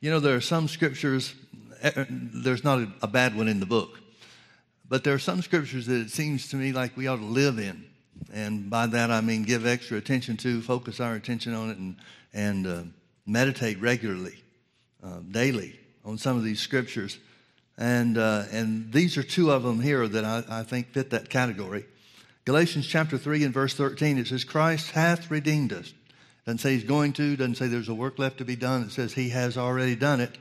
You 0.00 0.10
know, 0.10 0.20
there 0.20 0.36
are 0.36 0.42
some 0.42 0.68
scriptures, 0.68 1.34
eh, 1.80 2.04
there's 2.08 2.64
not 2.64 2.80
a, 2.80 2.92
a 3.02 3.08
bad 3.08 3.34
one 3.34 3.48
in 3.48 3.58
the 3.58 3.66
book, 3.66 3.98
but 4.90 5.04
there 5.04 5.14
are 5.14 5.18
some 5.18 5.40
scriptures 5.40 5.86
that 5.86 6.00
it 6.00 6.10
seems 6.10 6.50
to 6.50 6.56
me 6.56 6.72
like 6.72 6.96
we 6.98 7.06
ought 7.06 7.16
to 7.16 7.24
live 7.24 7.58
in. 7.58 7.86
And 8.30 8.68
by 8.68 8.86
that 8.88 9.10
I 9.10 9.22
mean 9.22 9.44
give 9.44 9.66
extra 9.66 9.96
attention 9.96 10.36
to, 10.38 10.60
focus 10.60 11.00
our 11.00 11.14
attention 11.14 11.54
on 11.54 11.70
it, 11.70 11.78
and, 11.78 11.96
and 12.34 12.66
uh, 12.66 12.82
meditate 13.24 13.80
regularly, 13.80 14.36
uh, 15.02 15.20
daily 15.30 15.80
on 16.04 16.18
some 16.18 16.36
of 16.36 16.44
these 16.44 16.60
scriptures. 16.60 17.18
And, 17.78 18.18
uh, 18.18 18.44
and 18.52 18.92
these 18.92 19.16
are 19.16 19.22
two 19.22 19.50
of 19.50 19.62
them 19.62 19.80
here 19.80 20.06
that 20.06 20.24
I, 20.26 20.44
I 20.46 20.62
think 20.62 20.92
fit 20.92 21.08
that 21.10 21.30
category. 21.30 21.86
Galatians 22.44 22.86
chapter 22.86 23.16
3 23.16 23.44
and 23.44 23.54
verse 23.54 23.72
13, 23.74 24.18
it 24.18 24.26
says, 24.26 24.44
Christ 24.44 24.90
hath 24.90 25.30
redeemed 25.30 25.72
us 25.72 25.94
doesn't 26.44 26.58
say 26.58 26.74
he's 26.74 26.84
going 26.84 27.12
to, 27.14 27.36
doesn't 27.36 27.56
say 27.56 27.66
there's 27.66 27.88
a 27.88 27.94
work 27.94 28.18
left 28.18 28.38
to 28.38 28.44
be 28.44 28.56
done. 28.56 28.82
It 28.84 28.92
says 28.92 29.12
he 29.12 29.30
has 29.30 29.56
already 29.56 29.94
done 29.94 30.20
it. 30.20 30.38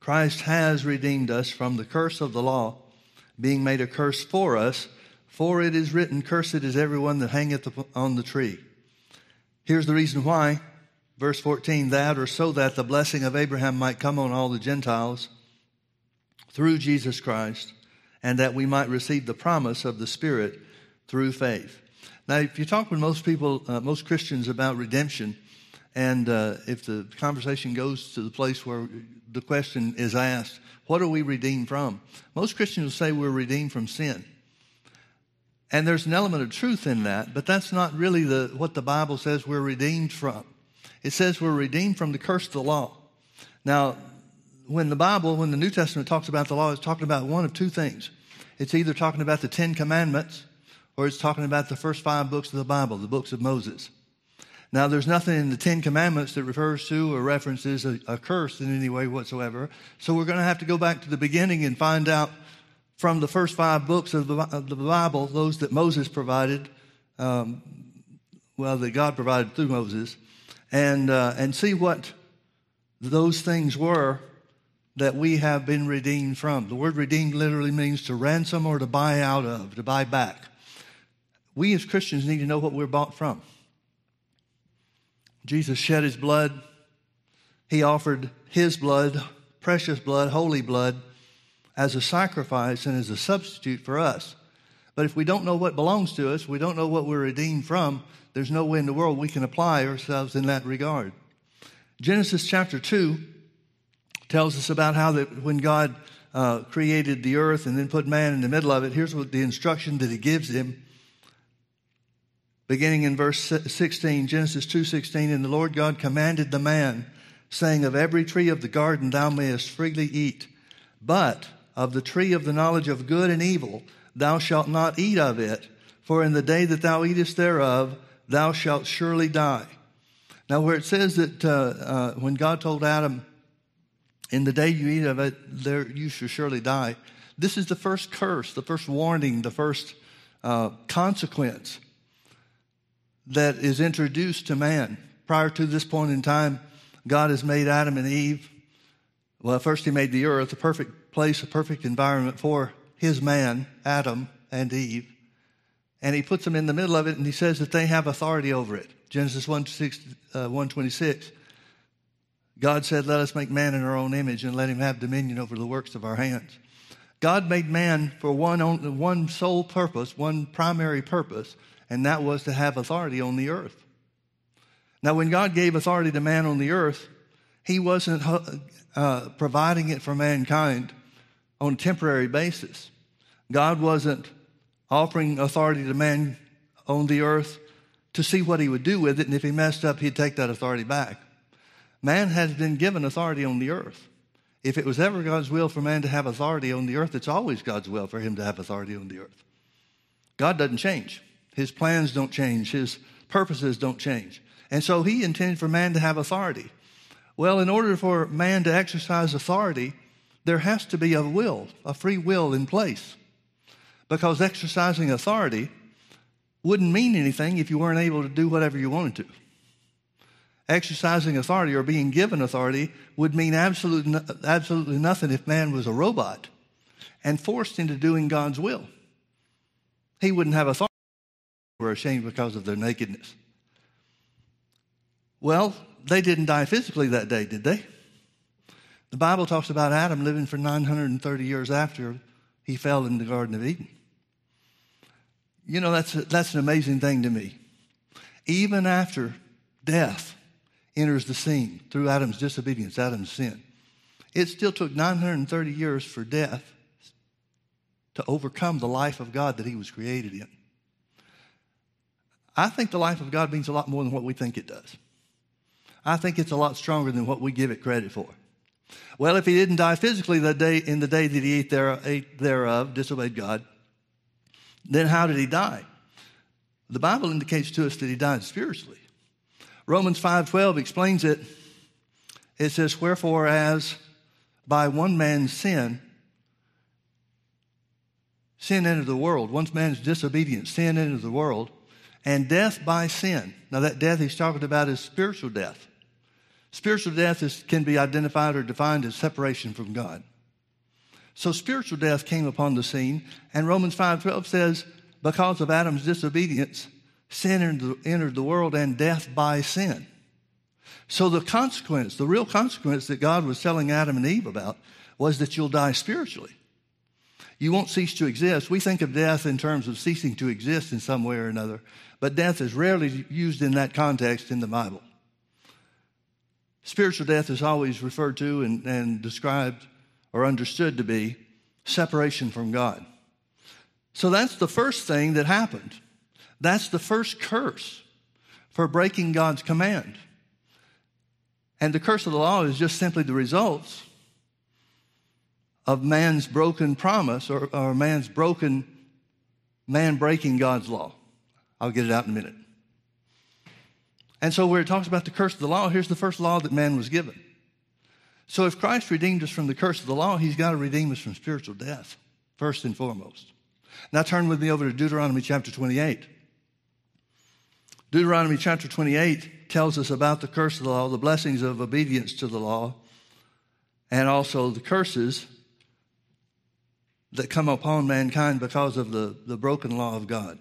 Christ 0.00 0.42
has 0.42 0.84
redeemed 0.84 1.30
us 1.30 1.50
from 1.50 1.76
the 1.76 1.84
curse 1.84 2.20
of 2.20 2.32
the 2.32 2.42
law, 2.42 2.76
being 3.40 3.62
made 3.62 3.80
a 3.80 3.86
curse 3.86 4.24
for 4.24 4.56
us. 4.56 4.88
For 5.26 5.62
it 5.62 5.74
is 5.74 5.94
written, 5.94 6.22
Cursed 6.22 6.54
is 6.54 6.76
everyone 6.76 7.18
that 7.20 7.30
hangeth 7.30 7.68
on 7.94 8.16
the 8.16 8.22
tree. 8.22 8.58
Here's 9.64 9.86
the 9.86 9.94
reason 9.94 10.24
why. 10.24 10.60
Verse 11.18 11.40
14, 11.40 11.90
that 11.90 12.16
or 12.16 12.26
so 12.26 12.52
that 12.52 12.76
the 12.76 12.84
blessing 12.84 13.24
of 13.24 13.34
Abraham 13.34 13.76
might 13.76 13.98
come 13.98 14.18
on 14.18 14.30
all 14.30 14.48
the 14.48 14.58
Gentiles 14.58 15.28
through 16.50 16.78
Jesus 16.78 17.20
Christ, 17.20 17.72
and 18.22 18.38
that 18.38 18.54
we 18.54 18.66
might 18.66 18.88
receive 18.88 19.26
the 19.26 19.34
promise 19.34 19.84
of 19.84 19.98
the 19.98 20.06
Spirit 20.06 20.58
through 21.08 21.32
faith. 21.32 21.80
Now, 22.28 22.36
if 22.40 22.58
you 22.58 22.66
talk 22.66 22.90
with 22.90 23.00
most 23.00 23.24
people, 23.24 23.62
uh, 23.66 23.80
most 23.80 24.04
Christians 24.04 24.48
about 24.48 24.76
redemption, 24.76 25.34
and 25.94 26.28
uh, 26.28 26.56
if 26.66 26.84
the 26.84 27.06
conversation 27.16 27.72
goes 27.72 28.12
to 28.14 28.22
the 28.22 28.30
place 28.30 28.66
where 28.66 28.86
the 29.32 29.40
question 29.40 29.94
is 29.96 30.14
asked, 30.14 30.60
what 30.86 31.00
are 31.00 31.08
we 31.08 31.22
redeemed 31.22 31.68
from? 31.68 32.02
Most 32.34 32.54
Christians 32.54 32.84
will 32.84 32.90
say 32.90 33.12
we're 33.12 33.30
redeemed 33.30 33.72
from 33.72 33.88
sin. 33.88 34.26
And 35.72 35.88
there's 35.88 36.04
an 36.04 36.12
element 36.12 36.42
of 36.42 36.50
truth 36.50 36.86
in 36.86 37.04
that, 37.04 37.32
but 37.32 37.46
that's 37.46 37.72
not 37.72 37.96
really 37.96 38.24
the, 38.24 38.50
what 38.54 38.74
the 38.74 38.82
Bible 38.82 39.16
says 39.16 39.46
we're 39.46 39.60
redeemed 39.60 40.12
from. 40.12 40.44
It 41.02 41.14
says 41.14 41.40
we're 41.40 41.52
redeemed 41.52 41.96
from 41.96 42.12
the 42.12 42.18
curse 42.18 42.46
of 42.46 42.52
the 42.52 42.62
law. 42.62 42.94
Now, 43.64 43.96
when 44.66 44.90
the 44.90 44.96
Bible, 44.96 45.36
when 45.36 45.50
the 45.50 45.56
New 45.56 45.70
Testament 45.70 46.06
talks 46.06 46.28
about 46.28 46.48
the 46.48 46.56
law, 46.56 46.72
it's 46.72 46.80
talking 46.80 47.04
about 47.04 47.24
one 47.24 47.46
of 47.46 47.54
two 47.54 47.70
things. 47.70 48.10
It's 48.58 48.74
either 48.74 48.92
talking 48.92 49.22
about 49.22 49.40
the 49.40 49.48
Ten 49.48 49.74
Commandments 49.74 50.44
or 50.98 51.06
it's 51.06 51.16
talking 51.16 51.44
about 51.44 51.68
the 51.68 51.76
first 51.76 52.02
five 52.02 52.28
books 52.28 52.52
of 52.52 52.58
the 52.58 52.64
Bible, 52.64 52.96
the 52.96 53.06
books 53.06 53.32
of 53.32 53.40
Moses. 53.40 53.88
Now, 54.72 54.88
there's 54.88 55.06
nothing 55.06 55.36
in 55.36 55.48
the 55.48 55.56
Ten 55.56 55.80
Commandments 55.80 56.34
that 56.34 56.42
refers 56.42 56.88
to 56.88 57.14
or 57.14 57.22
references 57.22 57.84
a, 57.84 58.00
a 58.08 58.18
curse 58.18 58.60
in 58.60 58.76
any 58.76 58.88
way 58.88 59.06
whatsoever. 59.06 59.70
So 59.98 60.12
we're 60.12 60.24
going 60.24 60.38
to 60.38 60.44
have 60.44 60.58
to 60.58 60.64
go 60.64 60.76
back 60.76 61.02
to 61.02 61.08
the 61.08 61.16
beginning 61.16 61.64
and 61.64 61.78
find 61.78 62.08
out 62.08 62.30
from 62.96 63.20
the 63.20 63.28
first 63.28 63.54
five 63.54 63.86
books 63.86 64.12
of 64.12 64.26
the, 64.26 64.38
of 64.38 64.68
the 64.68 64.74
Bible, 64.74 65.26
those 65.26 65.58
that 65.58 65.70
Moses 65.70 66.08
provided, 66.08 66.68
um, 67.20 67.62
well, 68.56 68.76
that 68.76 68.90
God 68.90 69.14
provided 69.14 69.54
through 69.54 69.68
Moses, 69.68 70.16
and, 70.72 71.10
uh, 71.10 71.32
and 71.38 71.54
see 71.54 71.74
what 71.74 72.12
those 73.00 73.40
things 73.40 73.76
were 73.76 74.18
that 74.96 75.14
we 75.14 75.36
have 75.36 75.64
been 75.64 75.86
redeemed 75.86 76.38
from. 76.38 76.68
The 76.68 76.74
word 76.74 76.96
redeemed 76.96 77.34
literally 77.34 77.70
means 77.70 78.02
to 78.06 78.16
ransom 78.16 78.66
or 78.66 78.80
to 78.80 78.86
buy 78.86 79.20
out 79.20 79.44
of, 79.44 79.76
to 79.76 79.84
buy 79.84 80.02
back 80.02 80.48
we 81.58 81.74
as 81.74 81.84
Christians 81.84 82.24
need 82.24 82.38
to 82.38 82.46
know 82.46 82.60
what 82.60 82.72
we're 82.72 82.86
bought 82.86 83.14
from. 83.14 83.42
Jesus 85.44 85.76
shed 85.76 86.04
his 86.04 86.16
blood. 86.16 86.62
He 87.68 87.82
offered 87.82 88.30
his 88.48 88.76
blood, 88.76 89.20
precious 89.60 89.98
blood, 89.98 90.30
holy 90.30 90.62
blood, 90.62 91.02
as 91.76 91.96
a 91.96 92.00
sacrifice 92.00 92.86
and 92.86 92.96
as 92.96 93.10
a 93.10 93.16
substitute 93.16 93.80
for 93.80 93.98
us. 93.98 94.36
But 94.94 95.04
if 95.04 95.16
we 95.16 95.24
don't 95.24 95.44
know 95.44 95.56
what 95.56 95.74
belongs 95.74 96.12
to 96.14 96.32
us, 96.32 96.48
we 96.48 96.60
don't 96.60 96.76
know 96.76 96.86
what 96.86 97.06
we're 97.06 97.18
redeemed 97.18 97.66
from, 97.66 98.04
there's 98.34 98.50
no 98.52 98.64
way 98.64 98.78
in 98.78 98.86
the 98.86 98.92
world 98.92 99.18
we 99.18 99.28
can 99.28 99.42
apply 99.42 99.84
ourselves 99.84 100.36
in 100.36 100.46
that 100.46 100.64
regard. 100.64 101.12
Genesis 102.00 102.46
chapter 102.46 102.78
2 102.78 103.18
tells 104.28 104.56
us 104.56 104.70
about 104.70 104.94
how 104.94 105.10
that 105.12 105.42
when 105.42 105.58
God 105.58 105.96
uh, 106.32 106.60
created 106.60 107.24
the 107.24 107.34
earth 107.34 107.66
and 107.66 107.76
then 107.76 107.88
put 107.88 108.06
man 108.06 108.32
in 108.32 108.42
the 108.42 108.48
middle 108.48 108.70
of 108.70 108.84
it, 108.84 108.92
here's 108.92 109.14
what 109.14 109.32
the 109.32 109.42
instruction 109.42 109.98
that 109.98 110.10
he 110.10 110.18
gives 110.18 110.50
him 110.50 110.84
beginning 112.68 113.04
in 113.04 113.16
verse 113.16 113.40
16, 113.40 114.26
Genesis 114.26 114.66
2:16, 114.66 115.30
and 115.30 115.44
the 115.44 115.48
Lord 115.48 115.72
God 115.72 115.98
commanded 115.98 116.50
the 116.50 116.58
man, 116.58 117.06
saying, 117.50 117.84
"Of 117.84 117.96
every 117.96 118.24
tree 118.24 118.50
of 118.50 118.60
the 118.60 118.68
garden 118.68 119.10
thou 119.10 119.30
mayest 119.30 119.70
freely 119.70 120.04
eat, 120.04 120.46
but 121.02 121.48
of 121.74 121.94
the 121.94 122.02
tree 122.02 122.32
of 122.32 122.44
the 122.44 122.52
knowledge 122.52 122.86
of 122.86 123.06
good 123.06 123.30
and 123.30 123.42
evil 123.42 123.82
thou 124.14 124.38
shalt 124.38 124.68
not 124.68 124.98
eat 124.98 125.18
of 125.18 125.38
it, 125.38 125.66
for 126.02 126.22
in 126.22 126.34
the 126.34 126.42
day 126.42 126.66
that 126.66 126.82
thou 126.82 127.04
eatest 127.04 127.36
thereof 127.36 127.96
thou 128.28 128.52
shalt 128.52 128.86
surely 128.86 129.28
die." 129.28 129.66
Now, 130.50 130.60
where 130.60 130.76
it 130.76 130.84
says 130.84 131.16
that 131.16 131.44
uh, 131.44 131.48
uh, 131.48 132.14
when 132.14 132.34
God 132.34 132.60
told 132.60 132.84
Adam, 132.84 133.24
"In 134.30 134.44
the 134.44 134.52
day 134.52 134.68
you 134.68 134.88
eat 134.88 135.06
of 135.06 135.18
it, 135.18 135.34
there 135.64 135.88
you 135.88 136.10
shall 136.10 136.28
surely 136.28 136.60
die," 136.60 136.96
this 137.38 137.56
is 137.56 137.66
the 137.66 137.76
first 137.76 138.10
curse, 138.12 138.52
the 138.52 138.62
first 138.62 138.90
warning, 138.90 139.40
the 139.40 139.50
first 139.50 139.94
uh, 140.44 140.70
consequence 140.86 141.78
that 143.28 143.56
is 143.56 143.80
introduced 143.80 144.46
to 144.48 144.56
man. 144.56 144.98
Prior 145.26 145.50
to 145.50 145.66
this 145.66 145.84
point 145.84 146.10
in 146.10 146.22
time, 146.22 146.60
God 147.06 147.30
has 147.30 147.44
made 147.44 147.68
Adam 147.68 147.96
and 147.96 148.06
Eve. 148.06 148.48
Well, 149.42 149.58
first, 149.58 149.84
He 149.84 149.90
made 149.90 150.12
the 150.12 150.26
earth 150.26 150.52
a 150.52 150.56
perfect 150.56 151.12
place, 151.12 151.42
a 151.42 151.46
perfect 151.46 151.84
environment 151.84 152.40
for 152.40 152.72
His 152.96 153.20
man, 153.22 153.66
Adam 153.84 154.28
and 154.50 154.72
Eve. 154.72 155.06
And 156.00 156.14
He 156.14 156.22
puts 156.22 156.44
them 156.44 156.56
in 156.56 156.66
the 156.66 156.72
middle 156.72 156.96
of 156.96 157.06
it, 157.06 157.16
and 157.16 157.26
He 157.26 157.32
says 157.32 157.58
that 157.58 157.72
they 157.72 157.86
have 157.86 158.06
authority 158.06 158.52
over 158.52 158.76
it. 158.76 158.90
Genesis 159.10 159.48
1, 159.48 159.66
6, 159.66 159.98
uh, 160.34 160.48
126. 160.48 161.32
God 162.58 162.84
said, 162.84 163.06
Let 163.06 163.20
us 163.20 163.34
make 163.34 163.50
man 163.50 163.74
in 163.74 163.84
our 163.84 163.96
own 163.96 164.14
image 164.14 164.44
and 164.44 164.54
let 164.54 164.68
him 164.68 164.80
have 164.80 164.98
dominion 164.98 165.38
over 165.38 165.56
the 165.56 165.66
works 165.66 165.94
of 165.94 166.04
our 166.04 166.16
hands. 166.16 166.58
God 167.20 167.48
made 167.48 167.68
man 167.68 168.12
for 168.20 168.32
one, 168.32 168.98
one 168.98 169.28
sole 169.28 169.64
purpose, 169.64 170.16
one 170.16 170.46
primary 170.46 171.02
purpose, 171.02 171.56
and 171.90 172.06
that 172.06 172.22
was 172.22 172.44
to 172.44 172.52
have 172.52 172.76
authority 172.76 173.20
on 173.20 173.36
the 173.36 173.50
earth. 173.50 173.84
Now, 175.02 175.14
when 175.14 175.30
God 175.30 175.54
gave 175.54 175.74
authority 175.74 176.10
to 176.10 176.20
man 176.20 176.46
on 176.46 176.58
the 176.58 176.72
earth, 176.72 177.08
He 177.62 177.78
wasn't 177.78 178.22
uh, 178.96 179.28
providing 179.38 179.90
it 179.90 180.02
for 180.02 180.14
mankind 180.14 180.92
on 181.60 181.74
a 181.74 181.76
temporary 181.76 182.28
basis. 182.28 182.90
God 183.50 183.80
wasn't 183.80 184.28
offering 184.90 185.38
authority 185.38 185.84
to 185.84 185.94
man 185.94 186.36
on 186.86 187.06
the 187.06 187.22
earth 187.22 187.58
to 188.14 188.22
see 188.22 188.42
what 188.42 188.60
he 188.60 188.68
would 188.68 188.82
do 188.82 189.00
with 189.00 189.20
it, 189.20 189.26
and 189.26 189.34
if 189.34 189.42
he 189.42 189.50
messed 189.50 189.84
up, 189.84 190.00
he'd 190.00 190.16
take 190.16 190.36
that 190.36 190.50
authority 190.50 190.84
back. 190.84 191.20
Man 192.02 192.28
has 192.28 192.52
been 192.52 192.76
given 192.76 193.04
authority 193.04 193.44
on 193.44 193.58
the 193.58 193.70
earth. 193.70 194.08
If 194.64 194.76
it 194.76 194.84
was 194.84 194.98
ever 194.98 195.22
God's 195.22 195.50
will 195.50 195.68
for 195.68 195.80
man 195.80 196.02
to 196.02 196.08
have 196.08 196.26
authority 196.26 196.72
on 196.72 196.86
the 196.86 196.96
earth, 196.96 197.14
it's 197.14 197.28
always 197.28 197.62
God's 197.62 197.88
will 197.88 198.06
for 198.06 198.20
him 198.20 198.36
to 198.36 198.44
have 198.44 198.58
authority 198.58 198.96
on 198.96 199.08
the 199.08 199.18
earth. 199.18 199.44
God 200.36 200.58
doesn't 200.58 200.78
change. 200.78 201.22
His 201.58 201.72
plans 201.72 202.12
don't 202.12 202.30
change, 202.30 202.70
his 202.70 203.00
purposes 203.28 203.78
don't 203.78 203.98
change. 203.98 204.40
And 204.70 204.84
so 204.84 205.02
he 205.02 205.24
intended 205.24 205.58
for 205.58 205.66
man 205.66 205.92
to 205.94 205.98
have 205.98 206.16
authority. 206.16 206.70
Well, 207.36 207.58
in 207.58 207.68
order 207.68 207.96
for 207.96 208.26
man 208.26 208.62
to 208.62 208.72
exercise 208.72 209.34
authority, 209.34 209.94
there 210.44 210.60
has 210.60 210.86
to 210.86 210.96
be 210.96 211.14
a 211.14 211.22
will, 211.24 211.66
a 211.84 211.94
free 211.94 212.16
will 212.16 212.54
in 212.54 212.66
place. 212.66 213.16
Because 214.08 214.40
exercising 214.40 215.10
authority 215.10 215.68
wouldn't 216.62 216.92
mean 216.92 217.16
anything 217.16 217.58
if 217.58 217.70
you 217.70 217.78
weren't 217.78 217.98
able 217.98 218.22
to 218.22 218.28
do 218.28 218.48
whatever 218.48 218.78
you 218.78 218.88
wanted 218.88 219.16
to. 219.16 219.24
Exercising 220.68 221.36
authority 221.36 221.74
or 221.74 221.82
being 221.82 222.12
given 222.12 222.40
authority 222.40 222.92
would 223.16 223.34
mean 223.34 223.52
absolutely, 223.52 224.14
absolutely 224.44 224.98
nothing 224.98 225.32
if 225.32 225.44
man 225.48 225.72
was 225.72 225.88
a 225.88 225.92
robot 225.92 226.46
and 227.24 227.40
forced 227.40 227.80
into 227.80 227.96
doing 227.96 228.28
God's 228.28 228.60
will. 228.60 228.86
He 230.20 230.30
wouldn't 230.30 230.54
have 230.54 230.68
authority 230.68 230.87
were 231.78 231.92
ashamed 231.92 232.24
because 232.24 232.56
of 232.56 232.64
their 232.64 232.76
nakedness. 232.76 233.34
Well, 235.40 235.74
they 236.04 236.20
didn't 236.20 236.46
die 236.46 236.64
physically 236.64 237.08
that 237.08 237.28
day, 237.28 237.44
did 237.44 237.62
they? 237.62 237.84
The 239.10 239.16
Bible 239.16 239.46
talks 239.46 239.70
about 239.70 239.92
Adam 239.92 240.24
living 240.24 240.46
for 240.46 240.58
930 240.58 241.44
years 241.44 241.70
after 241.70 242.18
he 242.64 242.76
fell 242.76 243.06
in 243.06 243.18
the 243.18 243.24
Garden 243.24 243.54
of 243.54 243.64
Eden. 243.64 243.88
You 245.66 245.80
know, 245.80 245.92
that's, 245.92 246.14
a, 246.14 246.22
that's 246.22 246.54
an 246.54 246.60
amazing 246.60 247.00
thing 247.00 247.22
to 247.22 247.30
me. 247.30 247.56
Even 248.46 248.86
after 248.86 249.34
death 249.84 250.34
enters 250.96 251.26
the 251.26 251.34
scene 251.34 251.80
through 251.90 252.08
Adam's 252.08 252.38
disobedience, 252.38 252.98
Adam's 252.98 253.30
sin, 253.30 253.62
it 254.34 254.46
still 254.46 254.72
took 254.72 254.94
930 254.94 255.70
years 255.70 256.04
for 256.04 256.24
death 256.24 256.64
to 258.14 258.24
overcome 258.26 258.78
the 258.78 258.88
life 258.88 259.20
of 259.20 259.32
God 259.32 259.58
that 259.58 259.66
he 259.66 259.76
was 259.76 259.90
created 259.90 260.32
in. 260.32 260.48
I 262.58 262.68
think 262.68 262.90
the 262.90 262.98
life 262.98 263.20
of 263.20 263.30
God 263.30 263.52
means 263.52 263.68
a 263.68 263.72
lot 263.72 263.86
more 263.86 264.02
than 264.02 264.12
what 264.12 264.24
we 264.24 264.32
think 264.32 264.58
it 264.58 264.66
does. 264.66 264.96
I 266.04 266.16
think 266.16 266.40
it's 266.40 266.50
a 266.50 266.56
lot 266.56 266.76
stronger 266.76 267.12
than 267.12 267.24
what 267.24 267.40
we 267.40 267.52
give 267.52 267.70
it 267.70 267.84
credit 267.84 268.10
for. 268.10 268.26
Well, 269.16 269.36
if 269.36 269.46
he 269.46 269.54
didn't 269.54 269.76
die 269.76 269.94
physically 269.94 270.40
the 270.40 270.54
day, 270.54 270.78
in 270.78 270.98
the 270.98 271.06
day 271.06 271.28
that 271.28 271.42
he 271.44 271.60
ate, 271.60 271.70
there, 271.70 272.00
ate 272.04 272.40
thereof, 272.40 272.94
disobeyed 272.94 273.36
God, 273.36 273.64
then 274.84 275.06
how 275.06 275.28
did 275.28 275.36
he 275.36 275.46
die? 275.46 275.84
The 276.90 276.98
Bible 276.98 277.30
indicates 277.30 277.70
to 277.72 277.86
us 277.86 277.94
that 277.94 278.06
he 278.06 278.16
died 278.16 278.42
spiritually. 278.42 278.98
Romans 279.86 280.18
5:12 280.18 280.78
explains 280.78 281.22
it. 281.22 281.38
It 282.58 282.70
says, 282.70 283.00
"Wherefore 283.00 283.46
as 283.46 283.94
by 284.66 284.88
one 284.88 285.16
man's 285.16 285.52
sin 285.52 286.02
sin 288.58 288.84
entered 288.84 289.06
the 289.06 289.16
world, 289.16 289.52
one 289.52 289.68
man's 289.72 290.00
disobedience, 290.00 290.70
sin 290.70 290.98
entered 290.98 291.22
the 291.22 291.30
world, 291.30 291.70
and 292.24 292.48
death 292.48 292.84
by 292.84 293.06
sin." 293.06 293.54
Now 293.70 293.80
that 293.80 293.98
death 293.98 294.18
he's 294.18 294.36
talking 294.36 294.64
about 294.64 294.88
is 294.88 295.00
spiritual 295.00 295.50
death. 295.50 295.86
Spiritual 296.70 297.14
death 297.14 297.42
is, 297.42 297.64
can 297.66 297.84
be 297.84 297.98
identified 297.98 298.54
or 298.54 298.62
defined 298.62 299.04
as 299.04 299.14
separation 299.14 299.72
from 299.72 299.92
God. 299.92 300.22
So 301.34 301.52
spiritual 301.52 301.98
death 301.98 302.26
came 302.26 302.46
upon 302.46 302.74
the 302.74 302.82
scene, 302.82 303.24
and 303.54 303.66
Romans 303.66 303.94
5:12 303.94 304.46
says, 304.46 304.84
because 305.22 305.60
of 305.60 305.70
Adam's 305.70 306.04
disobedience, 306.04 306.86
sin 307.28 307.96
entered 308.04 308.34
the 308.34 308.42
world 308.42 308.74
and 308.74 308.96
death 308.96 309.28
by 309.34 309.60
sin. 309.60 310.06
So 311.08 311.28
the 311.28 311.40
consequence, 311.40 312.16
the 312.16 312.26
real 312.26 312.44
consequence 312.44 313.06
that 313.06 313.20
God 313.20 313.44
was 313.44 313.62
telling 313.62 313.90
Adam 313.90 314.16
and 314.16 314.26
Eve 314.26 314.46
about 314.46 314.78
was 315.16 315.38
that 315.38 315.56
you'll 315.56 315.68
die 315.68 315.92
spiritually. 315.92 316.57
You 317.58 317.72
won't 317.72 317.88
cease 317.88 318.14
to 318.14 318.26
exist. 318.26 318.70
We 318.70 318.78
think 318.78 319.02
of 319.02 319.12
death 319.12 319.44
in 319.44 319.58
terms 319.58 319.88
of 319.88 319.98
ceasing 319.98 320.36
to 320.36 320.48
exist 320.48 320.92
in 320.92 321.00
some 321.00 321.24
way 321.24 321.36
or 321.36 321.48
another, 321.48 321.80
but 322.20 322.36
death 322.36 322.60
is 322.60 322.72
rarely 322.72 323.24
used 323.28 323.62
in 323.62 323.72
that 323.72 323.94
context 323.94 324.50
in 324.50 324.60
the 324.60 324.66
Bible. 324.68 325.02
Spiritual 326.84 327.26
death 327.26 327.50
is 327.50 327.62
always 327.62 328.02
referred 328.02 328.36
to 328.38 328.62
and, 328.62 328.84
and 328.84 329.20
described 329.20 329.86
or 330.32 330.44
understood 330.44 330.96
to 330.96 331.04
be 331.04 331.36
separation 331.84 332.50
from 332.50 332.70
God. 332.70 333.04
So 334.12 334.30
that's 334.30 334.56
the 334.56 334.68
first 334.68 335.06
thing 335.06 335.34
that 335.34 335.46
happened. 335.46 335.94
That's 336.60 336.88
the 336.88 336.98
first 336.98 337.40
curse 337.40 338.02
for 338.70 338.88
breaking 338.88 339.32
God's 339.32 339.62
command. 339.62 340.16
And 341.80 341.92
the 341.92 342.00
curse 342.00 342.26
of 342.26 342.32
the 342.32 342.38
law 342.38 342.62
is 342.62 342.78
just 342.78 342.98
simply 342.98 343.22
the 343.22 343.32
results 343.32 344.02
of 345.88 346.04
man's 346.04 346.46
broken 346.46 346.94
promise 346.94 347.48
or, 347.48 347.70
or 347.72 347.94
man's 347.94 348.28
broken, 348.28 348.86
man 349.86 350.16
breaking 350.16 350.58
God's 350.58 350.86
law. 350.86 351.14
I'll 351.80 351.90
get 351.90 352.04
it 352.04 352.12
out 352.12 352.26
in 352.26 352.30
a 352.32 352.34
minute. 352.34 352.54
And 354.42 354.52
so, 354.52 354.66
where 354.66 354.82
it 354.82 354.86
talks 354.86 355.08
about 355.08 355.24
the 355.24 355.30
curse 355.30 355.54
of 355.54 355.60
the 355.60 355.66
law, 355.66 355.88
here's 355.88 356.08
the 356.08 356.14
first 356.14 356.40
law 356.40 356.60
that 356.60 356.72
man 356.72 356.98
was 356.98 357.08
given. 357.08 357.40
So, 358.46 358.66
if 358.66 358.78
Christ 358.78 359.10
redeemed 359.10 359.42
us 359.42 359.48
from 359.48 359.66
the 359.66 359.74
curse 359.74 360.00
of 360.00 360.06
the 360.06 360.14
law, 360.14 360.36
he's 360.36 360.56
got 360.56 360.72
to 360.72 360.76
redeem 360.76 361.10
us 361.10 361.20
from 361.20 361.34
spiritual 361.34 361.74
death, 361.74 362.16
first 362.56 362.84
and 362.84 362.94
foremost. 362.94 363.46
Now, 364.12 364.22
turn 364.22 364.46
with 364.46 364.60
me 364.60 364.70
over 364.70 364.84
to 364.84 364.94
Deuteronomy 364.94 365.40
chapter 365.40 365.70
28. 365.70 366.26
Deuteronomy 368.10 368.58
chapter 368.58 368.88
28 368.88 369.70
tells 369.70 369.96
us 369.96 370.10
about 370.10 370.42
the 370.42 370.48
curse 370.48 370.76
of 370.78 370.84
the 370.84 370.90
law, 370.90 371.08
the 371.08 371.16
blessings 371.16 371.62
of 371.62 371.80
obedience 371.80 372.34
to 372.34 372.46
the 372.46 372.60
law, 372.60 372.94
and 374.10 374.28
also 374.28 374.68
the 374.68 374.80
curses 374.80 375.46
that 377.32 377.50
come 377.50 377.68
upon 377.68 378.06
mankind 378.06 378.60
because 378.60 378.96
of 378.96 379.10
the, 379.10 379.36
the 379.46 379.56
broken 379.56 379.96
law 379.96 380.16
of 380.16 380.26
God. 380.26 380.58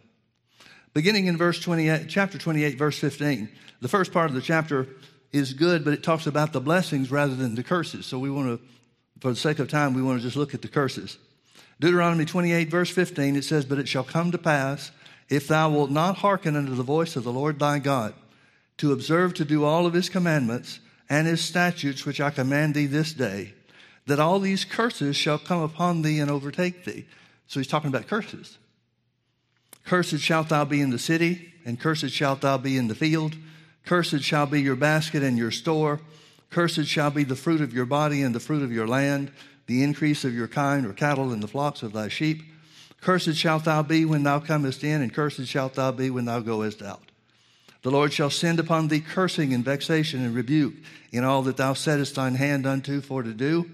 Beginning 0.94 1.28
in 1.28 1.38
verse 1.38 1.60
28, 1.60 2.08
chapter 2.10 2.38
28, 2.38 2.78
verse 2.78 3.00
15, 3.00 3.50
the 3.82 3.88
first 3.88 4.12
part 4.12 4.30
of 4.30 4.36
the 4.36 4.42
chapter 4.42 4.88
is 5.32 5.54
good, 5.54 5.84
but 5.86 5.94
it 5.94 6.04
talks 6.04 6.28
about 6.28 6.54
the 6.54 6.62
blessings 6.62 7.12
rather 7.12 7.36
than 7.36 7.56
the 7.56 7.64
curses. 7.64 8.06
So 8.06 8.18
we 8.20 8.30
want 8.30 8.48
to, 8.48 8.66
for 9.20 9.30
the 9.30 9.36
sake 9.36 9.60
of 9.60 9.70
time, 9.70 9.94
we 9.94 10.02
want 10.02 10.20
to 10.20 10.26
just 10.26 10.36
look 10.36 10.54
at 10.54 10.62
the 10.62 10.68
curses. 10.68 11.18
Deuteronomy 11.80 12.26
28, 12.26 12.70
verse 12.70 12.90
15, 12.90 13.36
it 13.36 13.44
says, 13.44 13.66
But 13.66 13.80
it 13.80 13.88
shall 13.88 14.04
come 14.04 14.32
to 14.32 14.38
pass 14.38 14.92
if 15.30 15.48
thou 15.48 15.70
wilt 15.70 15.92
not 15.92 16.18
hearken 16.18 16.56
unto 16.56 16.74
the 16.74 16.84
voice 16.84 17.16
of 17.16 17.24
the 17.24 17.32
Lord 17.32 17.60
thy 17.60 17.80
God, 17.80 18.14
to 18.78 18.92
observe 18.92 19.34
to 19.36 19.46
do 19.46 19.64
all 19.64 19.86
of 19.86 19.94
his 19.94 20.10
commandments 20.10 20.80
and 21.10 21.28
his 21.28 21.44
statutes 21.44 22.06
which 22.06 22.22
I 22.22 22.30
command 22.30 22.74
thee 22.74 22.86
this 22.86 23.14
day, 23.14 23.54
that 24.08 24.20
all 24.20 24.40
these 24.40 24.66
curses 24.66 25.16
shall 25.16 25.38
come 25.38 25.62
upon 25.62 26.02
thee 26.02 26.20
and 26.20 26.32
overtake 26.32 26.86
thee. 26.86 27.06
So 27.48 27.60
he's 27.60 27.68
talking 27.68 27.90
about 27.90 28.08
curses. 28.08 28.58
Cursed 29.86 30.20
shalt 30.20 30.50
thou 30.50 30.66
be 30.66 30.82
in 30.82 30.90
the 30.90 31.00
city, 31.00 31.54
and 31.66 31.80
cursed 31.80 32.10
shalt 32.10 32.42
thou 32.42 32.58
be 32.58 32.78
in 32.78 32.88
the 32.88 32.96
field. 32.96 33.36
Cursed 33.86 34.22
shall 34.22 34.46
be 34.46 34.62
your 34.62 34.76
basket 34.76 35.24
and 35.24 35.38
your 35.38 35.52
store. 35.52 36.02
Cursed 36.50 36.86
shall 36.86 37.12
be 37.12 37.24
the 37.24 37.36
fruit 37.36 37.62
of 37.62 37.74
your 37.74 37.86
body 37.86 38.22
and 38.22 38.34
the 38.34 38.40
fruit 38.40 38.64
of 38.64 38.72
your 38.72 38.88
land, 38.88 39.32
the 39.66 39.84
increase 39.84 40.24
of 40.24 40.34
your 40.34 40.48
kind 40.48 40.86
or 40.86 40.94
cattle 40.94 41.32
and 41.32 41.44
the 41.44 41.48
flocks 41.48 41.84
of 41.84 41.94
thy 41.94 42.08
sheep. 42.08 42.44
Cursed 43.02 43.36
shalt 43.36 43.66
thou 43.66 43.84
be 43.84 44.06
when 44.06 44.24
thou 44.24 44.40
comest 44.40 44.84
in, 44.84 45.02
and 45.02 45.14
cursed 45.14 45.46
shalt 45.46 45.76
thou 45.76 45.92
be 45.92 46.10
when 46.10 46.26
thou 46.26 46.40
goest 46.40 46.82
out. 46.82 47.04
The 47.82 47.92
Lord 47.92 48.12
shall 48.12 48.30
send 48.30 48.60
upon 48.60 48.88
thee 48.88 49.00
cursing 49.00 49.54
and 49.54 49.64
vexation 49.64 50.24
and 50.24 50.36
rebuke 50.36 50.74
in 51.12 51.24
all 51.24 51.44
that 51.44 51.58
thou 51.58 51.74
settest 51.74 52.16
thine 52.16 52.36
hand 52.36 52.66
unto 52.66 53.00
for 53.02 53.24
to 53.24 53.34
do, 53.34 53.70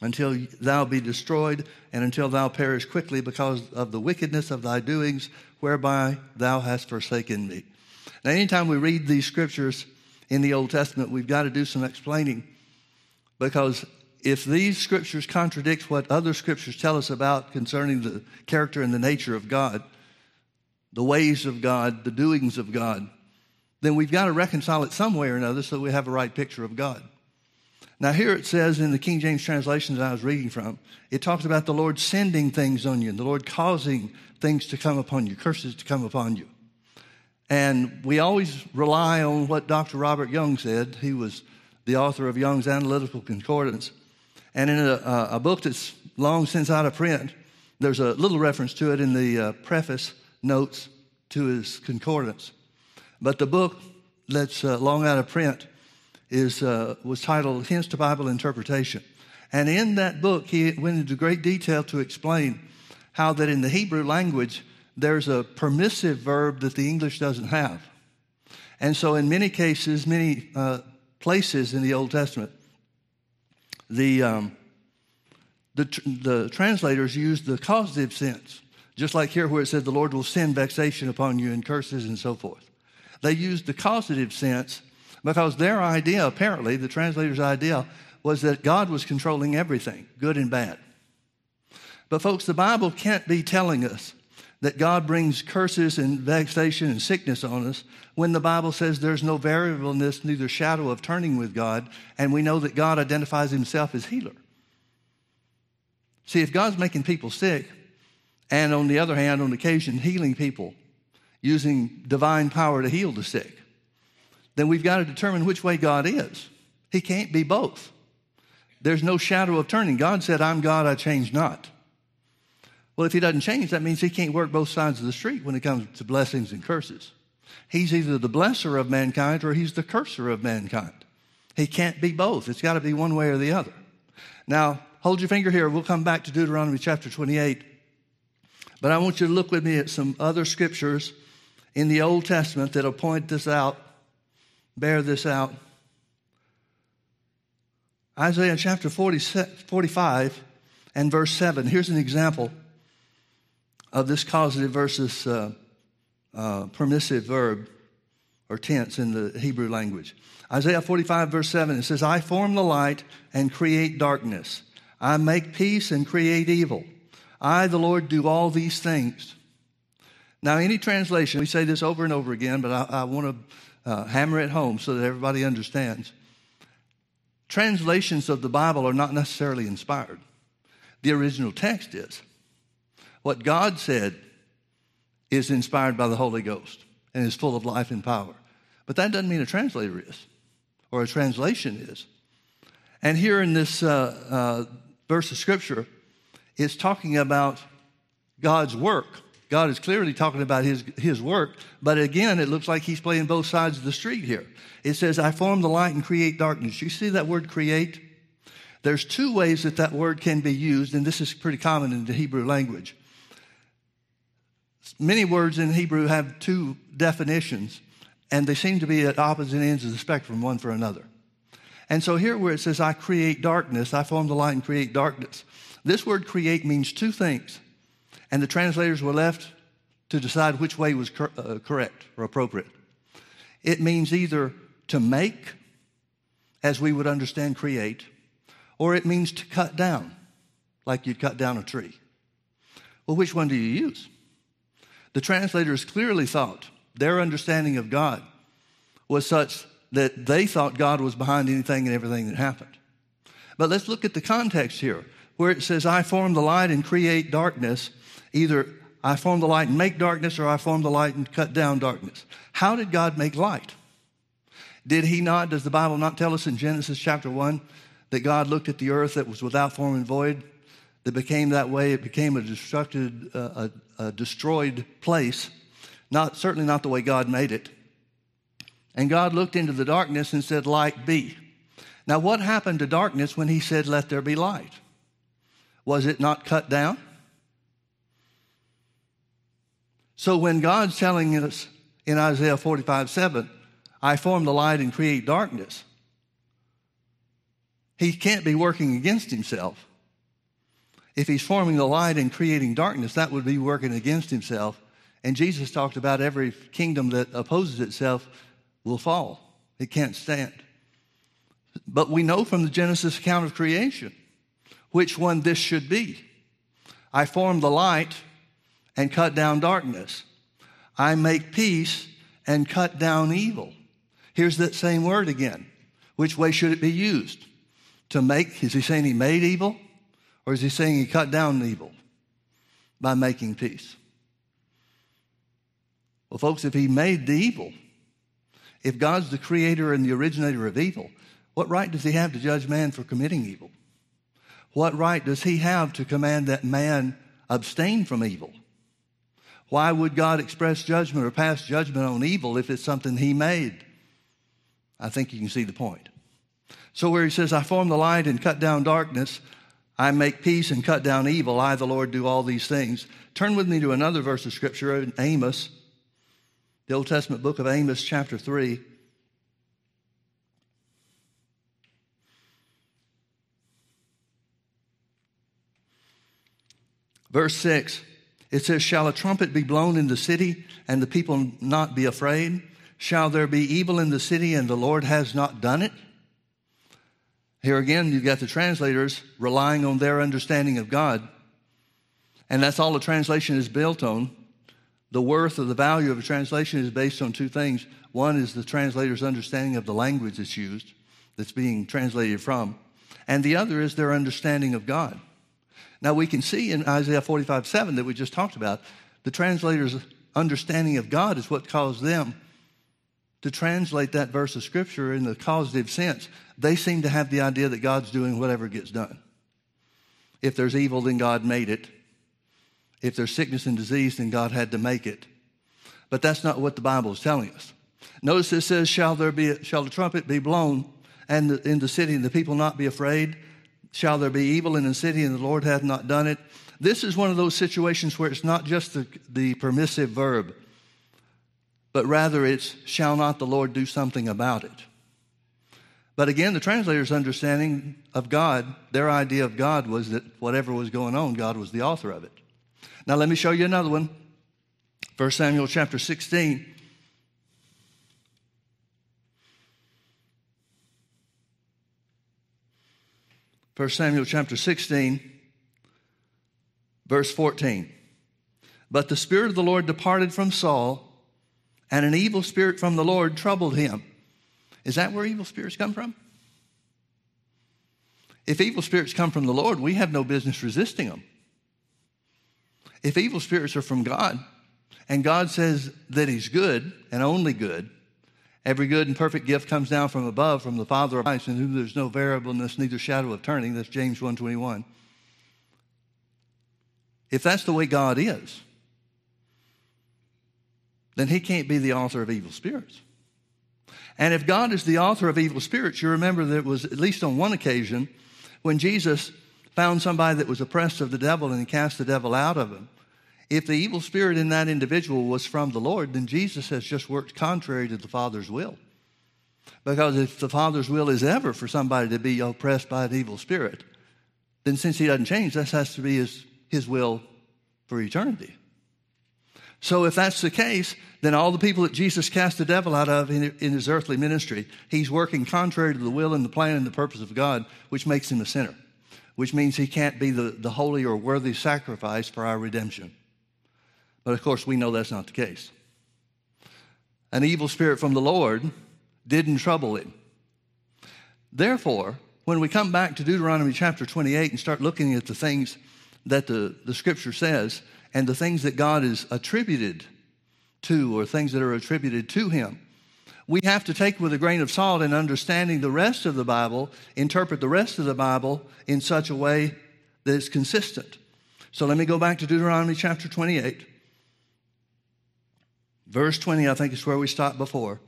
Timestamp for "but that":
188.86-189.12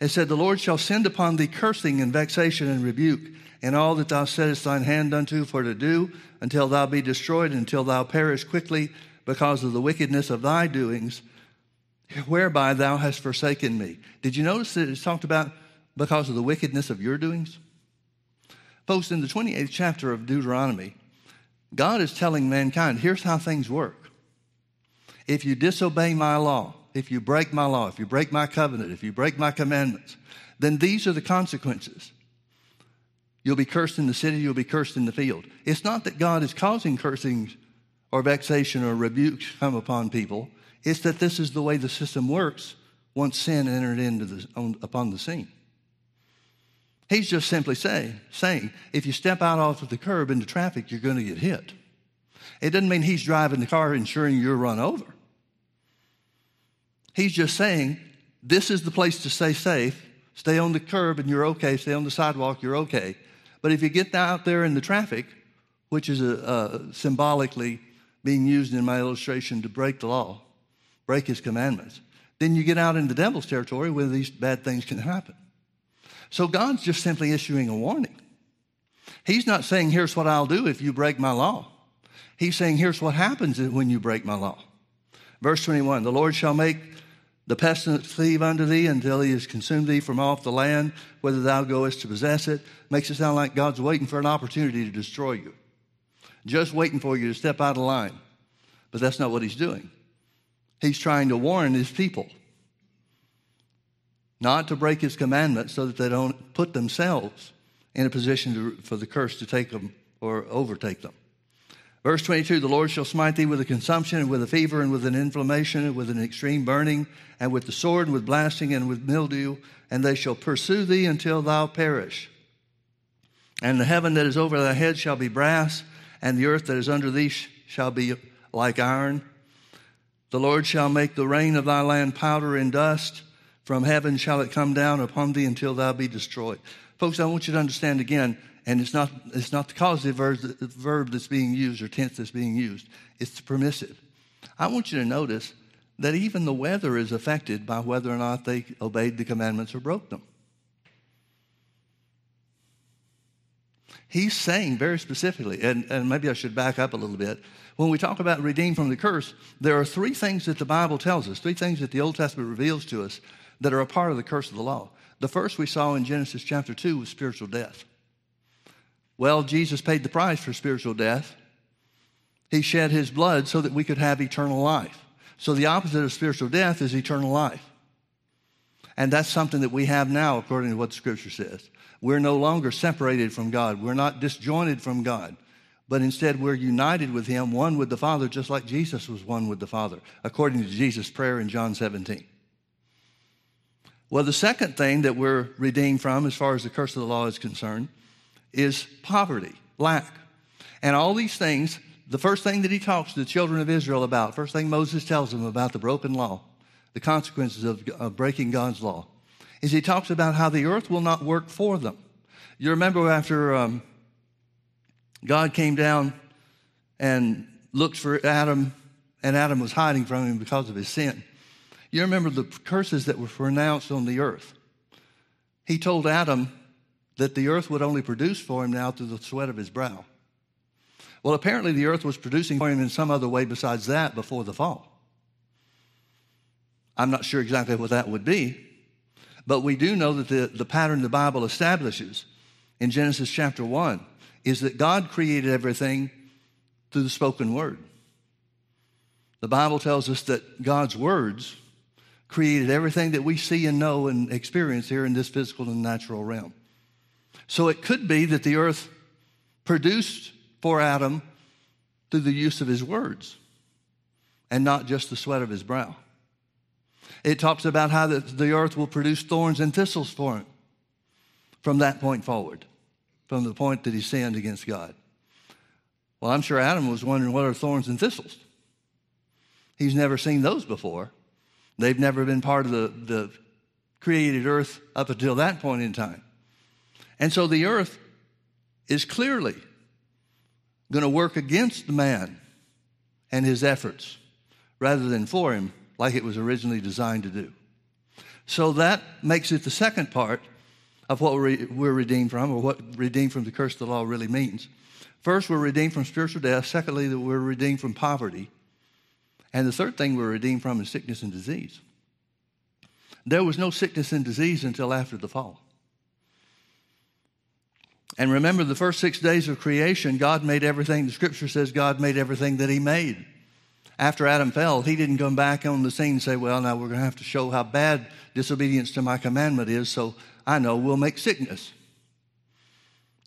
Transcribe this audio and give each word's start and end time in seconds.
It 0.00 0.08
said, 0.08 0.28
The 0.28 0.36
Lord 0.36 0.60
shall 0.60 0.78
send 0.78 1.06
upon 1.06 1.36
thee 1.36 1.48
cursing 1.48 2.00
and 2.00 2.12
vexation 2.12 2.68
and 2.68 2.84
rebuke, 2.84 3.32
and 3.60 3.74
all 3.74 3.96
that 3.96 4.08
thou 4.08 4.24
settest 4.24 4.62
thine 4.62 4.84
hand 4.84 5.12
unto 5.12 5.44
for 5.44 5.64
to 5.64 5.74
do, 5.74 6.12
until 6.40 6.68
thou 6.68 6.86
be 6.86 7.02
destroyed, 7.02 7.50
until 7.50 7.82
thou 7.82 8.04
perish 8.04 8.44
quickly 8.44 8.90
because 9.24 9.64
of 9.64 9.72
the 9.72 9.80
wickedness 9.80 10.30
of 10.30 10.42
thy 10.42 10.68
doings, 10.68 11.20
whereby 12.26 12.74
thou 12.74 12.96
hast 12.96 13.20
forsaken 13.20 13.76
me. 13.76 13.98
Did 14.22 14.36
you 14.36 14.44
notice 14.44 14.74
that 14.74 14.88
it's 14.88 15.02
talked 15.02 15.24
about 15.24 15.50
because 15.96 16.28
of 16.28 16.36
the 16.36 16.42
wickedness 16.42 16.90
of 16.90 17.02
your 17.02 17.18
doings? 17.18 17.58
Folks, 18.86 19.10
in 19.10 19.20
the 19.20 19.26
28th 19.26 19.68
chapter 19.68 20.12
of 20.12 20.26
Deuteronomy, 20.26 20.94
God 21.74 22.00
is 22.00 22.14
telling 22.14 22.48
mankind 22.48 23.00
here's 23.00 23.24
how 23.24 23.36
things 23.36 23.68
work. 23.68 24.10
If 25.26 25.44
you 25.44 25.54
disobey 25.54 26.14
my 26.14 26.36
law, 26.36 26.74
if 26.98 27.10
you 27.10 27.20
break 27.20 27.52
my 27.52 27.64
law, 27.64 27.86
if 27.86 27.98
you 27.98 28.06
break 28.06 28.32
my 28.32 28.46
covenant, 28.46 28.90
if 28.90 29.02
you 29.02 29.12
break 29.12 29.38
my 29.38 29.52
commandments, 29.52 30.16
then 30.58 30.78
these 30.78 31.06
are 31.06 31.12
the 31.12 31.22
consequences. 31.22 32.12
You'll 33.44 33.56
be 33.56 33.64
cursed 33.64 33.98
in 33.98 34.08
the 34.08 34.14
city, 34.14 34.38
you'll 34.38 34.52
be 34.52 34.64
cursed 34.64 34.96
in 34.96 35.06
the 35.06 35.12
field. 35.12 35.44
It's 35.64 35.84
not 35.84 36.04
that 36.04 36.18
God 36.18 36.42
is 36.42 36.52
causing 36.52 36.96
cursings 36.96 37.56
or 38.10 38.22
vexation 38.22 38.84
or 38.84 38.94
rebukes 38.94 39.46
come 39.60 39.76
upon 39.76 40.10
people. 40.10 40.48
It's 40.82 41.00
that 41.00 41.20
this 41.20 41.38
is 41.38 41.52
the 41.52 41.62
way 41.62 41.76
the 41.76 41.88
system 41.88 42.28
works 42.28 42.74
once 43.14 43.38
sin 43.38 43.68
entered 43.68 44.00
into 44.00 44.24
the, 44.24 44.48
on, 44.56 44.76
upon 44.82 45.10
the 45.10 45.18
scene. 45.18 45.48
He's 47.08 47.30
just 47.30 47.48
simply 47.48 47.74
saying, 47.74 48.20
saying, 48.30 48.70
if 48.92 49.06
you 49.06 49.12
step 49.12 49.40
out 49.40 49.58
off 49.58 49.82
of 49.82 49.88
the 49.88 49.96
curb 49.96 50.30
into 50.30 50.46
traffic, 50.46 50.90
you're 50.90 51.00
going 51.00 51.16
to 51.16 51.24
get 51.24 51.38
hit. 51.38 51.72
It 52.60 52.70
doesn't 52.70 52.88
mean 52.88 53.02
he's 53.02 53.22
driving 53.22 53.60
the 53.60 53.66
car 53.66 53.94
ensuring 53.94 54.38
you're 54.38 54.56
run 54.56 54.78
over. 54.78 55.04
He's 57.18 57.32
just 57.32 57.56
saying, 57.56 57.98
this 58.44 58.70
is 58.70 58.84
the 58.84 58.92
place 58.92 59.24
to 59.24 59.28
stay 59.28 59.52
safe. 59.52 60.06
Stay 60.34 60.56
on 60.56 60.70
the 60.70 60.78
curb 60.78 61.18
and 61.18 61.28
you're 61.28 61.46
okay. 61.46 61.76
Stay 61.76 61.92
on 61.92 62.04
the 62.04 62.12
sidewalk, 62.12 62.62
you're 62.62 62.76
okay. 62.76 63.16
But 63.60 63.72
if 63.72 63.82
you 63.82 63.88
get 63.88 64.14
out 64.14 64.44
there 64.44 64.64
in 64.64 64.74
the 64.74 64.80
traffic, 64.80 65.26
which 65.88 66.08
is 66.08 66.20
a, 66.20 66.36
a 66.90 66.94
symbolically 66.94 67.80
being 68.22 68.46
used 68.46 68.72
in 68.72 68.84
my 68.84 69.00
illustration 69.00 69.62
to 69.62 69.68
break 69.68 69.98
the 69.98 70.06
law, 70.06 70.42
break 71.08 71.26
his 71.26 71.40
commandments, 71.40 72.00
then 72.38 72.54
you 72.54 72.62
get 72.62 72.78
out 72.78 72.94
in 72.94 73.08
the 73.08 73.14
devil's 73.14 73.46
territory 73.46 73.90
where 73.90 74.06
these 74.06 74.30
bad 74.30 74.62
things 74.62 74.84
can 74.84 74.98
happen. 74.98 75.34
So 76.30 76.46
God's 76.46 76.84
just 76.84 77.02
simply 77.02 77.32
issuing 77.32 77.68
a 77.68 77.76
warning. 77.76 78.14
He's 79.26 79.44
not 79.44 79.64
saying, 79.64 79.90
here's 79.90 80.14
what 80.14 80.28
I'll 80.28 80.46
do 80.46 80.68
if 80.68 80.80
you 80.80 80.92
break 80.92 81.18
my 81.18 81.32
law. 81.32 81.66
He's 82.36 82.54
saying, 82.54 82.76
here's 82.76 83.02
what 83.02 83.14
happens 83.14 83.58
when 83.60 83.90
you 83.90 83.98
break 83.98 84.24
my 84.24 84.34
law. 84.34 84.58
Verse 85.42 85.64
21 85.64 86.04
The 86.04 86.12
Lord 86.12 86.36
shall 86.36 86.54
make 86.54 86.76
the 87.48 87.56
pestilence 87.56 88.14
cleave 88.14 88.42
unto 88.42 88.64
thee 88.64 88.86
until 88.86 89.20
he 89.20 89.32
has 89.32 89.48
consumed 89.48 89.88
thee 89.88 89.98
from 89.98 90.20
off 90.20 90.44
the 90.44 90.52
land, 90.52 90.92
whether 91.20 91.42
thou 91.42 91.64
goest 91.64 92.02
to 92.02 92.08
possess 92.08 92.46
it. 92.46 92.60
Makes 92.88 93.10
it 93.10 93.16
sound 93.16 93.34
like 93.34 93.56
God's 93.56 93.80
waiting 93.80 94.06
for 94.06 94.20
an 94.20 94.26
opportunity 94.26 94.84
to 94.84 94.90
destroy 94.92 95.32
you 95.32 95.52
just 96.48 96.72
waiting 96.72 96.98
for 96.98 97.16
you 97.16 97.28
to 97.28 97.34
step 97.34 97.60
out 97.60 97.76
of 97.76 97.82
line. 97.82 98.18
But 98.90 99.00
that's 99.00 99.20
not 99.20 99.30
what 99.30 99.42
he's 99.42 99.54
doing. 99.54 99.90
He's 100.80 100.98
trying 100.98 101.28
to 101.28 101.36
warn 101.36 101.74
his 101.74 101.90
people 101.90 102.28
not 104.40 104.68
to 104.68 104.76
break 104.76 105.00
his 105.00 105.16
commandments 105.16 105.74
so 105.74 105.86
that 105.86 105.96
they 105.96 106.08
don't 106.08 106.54
put 106.54 106.72
themselves 106.72 107.52
in 107.94 108.06
a 108.06 108.10
position 108.10 108.54
to, 108.54 108.76
for 108.82 108.96
the 108.96 109.06
curse 109.06 109.38
to 109.40 109.46
take 109.46 109.70
them 109.70 109.92
or 110.20 110.46
overtake 110.48 111.02
them. 111.02 111.12
Verse 112.02 112.22
22 112.22 112.60
The 112.60 112.68
Lord 112.68 112.90
shall 112.90 113.04
smite 113.04 113.36
thee 113.36 113.46
with 113.46 113.60
a 113.60 113.64
consumption, 113.64 114.18
and 114.18 114.30
with 114.30 114.42
a 114.42 114.46
fever, 114.46 114.80
and 114.80 114.92
with 114.92 115.04
an 115.04 115.14
inflammation, 115.14 115.84
and 115.84 115.96
with 115.96 116.10
an 116.10 116.22
extreme 116.22 116.64
burning, 116.64 117.06
and 117.40 117.52
with 117.52 117.66
the 117.66 117.72
sword, 117.72 118.06
and 118.06 118.14
with 118.14 118.26
blasting, 118.26 118.74
and 118.74 118.88
with 118.88 119.08
mildew, 119.08 119.56
and 119.90 120.04
they 120.04 120.14
shall 120.14 120.34
pursue 120.34 120.84
thee 120.84 121.06
until 121.06 121.42
thou 121.42 121.66
perish. 121.66 122.30
And 123.62 123.80
the 123.80 123.84
heaven 123.84 124.14
that 124.14 124.26
is 124.26 124.36
over 124.36 124.58
thy 124.58 124.74
head 124.74 124.98
shall 124.98 125.16
be 125.16 125.28
brass, 125.28 125.82
and 126.22 126.38
the 126.38 126.46
earth 126.46 126.66
that 126.66 126.76
is 126.76 126.88
under 126.88 127.10
thee 127.10 127.28
shall 127.28 127.90
be 127.90 128.14
like 128.52 128.78
iron. 128.78 129.22
The 130.30 130.40
Lord 130.40 130.66
shall 130.66 130.88
make 130.88 131.14
the 131.14 131.26
rain 131.26 131.56
of 131.56 131.64
thy 131.64 131.80
land 131.80 132.14
powder 132.14 132.56
and 132.56 132.70
dust. 132.70 133.22
From 133.64 133.84
heaven 133.84 134.16
shall 134.16 134.40
it 134.40 134.52
come 134.52 134.74
down 134.74 135.00
upon 135.00 135.32
thee 135.32 135.44
until 135.44 135.74
thou 135.74 135.92
be 135.92 136.08
destroyed. 136.08 136.58
Folks, 136.98 137.20
I 137.20 137.24
want 137.26 137.46
you 137.46 137.52
to 137.54 137.60
understand 137.60 138.00
again, 138.00 138.36
and 138.68 138.82
it's 138.82 138.92
not, 138.92 139.10
it's 139.32 139.50
not 139.50 139.68
the 139.68 139.74
causative 139.74 140.16
verb, 140.16 140.40
the 140.40 140.66
verb 140.66 141.10
that's 141.10 141.26
being 141.26 141.54
used 141.54 141.80
or 141.80 141.88
tense 141.88 142.18
that's 142.18 142.30
being 142.30 142.54
used, 142.54 142.86
it's 143.18 143.30
the 143.30 143.42
permissive. 143.42 143.98
I 144.58 144.66
want 144.66 144.92
you 144.92 144.98
to 145.00 145.06
notice 145.06 145.54
that 145.98 146.14
even 146.14 146.44
the 146.44 146.52
weather 146.52 146.98
is 146.98 147.10
affected 147.10 147.64
by 147.64 147.80
whether 147.80 148.10
or 148.10 148.18
not 148.18 148.44
they 148.44 148.66
obeyed 148.82 149.16
the 149.16 149.24
commandments 149.24 149.74
or 149.74 149.80
broke 149.80 150.10
them. 150.10 150.20
He's 154.06 154.36
saying 154.36 154.76
very 154.76 154.98
specifically, 154.98 155.62
and, 155.62 155.86
and 155.90 156.06
maybe 156.06 156.28
I 156.28 156.34
should 156.34 156.54
back 156.54 156.78
up 156.78 156.92
a 156.92 156.96
little 156.96 157.16
bit. 157.16 157.38
When 157.76 157.88
we 157.88 157.96
talk 157.96 158.20
about 158.20 158.42
redeemed 158.42 158.76
from 158.76 158.90
the 158.90 158.96
curse, 158.96 159.32
there 159.62 159.80
are 159.80 159.84
three 159.86 160.12
things 160.12 160.44
that 160.44 160.58
the 160.58 160.66
Bible 160.66 160.98
tells 160.98 161.26
us, 161.26 161.38
three 161.38 161.54
things 161.54 161.80
that 161.80 161.90
the 161.90 162.02
Old 162.02 162.16
Testament 162.16 162.50
reveals 162.50 162.84
to 162.86 163.02
us 163.02 163.22
that 163.62 163.72
are 163.72 163.80
a 163.80 163.86
part 163.86 164.10
of 164.10 164.18
the 164.18 164.22
curse 164.22 164.50
of 164.50 164.58
the 164.58 164.62
law. 164.62 164.90
The 165.20 165.28
first 165.28 165.56
we 165.56 165.66
saw 165.66 165.94
in 165.94 166.04
Genesis 166.04 166.42
chapter 166.42 166.74
2 166.74 166.98
was 166.98 167.08
spiritual 167.08 167.48
death. 167.48 167.84
Well, 169.18 169.42
Jesus 169.42 169.80
paid 169.80 170.04
the 170.04 170.08
price 170.08 170.40
for 170.40 170.52
spiritual 170.52 170.94
death. 170.94 171.34
He 172.50 172.62
shed 172.62 172.92
his 172.92 173.10
blood 173.10 173.48
so 173.48 173.60
that 173.60 173.72
we 173.72 173.84
could 173.84 173.98
have 173.98 174.22
eternal 174.22 174.62
life. 174.62 175.04
So 175.36 175.52
the 175.52 175.66
opposite 175.66 176.02
of 176.02 176.12
spiritual 176.12 176.48
death 176.48 176.80
is 176.80 176.94
eternal 176.94 177.30
life. 177.30 177.62
And 178.96 179.12
that's 179.12 179.28
something 179.28 179.60
that 179.60 179.72
we 179.72 179.86
have 179.86 180.10
now, 180.10 180.38
according 180.38 180.70
to 180.70 180.76
what 180.76 180.90
the 180.90 180.96
scripture 180.96 181.30
says. 181.30 181.68
We're 182.00 182.20
no 182.20 182.36
longer 182.36 182.70
separated 182.70 183.32
from 183.32 183.50
God. 183.50 183.82
We're 183.82 183.94
not 183.94 184.20
disjointed 184.20 184.80
from 184.80 185.02
God, 185.02 185.36
but 185.88 186.00
instead 186.00 186.40
we're 186.40 186.54
united 186.54 187.12
with 187.12 187.26
Him, 187.26 187.52
one 187.52 187.76
with 187.76 187.90
the 187.90 187.96
Father, 187.96 188.28
just 188.28 188.50
like 188.50 188.66
Jesus 188.66 189.08
was 189.08 189.24
one 189.24 189.48
with 189.48 189.60
the 189.60 189.66
Father, 189.66 189.98
according 190.24 190.62
to 190.62 190.68
Jesus' 190.68 191.10
prayer 191.10 191.40
in 191.40 191.48
John 191.48 191.74
17. 191.74 192.24
Well, 194.10 194.24
the 194.24 194.32
second 194.32 194.76
thing 194.76 195.02
that 195.02 195.16
we're 195.16 195.50
redeemed 195.58 196.00
from, 196.00 196.26
as 196.26 196.34
far 196.34 196.54
as 196.54 196.64
the 196.64 196.70
curse 196.70 196.96
of 196.96 197.02
the 197.02 197.08
law 197.08 197.26
is 197.26 197.38
concerned, 197.38 197.88
is 198.52 198.86
poverty, 199.02 199.54
lack. 199.78 200.06
And 200.82 200.94
all 200.94 201.14
these 201.14 201.36
things, 201.36 201.78
the 202.08 202.18
first 202.18 202.42
thing 202.42 202.62
that 202.62 202.70
he 202.70 202.78
talks 202.78 203.12
to 203.14 203.20
the 203.20 203.26
children 203.26 203.60
of 203.60 203.68
Israel 203.68 204.04
about, 204.04 204.34
first 204.34 204.52
thing 204.52 204.70
Moses 204.70 205.04
tells 205.04 205.30
them 205.30 205.44
about 205.44 205.72
the 205.72 205.78
broken 205.78 206.14
law, 206.14 206.40
the 206.94 207.00
consequences 207.00 207.64
of, 207.64 207.86
of 207.88 208.16
breaking 208.16 208.50
God's 208.50 208.82
law, 208.82 209.06
is 209.60 209.72
he 209.72 209.80
talks 209.80 210.10
about 210.10 210.34
how 210.34 210.48
the 210.48 210.66
earth 210.66 210.90
will 210.90 211.00
not 211.00 211.24
work 211.24 211.48
for 211.48 211.78
them. 211.78 211.98
You 212.58 212.70
remember 212.70 213.10
after 213.10 213.54
um, 213.54 213.82
God 215.24 215.52
came 215.52 215.74
down 215.74 216.12
and 216.98 217.46
looked 217.72 217.96
for 217.96 218.24
Adam, 218.24 218.74
and 219.22 219.36
Adam 219.36 219.60
was 219.60 219.72
hiding 219.72 220.04
from 220.04 220.26
him 220.26 220.38
because 220.38 220.68
of 220.68 220.76
his 220.76 220.88
sin. 220.88 221.22
You 221.90 222.02
remember 222.02 222.30
the 222.30 222.44
curses 222.44 223.06
that 223.06 223.18
were 223.18 223.26
pronounced 223.26 223.90
on 223.90 224.04
the 224.04 224.20
earth. 224.20 224.54
He 225.66 225.78
told 225.78 226.06
Adam 226.06 226.52
that 227.18 227.34
the 227.34 227.48
earth 227.48 227.68
would 227.68 227.82
only 227.82 228.00
produce 228.00 228.40
for 228.40 228.64
him 228.64 228.72
now 228.72 228.90
through 228.90 229.08
the 229.08 229.18
sweat 229.18 229.48
of 229.48 229.56
his 229.56 229.68
brow. 229.68 230.04
Well, 231.22 231.34
apparently 231.34 231.72
the 231.72 231.86
earth 231.86 232.04
was 232.04 232.16
producing 232.16 232.58
for 232.58 232.70
him 232.70 232.80
in 232.80 232.88
some 232.88 233.10
other 233.10 233.28
way 233.28 233.44
besides 233.44 233.86
that 233.86 234.14
before 234.14 234.44
the 234.44 234.54
fall. 234.54 234.88
I'm 236.96 237.10
not 237.10 237.24
sure 237.24 237.40
exactly 237.40 237.76
what 237.76 237.90
that 237.90 238.08
would 238.08 238.24
be, 238.24 238.64
but 239.46 239.60
we 239.60 239.76
do 239.76 239.94
know 239.96 240.14
that 240.14 240.28
the, 240.28 240.46
the 240.46 240.64
pattern 240.64 241.02
the 241.02 241.08
Bible 241.08 241.44
establishes 241.44 242.24
in 242.80 242.90
Genesis 242.90 243.30
chapter 243.30 243.64
1 243.64 244.00
is 244.44 244.60
that 244.60 244.78
God 244.78 245.10
created 245.10 245.50
everything 245.50 246.10
through 246.90 247.02
the 247.02 247.10
spoken 247.10 247.52
word. 247.52 247.78
The 249.40 249.48
Bible 249.48 249.78
tells 249.78 250.08
us 250.08 250.22
that 250.22 250.62
God's 250.62 250.96
words 250.96 251.56
created 252.28 252.70
everything 252.70 253.12
that 253.12 253.24
we 253.24 253.36
see 253.36 253.66
and 253.66 253.78
know 253.78 254.06
and 254.06 254.32
experience 254.32 254.88
here 254.88 255.04
in 255.04 255.14
this 255.14 255.28
physical 255.28 255.66
and 255.66 255.82
natural 255.82 256.22
realm. 256.22 256.52
So 257.48 257.68
it 257.68 257.82
could 257.82 258.06
be 258.06 258.26
that 258.26 258.44
the 258.44 258.56
earth 258.56 258.88
produced 259.64 260.32
for 260.60 260.80
Adam 260.80 261.22
through 262.10 262.20
the 262.20 262.32
use 262.32 262.60
of 262.60 262.68
his 262.68 262.84
words 262.84 263.36
and 264.50 264.64
not 264.64 264.86
just 264.86 265.10
the 265.10 265.16
sweat 265.16 265.42
of 265.42 265.48
his 265.48 265.62
brow. 265.62 265.96
It 267.24 267.38
talks 267.38 267.64
about 267.64 267.90
how 267.90 268.06
the, 268.06 268.52
earth 268.52 268.76
will 268.76 268.86
produce 268.86 269.22
thorns 269.22 269.60
and 269.60 269.74
thistles 269.74 270.10
for 270.10 270.36
him 270.36 270.46
from 271.62 271.78
that 271.78 272.00
point 272.00 272.24
forward, 272.24 272.64
from 273.26 273.44
the 273.44 273.54
point 273.54 273.84
that 273.84 273.94
he 273.94 274.00
sinned 274.00 274.36
against 274.36 274.66
God. 274.66 274.94
Well, 276.20 276.30
I'm 276.30 276.42
sure 276.42 276.58
Adam 276.58 276.90
was 276.90 277.04
wondering 277.04 277.32
what 277.32 277.44
are 277.44 277.54
thorns 277.54 277.88
and 277.88 277.98
thistles? 277.98 278.36
He's 279.76 279.94
never 279.94 280.18
seen 280.18 280.42
those 280.42 280.64
before. 280.64 281.10
They've 281.78 281.98
never 281.98 282.24
been 282.24 282.40
part 282.40 282.66
of 282.66 282.72
the, 282.72 282.88
the 282.88 283.30
created 284.00 284.46
earth 284.46 284.80
up 284.96 285.10
until 285.10 285.36
that 285.36 285.60
point 285.60 285.82
in 285.82 285.92
time. 285.92 286.22
And 287.18 287.32
so 287.32 287.46
the 287.46 287.66
earth 287.66 287.98
is 288.86 289.04
clearly 289.04 289.56
going 290.90 291.02
to 291.02 291.08
work 291.08 291.36
against 291.36 291.86
the 291.86 291.92
man 291.92 292.40
and 293.30 293.44
his 293.44 293.62
efforts 293.62 294.16
rather 294.78 295.08
than 295.08 295.26
for 295.26 295.52
him 295.52 295.72
like 295.98 296.14
it 296.14 296.24
was 296.24 296.36
originally 296.36 296.80
designed 296.80 297.24
to 297.24 297.28
do. 297.28 297.52
So 298.46 298.72
that 298.72 299.02
makes 299.22 299.52
it 299.52 299.64
the 299.64 299.70
second 299.70 300.10
part 300.10 300.40
of 301.08 301.20
what 301.20 301.32
we're 301.34 301.92
redeemed 301.92 302.30
from, 302.30 302.50
or 302.52 302.60
what 302.60 302.80
redeemed 302.96 303.32
from 303.32 303.44
the 303.44 303.50
curse 303.50 303.74
of 303.74 303.80
the 303.80 303.86
law 303.86 304.02
really 304.02 304.28
means. 304.28 304.68
First, 305.22 305.50
we're 305.50 305.58
redeemed 305.58 305.92
from 305.92 306.04
spiritual 306.04 306.40
death. 306.40 306.66
Secondly, 306.66 307.08
that 307.08 307.18
we're 307.18 307.38
redeemed 307.38 307.80
from 307.80 307.94
poverty. 307.94 308.50
And 309.52 309.66
the 309.66 309.72
third 309.72 309.96
thing 309.96 310.16
we're 310.16 310.30
redeemed 310.30 310.62
from 310.62 310.80
is 310.80 310.90
sickness 310.90 311.22
and 311.22 311.32
disease. 311.32 311.80
There 313.26 313.44
was 313.44 313.58
no 313.58 313.70
sickness 313.70 314.12
and 314.12 314.24
disease 314.24 314.64
until 314.64 314.94
after 314.94 315.16
the 315.16 315.28
fall. 315.28 315.60
And 318.18 318.32
remember, 318.32 318.64
the 318.64 318.74
first 318.74 318.98
six 318.98 319.20
days 319.20 319.48
of 319.48 319.60
creation, 319.60 320.18
God 320.18 320.44
made 320.44 320.64
everything. 320.64 321.06
The 321.06 321.12
scripture 321.12 321.48
says 321.48 321.72
God 321.72 322.00
made 322.00 322.18
everything 322.18 322.56
that 322.58 322.68
He 322.68 322.80
made 322.80 323.24
after 323.98 324.28
Adam 324.28 324.52
fell, 324.52 324.82
he 324.82 324.94
didn't 324.94 325.18
come 325.18 325.34
back 325.34 325.66
on 325.66 325.82
the 325.82 325.90
scene 325.90 326.12
and 326.12 326.22
say, 326.22 326.36
Well, 326.36 326.60
now 326.60 326.76
we're 326.76 326.86
going 326.86 327.00
to 327.00 327.04
have 327.04 327.16
to 327.16 327.24
show 327.24 327.50
how 327.50 327.64
bad 327.64 328.06
disobedience 328.34 328.92
to 328.92 329.02
my 329.02 329.18
commandment 329.18 329.68
is, 329.68 329.88
so 329.88 330.14
I 330.46 330.60
know 330.60 330.76
we'll 330.76 330.96
make 330.96 331.18
sickness. 331.18 331.72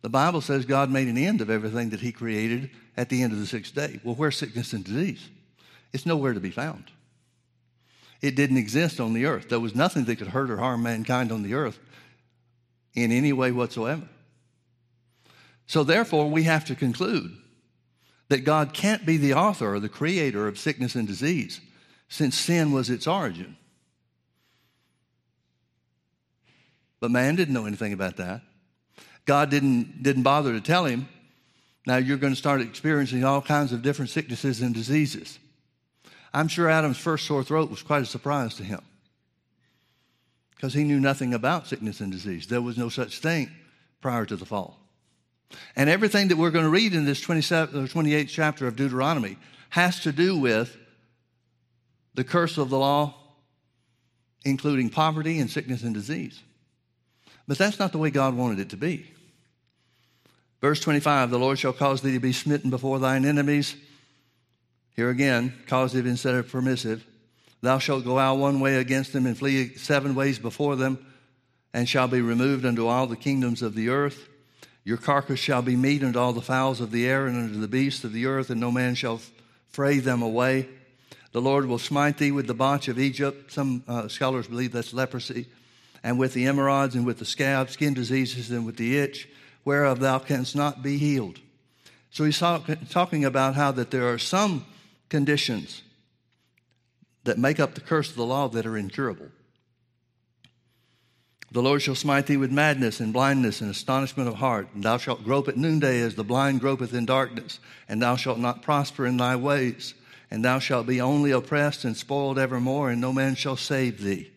The 0.01 0.09
Bible 0.09 0.41
says 0.41 0.65
God 0.65 0.89
made 0.89 1.07
an 1.09 1.17
end 1.17 1.41
of 1.41 1.49
everything 1.49 1.89
that 1.89 1.99
he 1.99 2.11
created 2.11 2.71
at 2.95 3.09
the 3.09 3.21
end 3.21 3.33
of 3.33 3.39
the 3.39 3.45
sixth 3.45 3.75
day. 3.75 3.99
Well, 4.03 4.15
where's 4.15 4.37
sickness 4.37 4.73
and 4.73 4.83
disease? 4.83 5.29
It's 5.93 6.05
nowhere 6.05 6.33
to 6.33 6.39
be 6.39 6.51
found. 6.51 6.85
It 8.21 8.35
didn't 8.35 8.57
exist 8.57 8.99
on 8.99 9.13
the 9.13 9.25
earth. 9.25 9.49
There 9.49 9.59
was 9.59 9.75
nothing 9.75 10.05
that 10.05 10.15
could 10.15 10.27
hurt 10.27 10.49
or 10.49 10.57
harm 10.57 10.83
mankind 10.83 11.31
on 11.31 11.43
the 11.43 11.53
earth 11.53 11.79
in 12.93 13.11
any 13.11 13.33
way 13.33 13.51
whatsoever. 13.51 14.07
So, 15.71 15.85
therefore, 15.85 16.29
we 16.29 16.43
have 16.43 16.65
to 16.65 16.75
conclude 16.75 17.31
that 18.27 18.43
God 18.43 18.73
can't 18.73 19.05
be 19.05 19.15
the 19.15 19.35
author 19.35 19.73
or 19.73 19.79
the 19.79 19.87
creator 19.87 20.49
of 20.49 20.59
sickness 20.59 20.95
and 20.95 21.07
disease 21.07 21.61
since 22.09 22.37
sin 22.37 22.73
was 22.73 22.89
its 22.89 23.07
origin. 23.07 23.55
But 26.99 27.11
man 27.11 27.37
didn't 27.37 27.53
know 27.53 27.67
anything 27.67 27.93
about 27.93 28.17
that. 28.17 28.41
God 29.23 29.49
didn't, 29.49 30.03
didn't 30.03 30.23
bother 30.23 30.51
to 30.51 30.59
tell 30.59 30.83
him, 30.83 31.07
now 31.87 31.95
you're 31.95 32.17
going 32.17 32.33
to 32.33 32.37
start 32.37 32.59
experiencing 32.59 33.23
all 33.23 33.41
kinds 33.41 33.71
of 33.71 33.81
different 33.81 34.11
sicknesses 34.11 34.59
and 34.59 34.75
diseases. 34.75 35.39
I'm 36.33 36.49
sure 36.49 36.69
Adam's 36.69 36.97
first 36.97 37.25
sore 37.25 37.45
throat 37.45 37.69
was 37.69 37.81
quite 37.81 38.01
a 38.01 38.05
surprise 38.05 38.55
to 38.55 38.63
him 38.63 38.81
because 40.53 40.73
he 40.73 40.83
knew 40.83 40.99
nothing 40.99 41.33
about 41.33 41.67
sickness 41.67 42.01
and 42.01 42.11
disease. 42.11 42.47
There 42.47 42.61
was 42.61 42.77
no 42.77 42.89
such 42.89 43.19
thing 43.19 43.49
prior 44.01 44.25
to 44.25 44.35
the 44.35 44.45
fall. 44.45 44.80
And 45.75 45.89
everything 45.89 46.29
that 46.29 46.37
we're 46.37 46.51
going 46.51 46.65
to 46.65 46.69
read 46.69 46.93
in 46.93 47.05
this 47.05 47.21
27, 47.21 47.83
uh, 47.83 47.87
28th 47.87 48.29
chapter 48.29 48.67
of 48.67 48.75
Deuteronomy 48.75 49.37
has 49.69 49.99
to 50.01 50.11
do 50.11 50.37
with 50.37 50.77
the 52.13 52.23
curse 52.23 52.57
of 52.57 52.69
the 52.69 52.77
law, 52.77 53.15
including 54.43 54.89
poverty 54.89 55.39
and 55.39 55.49
sickness 55.49 55.83
and 55.83 55.93
disease. 55.93 56.41
But 57.47 57.57
that's 57.57 57.79
not 57.79 57.91
the 57.91 57.97
way 57.97 58.11
God 58.11 58.35
wanted 58.35 58.59
it 58.59 58.69
to 58.69 58.77
be. 58.77 59.11
Verse 60.61 60.79
25 60.79 61.31
The 61.31 61.39
Lord 61.39 61.59
shall 61.59 61.73
cause 61.73 62.01
thee 62.01 62.13
to 62.13 62.19
be 62.19 62.33
smitten 62.33 62.69
before 62.69 62.99
thine 62.99 63.25
enemies. 63.25 63.75
Here 64.95 65.09
again, 65.09 65.53
causative 65.67 66.05
instead 66.05 66.35
of 66.35 66.49
permissive. 66.49 67.05
Thou 67.61 67.79
shalt 67.79 68.05
go 68.05 68.19
out 68.19 68.37
one 68.37 68.59
way 68.59 68.75
against 68.77 69.13
them 69.13 69.25
and 69.25 69.37
flee 69.37 69.75
seven 69.75 70.15
ways 70.15 70.39
before 70.39 70.75
them, 70.75 71.03
and 71.73 71.87
shall 71.87 72.07
be 72.07 72.21
removed 72.21 72.65
unto 72.65 72.87
all 72.87 73.07
the 73.07 73.15
kingdoms 73.15 73.61
of 73.61 73.75
the 73.75 73.89
earth. 73.89 74.27
Your 74.83 74.97
carcass 74.97 75.39
shall 75.39 75.61
be 75.61 75.75
meat 75.75 76.03
unto 76.03 76.17
all 76.17 76.33
the 76.33 76.41
fowls 76.41 76.81
of 76.81 76.91
the 76.91 77.07
air 77.07 77.27
and 77.27 77.37
unto 77.37 77.59
the 77.59 77.67
beasts 77.67 78.03
of 78.03 78.13
the 78.13 78.25
earth, 78.25 78.49
and 78.49 78.59
no 78.59 78.71
man 78.71 78.95
shall 78.95 79.21
fray 79.69 79.99
them 79.99 80.21
away. 80.21 80.67
The 81.33 81.41
Lord 81.41 81.65
will 81.65 81.79
smite 81.79 82.17
thee 82.17 82.31
with 82.31 82.47
the 82.47 82.53
botch 82.53 82.87
of 82.87 82.99
Egypt. 82.99 83.51
Some 83.51 83.83
uh, 83.87 84.07
scholars 84.07 84.47
believe 84.47 84.71
that's 84.71 84.93
leprosy, 84.93 85.47
and 86.03 86.17
with 86.17 86.33
the 86.33 86.45
emerods, 86.45 86.95
and 86.95 87.05
with 87.05 87.19
the 87.19 87.25
scab, 87.25 87.69
skin 87.69 87.93
diseases, 87.93 88.49
and 88.49 88.65
with 88.65 88.77
the 88.77 88.97
itch, 88.97 89.29
whereof 89.63 89.99
thou 89.99 90.19
canst 90.19 90.55
not 90.55 90.81
be 90.81 90.97
healed. 90.97 91.39
So 92.09 92.25
he's 92.25 92.39
talk, 92.39 92.67
talking 92.89 93.23
about 93.23 93.55
how 93.55 93.71
that 93.73 93.91
there 93.91 94.11
are 94.11 94.17
some 94.17 94.65
conditions 95.09 95.83
that 97.23 97.37
make 97.37 97.59
up 97.59 97.75
the 97.75 97.81
curse 97.81 98.09
of 98.09 98.15
the 98.15 98.25
law 98.25 98.49
that 98.49 98.65
are 98.65 98.75
incurable. 98.75 99.27
The 101.51 101.61
Lord 101.61 101.81
shall 101.81 101.95
smite 101.95 102.27
thee 102.27 102.37
with 102.37 102.51
madness 102.51 103.01
and 103.01 103.11
blindness 103.11 103.59
and 103.59 103.69
astonishment 103.69 104.29
of 104.29 104.35
heart, 104.35 104.69
and 104.73 104.83
thou 104.83 104.97
shalt 104.97 105.25
grope 105.25 105.49
at 105.49 105.57
noonday 105.57 105.99
as 105.99 106.15
the 106.15 106.23
blind 106.23 106.61
gropeth 106.61 106.93
in 106.93 107.05
darkness, 107.05 107.59
and 107.89 108.01
thou 108.01 108.15
shalt 108.15 108.39
not 108.39 108.61
prosper 108.61 109.05
in 109.05 109.17
thy 109.17 109.35
ways. 109.35 109.93
and 110.33 110.45
thou 110.45 110.59
shalt 110.59 110.87
be 110.87 111.01
only 111.01 111.31
oppressed 111.31 111.83
and 111.83 111.97
spoiled 111.97 112.39
evermore, 112.39 112.89
and 112.89 113.01
no 113.01 113.11
man 113.11 113.35
shall 113.35 113.57
save 113.57 114.01
thee. 114.01 114.31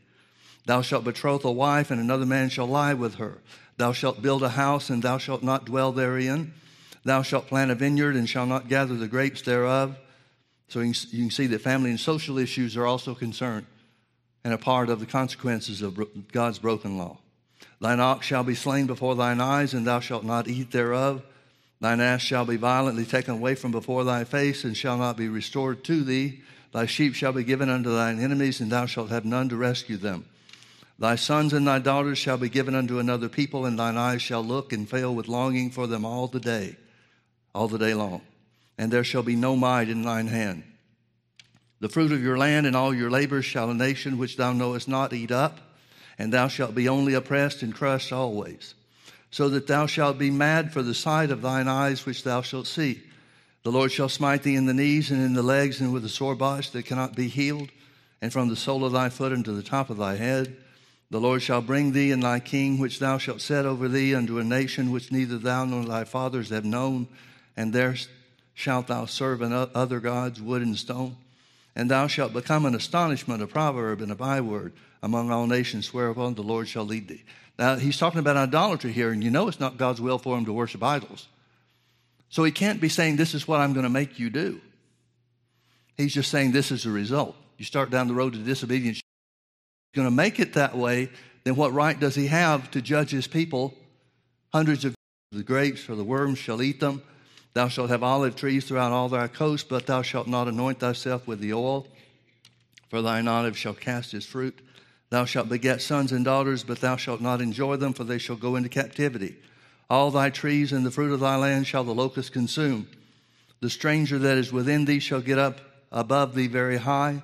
Thou 0.67 0.83
shalt 0.83 1.05
betroth 1.05 1.45
a 1.45 1.53
wife, 1.53 1.93
and 1.93 2.01
another 2.01 2.27
man 2.27 2.49
shall 2.49 2.67
lie 2.67 2.95
with 2.95 3.15
her. 3.15 3.39
Thou 3.77 3.93
shalt 3.93 4.21
build 4.21 4.43
a 4.43 4.49
house, 4.49 4.91
and 4.91 5.05
thou 5.05 5.19
shalt 5.19 5.45
not 5.45 5.67
dwell 5.67 5.93
therein. 5.93 6.53
Thou 7.05 7.23
shalt 7.23 7.47
plant 7.47 7.71
a 7.71 7.77
vineyard, 7.77 8.17
and 8.17 8.29
shalt 8.29 8.49
not 8.49 8.69
gather 8.69 8.97
the 8.97 9.07
grapes 9.07 9.43
thereof. 9.43 9.97
So 10.67 10.81
you 10.81 10.95
can 10.95 11.31
see 11.31 11.47
that 11.47 11.61
family 11.61 11.91
and 11.91 12.01
social 12.01 12.39
issues 12.39 12.77
are 12.77 12.87
also 12.87 13.15
concerned 13.15 13.67
and 14.45 14.53
a 14.53 14.59
part 14.59 14.91
of 14.91 15.01
the 15.01 15.07
consequences 15.07 15.83
of 15.83 15.99
God's 16.31 16.59
broken 16.59 16.99
law. 16.99 17.19
Thine 17.81 18.01
ox 18.01 18.27
shall 18.27 18.45
be 18.45 18.55
slain 18.55 18.87
before 18.87 19.17
thine 19.17 19.41
eyes, 19.41 19.75
and 19.75 19.87
thou 19.87 20.01
shalt 20.01 20.25
not 20.25 20.47
eat 20.49 20.71
thereof. 20.71 21.23
Thine 21.81 22.01
ass 22.01 22.21
shall 22.21 22.45
be 22.45 22.57
violently 22.57 23.05
taken 23.05 23.35
away 23.35 23.55
from 23.55 23.73
before 23.73 24.05
thy 24.05 24.25
face, 24.25 24.65
and 24.65 24.77
shall 24.77 24.99
not 24.99 25.17
be 25.17 25.29
restored 25.29 25.83
to 25.85 26.05
thee. 26.05 26.43
Thy 26.73 26.87
sheep 26.87 27.15
shall 27.15 27.33
be 27.33 27.45
given 27.45 27.69
unto 27.71 27.95
thine 27.95 28.21
enemies, 28.21 28.61
and 28.61 28.71
thou 28.71 28.87
shalt 28.87 29.11
have 29.11 29.25
none 29.25 29.49
to 29.49 29.57
rescue 29.57 29.97
them. 29.97 30.27
Thy 30.99 31.17
sons 31.17 31.53
and 31.53 31.67
thy 31.67 31.79
daughters 31.79 32.19
shall 32.19 32.39
be 32.39 32.49
given 32.49 32.75
unto 32.75 32.99
another 32.99 33.29
people, 33.29 33.67
and 33.67 33.79
thine 33.79 33.97
eyes 33.97 34.23
shall 34.23 34.43
look 34.43 34.73
and 34.73 34.89
fail 34.89 35.15
with 35.15 35.29
longing 35.29 35.71
for 35.71 35.87
them 35.87 36.05
all 36.05 36.29
the 36.29 36.41
day, 36.41 36.77
all 37.55 37.69
the 37.69 37.79
day 37.79 37.95
long. 37.95 38.21
And 38.79 38.93
there 38.93 39.05
shall 39.05 39.23
be 39.23 39.37
no 39.37 39.57
might 39.57 39.89
in 39.89 40.03
thine 40.03 40.29
hand. 40.29 40.65
The 41.85 41.91
fruit 41.91 42.13
of 42.13 42.23
your 42.23 42.39
land 42.39 42.67
and 42.67 42.75
all 42.75 42.95
your 42.95 43.11
labors 43.11 43.45
shall 43.45 43.69
a 43.69 43.75
nation 43.75 44.17
which 44.17 44.39
thou 44.39 44.55
knowest 44.55 44.89
not 44.89 45.13
eat 45.13 45.31
up, 45.31 45.61
and 46.17 46.33
thou 46.33 46.49
shalt 46.49 46.75
be 46.75 46.89
only 46.89 47.13
oppressed 47.13 47.63
and 47.63 47.75
crushed 47.75 48.11
always 48.11 48.73
so 49.31 49.51
that 49.51 49.67
thou 49.67 49.85
shalt 49.85 50.17
be 50.17 50.31
mad 50.31 50.73
for 50.73 50.83
the 50.83 50.95
sight 50.95 51.31
of 51.31 51.43
thine 51.43 51.69
eyes 51.69 52.07
which 52.07 52.25
thou 52.25 52.41
shalt 52.41 52.67
see. 52.67 53.03
The 53.65 53.71
Lord 53.71 53.93
shall 53.93 54.09
smite 54.09 54.45
thee 54.45 54.55
in 54.55 54.65
the 54.65 54.73
knees 54.73 55.11
and 55.11 55.23
in 55.23 55.35
the 55.35 55.43
legs 55.43 55.79
and 55.79 55.93
with 55.93 56.07
a 56.07 56.09
sore 56.09 56.35
botch 56.35 56.71
that 56.71 56.87
cannot 56.87 57.15
be 57.15 57.29
healed, 57.29 57.69
and 58.23 58.33
from 58.33 58.49
the 58.49 58.57
sole 58.57 58.87
of 58.87 58.93
thy 58.93 59.11
foot 59.11 59.33
unto 59.33 59.55
the 59.55 59.63
top 59.63 59.91
of 59.91 59.99
thy 59.99 60.17
head. 60.17 60.57
The 61.11 61.21
Lord 61.21 61.43
shall 61.43 61.61
bring 61.61 61.93
thee 61.93 62.13
and 62.13 62.23
thy 62.23 62.41
king, 62.41 62.79
which 62.79 62.99
thou 62.99 63.19
shalt 63.19 63.43
set 63.43 63.67
over 63.67 63.89
thee, 63.89 64.15
unto 64.15 64.39
a 64.39 64.43
nation 64.43 64.91
which 64.91 65.13
neither 65.13 65.37
thou 65.37 65.67
nor 65.67 65.85
thy 65.85 66.05
fathers 66.05 66.49
have 66.49 66.65
known, 66.65 67.09
and 67.59 67.75
there 67.75 67.95
shalt 68.55 68.87
thou 68.87 69.05
serve 69.05 69.43
other 69.43 70.01
gods, 70.01 70.41
wood 70.41 70.63
and 70.63 70.79
stone. 70.79 71.19
And 71.77 71.91
thou 71.91 72.07
shalt 72.07 72.33
become 72.33 72.67
an 72.67 72.75
astonishment, 72.75 73.43
a 73.43 73.47
proverb, 73.47 74.01
and 74.01 74.13
a 74.13 74.15
byword 74.15 74.73
among 75.03 75.31
all 75.31 75.47
nations, 75.47 75.93
whereupon 75.93 76.35
the 76.35 76.43
Lord 76.43 76.69
shall 76.69 76.85
lead 76.85 77.09
thee. 77.09 77.25
Now, 77.59 77.77
he's 77.77 77.99
talking 77.99 78.21
about 78.21 78.37
idolatry 78.37 78.93
here, 78.93 79.11
and 79.11 79.23
you 79.23 79.31
know 79.31 79.49
it's 79.49 79.61
not 79.61 79.77
God's 79.77 80.01
will 80.01 80.19
for 80.19 80.37
him 80.37 80.45
to 80.45 80.53
worship 80.53 80.83
idols. 80.83 81.29
So 82.29 82.43
he 82.43 82.51
can't 82.51 82.81
be 82.81 82.89
saying, 82.89 83.17
This 83.17 83.35
is 83.35 83.47
what 83.47 83.61
I'm 83.61 83.73
going 83.73 83.85
to 83.85 83.91
make 83.91 84.19
you 84.19 84.31
do. 84.31 84.61
He's 85.97 86.15
just 86.15 86.31
saying, 86.31 86.53
This 86.53 86.71
is 86.71 86.85
the 86.85 86.91
result. 86.91 87.37
You 87.59 87.65
start 87.65 87.91
down 87.91 88.09
the 88.09 88.15
road 88.15 88.33
to 88.33 88.39
disobedience, 88.39 89.01
you're 89.93 90.03
going 90.03 90.13
to 90.13 90.17
make 90.17 90.41
it 90.41 90.55
that 90.55 90.77
way, 90.77 91.11
then 91.45 91.55
what 91.55 91.73
right 91.73 91.99
does 91.99 92.15
he 92.15 92.27
have 92.27 92.71
to 92.73 92.83
judge 92.83 93.11
his 93.11 93.27
people? 93.27 93.75
Hundreds 94.53 94.85
of 94.85 94.95
the 95.31 95.43
grapes 95.43 95.89
or 95.89 95.95
the 95.95 96.05
worms 96.05 96.39
shall 96.39 96.63
eat 96.63 96.81
them. 96.81 97.03
Thou 97.55 97.69
shalt 97.69 97.91
have 97.91 98.03
olive 98.03 98.37
trees 98.37 98.65
throughout 98.65 98.93
all 98.93 99.09
thy 99.09 99.29
coast, 99.29 99.69
but 99.69 99.87
thou 99.87 100.03
shalt 100.03 100.27
not 100.27 100.49
anoint 100.49 100.81
thyself 100.81 101.27
with 101.27 101.41
the 101.41 101.53
oil, 101.53 101.87
for 102.89 103.01
thine 103.01 103.29
olive 103.29 103.57
shall 103.57 103.75
cast 103.75 104.13
its 104.13 104.27
fruit. 104.27 104.59
Thou 105.11 105.25
shalt 105.25 105.49
beget 105.49 105.81
sons 105.81 106.11
and 106.11 106.25
daughters, 106.25 106.65
but 106.65 106.81
thou 106.81 106.97
shalt 106.97 107.21
not 107.21 107.41
enjoy 107.41 107.77
them, 107.77 107.93
for 107.93 108.03
they 108.03 108.19
shall 108.19 108.37
go 108.37 108.57
into 108.57 108.69
captivity. 108.69 109.37
All 109.89 110.11
thy 110.11 110.31
trees 110.31 110.73
and 110.73 110.85
the 110.85 110.91
fruit 110.91 111.13
of 111.13 111.21
thy 111.21 111.37
land 111.37 111.69
shall 111.69 111.85
the 111.85 111.95
locust 111.95 112.33
consume. 112.33 112.89
The 113.61 113.71
stranger 113.71 114.19
that 114.19 114.37
is 114.37 114.53
within 114.53 114.85
thee 114.85 114.99
shall 114.99 115.21
get 115.21 115.39
up 115.39 115.61
above 115.93 116.35
thee 116.35 116.49
very 116.49 116.79
high, 116.79 117.23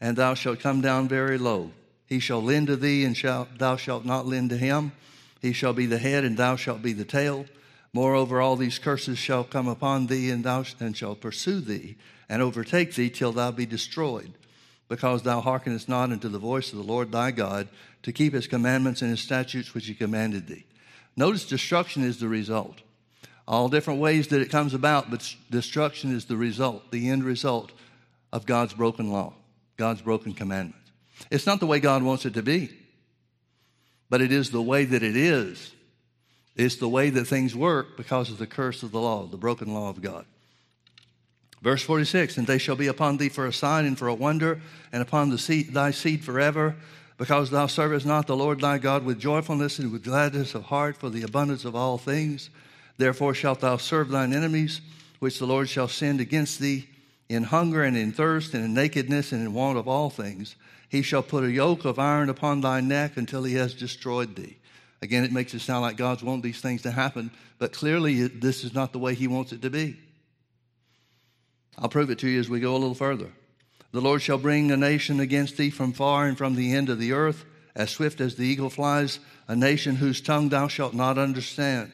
and 0.00 0.16
thou 0.16 0.34
shalt 0.34 0.60
come 0.60 0.82
down 0.82 1.08
very 1.08 1.38
low. 1.38 1.70
He 2.06 2.20
shall 2.20 2.42
lend 2.42 2.66
to 2.66 2.76
thee, 2.76 3.04
and 3.06 3.16
shall, 3.16 3.48
thou 3.56 3.76
shalt 3.76 4.04
not 4.04 4.26
lend 4.26 4.50
to 4.50 4.58
him. 4.58 4.92
He 5.40 5.54
shall 5.54 5.72
be 5.72 5.86
the 5.86 5.98
head, 5.98 6.24
and 6.24 6.36
thou 6.36 6.56
shalt 6.56 6.82
be 6.82 6.92
the 6.92 7.04
tail. 7.06 7.46
Moreover, 7.92 8.40
all 8.40 8.56
these 8.56 8.78
curses 8.78 9.18
shall 9.18 9.44
come 9.44 9.66
upon 9.66 10.06
thee, 10.06 10.30
and 10.30 10.44
thou 10.44 10.64
and 10.78 10.96
shall 10.96 11.14
pursue 11.14 11.60
thee, 11.60 11.96
and 12.28 12.40
overtake 12.40 12.94
thee 12.94 13.10
till 13.10 13.32
thou 13.32 13.50
be 13.50 13.66
destroyed 13.66 14.32
because 14.90 15.22
thou 15.22 15.40
hearkenest 15.40 15.88
not 15.88 16.10
unto 16.10 16.28
the 16.28 16.38
voice 16.38 16.72
of 16.72 16.78
the 16.78 16.84
Lord 16.84 17.12
thy 17.12 17.30
God 17.30 17.68
to 18.02 18.12
keep 18.12 18.32
his 18.32 18.48
commandments 18.48 19.02
and 19.02 19.10
his 19.10 19.20
statutes 19.20 19.72
which 19.72 19.86
he 19.86 19.94
commanded 19.94 20.48
thee. 20.48 20.66
Notice 21.16 21.46
destruction 21.46 22.02
is 22.02 22.18
the 22.18 22.28
result. 22.28 22.80
All 23.46 23.68
different 23.68 24.00
ways 24.00 24.28
that 24.28 24.40
it 24.40 24.50
comes 24.50 24.74
about, 24.74 25.08
but 25.08 25.34
destruction 25.48 26.14
is 26.14 26.24
the 26.24 26.36
result, 26.36 26.90
the 26.90 27.08
end 27.08 27.22
result 27.22 27.70
of 28.32 28.46
God's 28.46 28.74
broken 28.74 29.12
law, 29.12 29.32
God's 29.76 30.02
broken 30.02 30.34
commandments. 30.34 30.90
It's 31.30 31.46
not 31.46 31.60
the 31.60 31.66
way 31.66 31.78
God 31.78 32.02
wants 32.02 32.26
it 32.26 32.34
to 32.34 32.42
be, 32.42 32.70
but 34.08 34.20
it 34.20 34.32
is 34.32 34.50
the 34.50 34.62
way 34.62 34.84
that 34.84 35.04
it 35.04 35.16
is. 35.16 35.72
It's 36.60 36.76
the 36.76 36.90
way 36.90 37.08
that 37.08 37.24
things 37.24 37.54
work 37.56 37.96
because 37.96 38.30
of 38.30 38.36
the 38.36 38.46
curse 38.46 38.82
of 38.82 38.92
the 38.92 39.00
law, 39.00 39.24
the 39.24 39.38
broken 39.38 39.72
law 39.72 39.88
of 39.88 40.02
God. 40.02 40.26
Verse 41.62 41.82
46 41.82 42.36
And 42.36 42.46
they 42.46 42.58
shall 42.58 42.76
be 42.76 42.86
upon 42.86 43.16
thee 43.16 43.30
for 43.30 43.46
a 43.46 43.52
sign 43.52 43.86
and 43.86 43.98
for 43.98 44.08
a 44.08 44.14
wonder, 44.14 44.60
and 44.92 45.00
upon 45.00 45.36
seed, 45.38 45.72
thy 45.72 45.90
seed 45.90 46.22
forever, 46.22 46.76
because 47.16 47.48
thou 47.48 47.66
servest 47.66 48.04
not 48.04 48.26
the 48.26 48.36
Lord 48.36 48.60
thy 48.60 48.76
God 48.76 49.06
with 49.06 49.18
joyfulness 49.18 49.78
and 49.78 49.90
with 49.90 50.04
gladness 50.04 50.54
of 50.54 50.64
heart 50.64 50.98
for 50.98 51.08
the 51.08 51.22
abundance 51.22 51.64
of 51.64 51.74
all 51.74 51.96
things. 51.96 52.50
Therefore 52.98 53.32
shalt 53.32 53.60
thou 53.60 53.78
serve 53.78 54.10
thine 54.10 54.34
enemies, 54.34 54.82
which 55.18 55.38
the 55.38 55.46
Lord 55.46 55.70
shall 55.70 55.88
send 55.88 56.20
against 56.20 56.60
thee 56.60 56.88
in 57.30 57.44
hunger 57.44 57.82
and 57.84 57.96
in 57.96 58.12
thirst 58.12 58.52
and 58.52 58.62
in 58.62 58.74
nakedness 58.74 59.32
and 59.32 59.40
in 59.40 59.54
want 59.54 59.78
of 59.78 59.88
all 59.88 60.10
things. 60.10 60.56
He 60.90 61.00
shall 61.00 61.22
put 61.22 61.44
a 61.44 61.50
yoke 61.50 61.86
of 61.86 61.98
iron 61.98 62.28
upon 62.28 62.60
thy 62.60 62.82
neck 62.82 63.16
until 63.16 63.44
he 63.44 63.54
has 63.54 63.72
destroyed 63.72 64.36
thee. 64.36 64.58
Again, 65.02 65.24
it 65.24 65.32
makes 65.32 65.54
it 65.54 65.60
sound 65.60 65.82
like 65.82 65.96
God's 65.96 66.22
want 66.22 66.42
these 66.42 66.60
things 66.60 66.82
to 66.82 66.90
happen, 66.90 67.30
but 67.58 67.72
clearly 67.72 68.26
this 68.26 68.64
is 68.64 68.74
not 68.74 68.92
the 68.92 68.98
way 68.98 69.14
he 69.14 69.28
wants 69.28 69.52
it 69.52 69.62
to 69.62 69.70
be. 69.70 69.96
I'll 71.78 71.88
prove 71.88 72.10
it 72.10 72.18
to 72.18 72.28
you 72.28 72.38
as 72.38 72.50
we 72.50 72.60
go 72.60 72.72
a 72.72 72.76
little 72.76 72.94
further. 72.94 73.30
The 73.92 74.02
Lord 74.02 74.20
shall 74.20 74.38
bring 74.38 74.70
a 74.70 74.76
nation 74.76 75.18
against 75.18 75.56
thee 75.56 75.70
from 75.70 75.92
far 75.92 76.26
and 76.26 76.36
from 76.36 76.54
the 76.54 76.74
end 76.74 76.90
of 76.90 76.98
the 76.98 77.12
earth, 77.12 77.44
as 77.74 77.90
swift 77.90 78.20
as 78.20 78.34
the 78.34 78.44
eagle 78.44 78.68
flies, 78.68 79.20
a 79.48 79.56
nation 79.56 79.96
whose 79.96 80.20
tongue 80.20 80.50
thou 80.50 80.68
shalt 80.68 80.92
not 80.92 81.16
understand, 81.16 81.92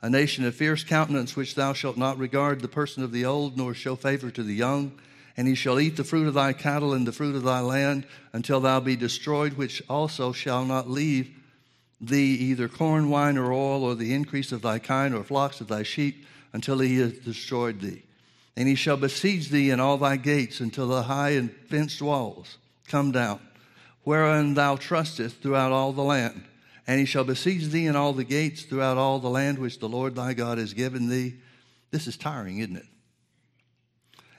a 0.00 0.08
nation 0.08 0.44
of 0.44 0.54
fierce 0.54 0.84
countenance, 0.84 1.34
which 1.34 1.56
thou 1.56 1.72
shalt 1.72 1.96
not 1.96 2.18
regard 2.18 2.60
the 2.60 2.68
person 2.68 3.02
of 3.02 3.12
the 3.12 3.24
old, 3.24 3.56
nor 3.56 3.74
show 3.74 3.96
favor 3.96 4.30
to 4.30 4.42
the 4.42 4.54
young. 4.54 4.92
And 5.36 5.48
he 5.48 5.54
shall 5.54 5.80
eat 5.80 5.96
the 5.96 6.04
fruit 6.04 6.28
of 6.28 6.34
thy 6.34 6.52
cattle 6.52 6.94
and 6.94 7.06
the 7.06 7.12
fruit 7.12 7.34
of 7.34 7.42
thy 7.42 7.60
land 7.60 8.06
until 8.32 8.60
thou 8.60 8.80
be 8.80 8.96
destroyed, 8.96 9.54
which 9.54 9.82
also 9.88 10.32
shall 10.32 10.64
not 10.64 10.88
leave 10.88 11.30
thee 12.00 12.34
either 12.34 12.68
corn, 12.68 13.08
wine, 13.10 13.38
or 13.38 13.52
oil, 13.52 13.82
or 13.82 13.94
the 13.94 14.12
increase 14.12 14.52
of 14.52 14.62
thy 14.62 14.78
kind, 14.78 15.14
or 15.14 15.24
flocks 15.24 15.60
of 15.60 15.68
thy 15.68 15.82
sheep, 15.82 16.26
until 16.52 16.78
he 16.78 16.98
has 16.98 17.12
destroyed 17.12 17.80
thee. 17.80 18.02
And 18.56 18.68
he 18.68 18.74
shall 18.74 18.96
besiege 18.96 19.50
thee 19.50 19.70
in 19.70 19.80
all 19.80 19.98
thy 19.98 20.16
gates 20.16 20.60
until 20.60 20.88
the 20.88 21.02
high 21.02 21.30
and 21.30 21.50
fenced 21.68 22.00
walls 22.00 22.58
come 22.88 23.12
down, 23.12 23.40
wherein 24.04 24.54
thou 24.54 24.76
trustest 24.76 25.42
throughout 25.42 25.72
all 25.72 25.92
the 25.92 26.02
land. 26.02 26.44
And 26.86 27.00
he 27.00 27.06
shall 27.06 27.24
besiege 27.24 27.68
thee 27.68 27.86
in 27.86 27.96
all 27.96 28.12
the 28.12 28.24
gates 28.24 28.62
throughout 28.62 28.96
all 28.96 29.18
the 29.18 29.28
land 29.28 29.58
which 29.58 29.78
the 29.78 29.88
Lord 29.88 30.14
thy 30.14 30.34
God 30.34 30.58
has 30.58 30.72
given 30.72 31.08
thee. 31.08 31.34
This 31.90 32.06
is 32.06 32.16
tiring, 32.16 32.58
isn't 32.58 32.76
it? 32.76 32.86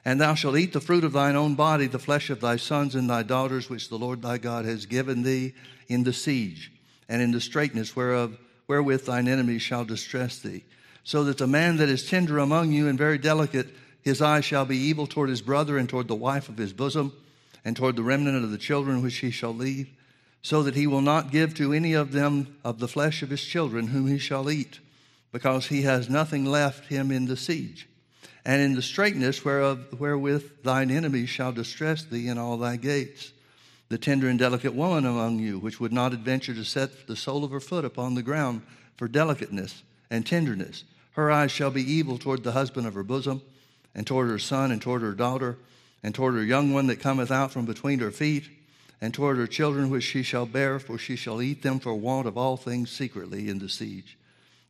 And 0.05 0.21
thou 0.21 0.35
shalt 0.35 0.55
eat 0.55 0.71
the 0.71 0.79
fruit 0.79 1.03
of 1.03 1.11
thine 1.11 1.35
own 1.35 1.55
body, 1.55 1.85
the 1.87 1.99
flesh 1.99 2.29
of 2.29 2.39
thy 2.39 2.55
sons 2.55 2.95
and 2.95 3.09
thy 3.09 3.23
daughters, 3.23 3.69
which 3.69 3.89
the 3.89 3.97
Lord 3.97 4.21
thy 4.21 4.37
God 4.37 4.63
has 4.63 4.85
given 4.85 5.23
thee 5.23 5.53
in 5.89 6.03
the 6.03 6.13
siege, 6.13 6.71
and 7.09 7.21
in 7.21 7.31
the 7.31 7.41
straitness 7.41 7.95
whereof 7.95 8.37
wherewith 8.67 9.05
thine 9.05 9.27
enemies 9.27 9.61
shall 9.61 9.85
distress 9.85 10.39
thee. 10.39 10.63
So 11.03 11.23
that 11.25 11.37
the 11.37 11.47
man 11.47 11.77
that 11.77 11.89
is 11.89 12.09
tender 12.09 12.37
among 12.37 12.71
you 12.73 12.87
and 12.87 12.97
very 12.97 13.17
delicate 13.17 13.67
his 14.01 14.21
eye 14.21 14.41
shall 14.41 14.65
be 14.65 14.77
evil 14.77 15.07
toward 15.07 15.29
his 15.29 15.41
brother 15.41 15.77
and 15.77 15.87
toward 15.87 16.07
the 16.07 16.15
wife 16.15 16.49
of 16.49 16.57
his 16.57 16.73
bosom 16.73 17.13
and 17.65 17.75
toward 17.75 17.95
the 17.95 18.03
remnant 18.03 18.43
of 18.43 18.51
the 18.51 18.57
children 18.57 19.01
which 19.01 19.17
he 19.17 19.31
shall 19.31 19.53
leave, 19.53 19.89
so 20.41 20.63
that 20.63 20.75
he 20.75 20.87
will 20.87 21.01
not 21.01 21.31
give 21.31 21.53
to 21.55 21.73
any 21.73 21.93
of 21.93 22.13
them 22.13 22.55
of 22.63 22.79
the 22.79 22.87
flesh 22.87 23.21
of 23.21 23.29
his 23.29 23.43
children 23.43 23.87
whom 23.87 24.07
he 24.07 24.17
shall 24.17 24.49
eat, 24.49 24.79
because 25.33 25.67
he 25.67 25.81
has 25.81 26.09
nothing 26.09 26.45
left 26.45 26.87
him 26.87 27.11
in 27.11 27.25
the 27.25 27.35
siege. 27.35 27.89
And 28.45 28.61
in 28.61 28.75
the 28.75 28.81
straitness 28.81 29.43
whereof, 29.43 29.99
wherewith 29.99 30.63
thine 30.63 30.89
enemies 30.89 31.27
shall 31.27 31.51
distress 31.51 32.05
thee 32.05 32.29
in 32.29 32.37
all 32.37 32.57
thy 32.57 32.77
gates. 32.77 33.33
The 33.89 33.97
tender 33.97 34.27
and 34.27 34.37
delicate 34.37 34.73
woman 34.73 35.05
among 35.05 35.39
you, 35.39 35.59
which 35.59 35.79
would 35.79 35.93
not 35.93 36.13
adventure 36.13 36.53
to 36.53 36.65
set 36.65 37.07
the 37.07 37.15
sole 37.15 37.43
of 37.43 37.51
her 37.51 37.59
foot 37.59 37.85
upon 37.85 38.15
the 38.15 38.23
ground 38.23 38.61
for 38.97 39.07
delicateness 39.07 39.83
and 40.09 40.25
tenderness, 40.25 40.83
her 41.11 41.31
eyes 41.31 41.51
shall 41.51 41.71
be 41.71 41.89
evil 41.89 42.17
toward 42.17 42.43
the 42.43 42.51
husband 42.51 42.85
of 42.85 42.93
her 42.93 43.03
bosom 43.03 43.41
and 43.95 44.05
toward 44.05 44.29
her 44.29 44.37
son, 44.37 44.71
and 44.71 44.79
toward 44.81 45.01
her 45.01 45.13
daughter, 45.13 45.57
and 46.03 46.13
toward 46.13 46.35
her 46.35 46.43
young 46.43 46.71
one 46.71 46.85
that 46.85 46.99
cometh 46.99 47.31
out 47.31 47.51
from 47.51 47.65
between 47.65 47.97
her 47.97 48.11
feet, 48.11 48.47
and 49.01 49.11
toward 49.11 49.37
her 49.37 49.47
children 49.47 49.89
which 49.89 50.03
she 50.03 50.21
shall 50.21 50.45
bear, 50.45 50.77
for 50.79 50.99
she 50.99 51.15
shall 51.15 51.41
eat 51.41 51.63
them 51.63 51.79
for 51.79 51.95
want 51.95 52.27
of 52.27 52.37
all 52.37 52.57
things 52.57 52.91
secretly 52.91 53.49
in 53.49 53.57
the 53.57 53.67
siege, 53.67 54.15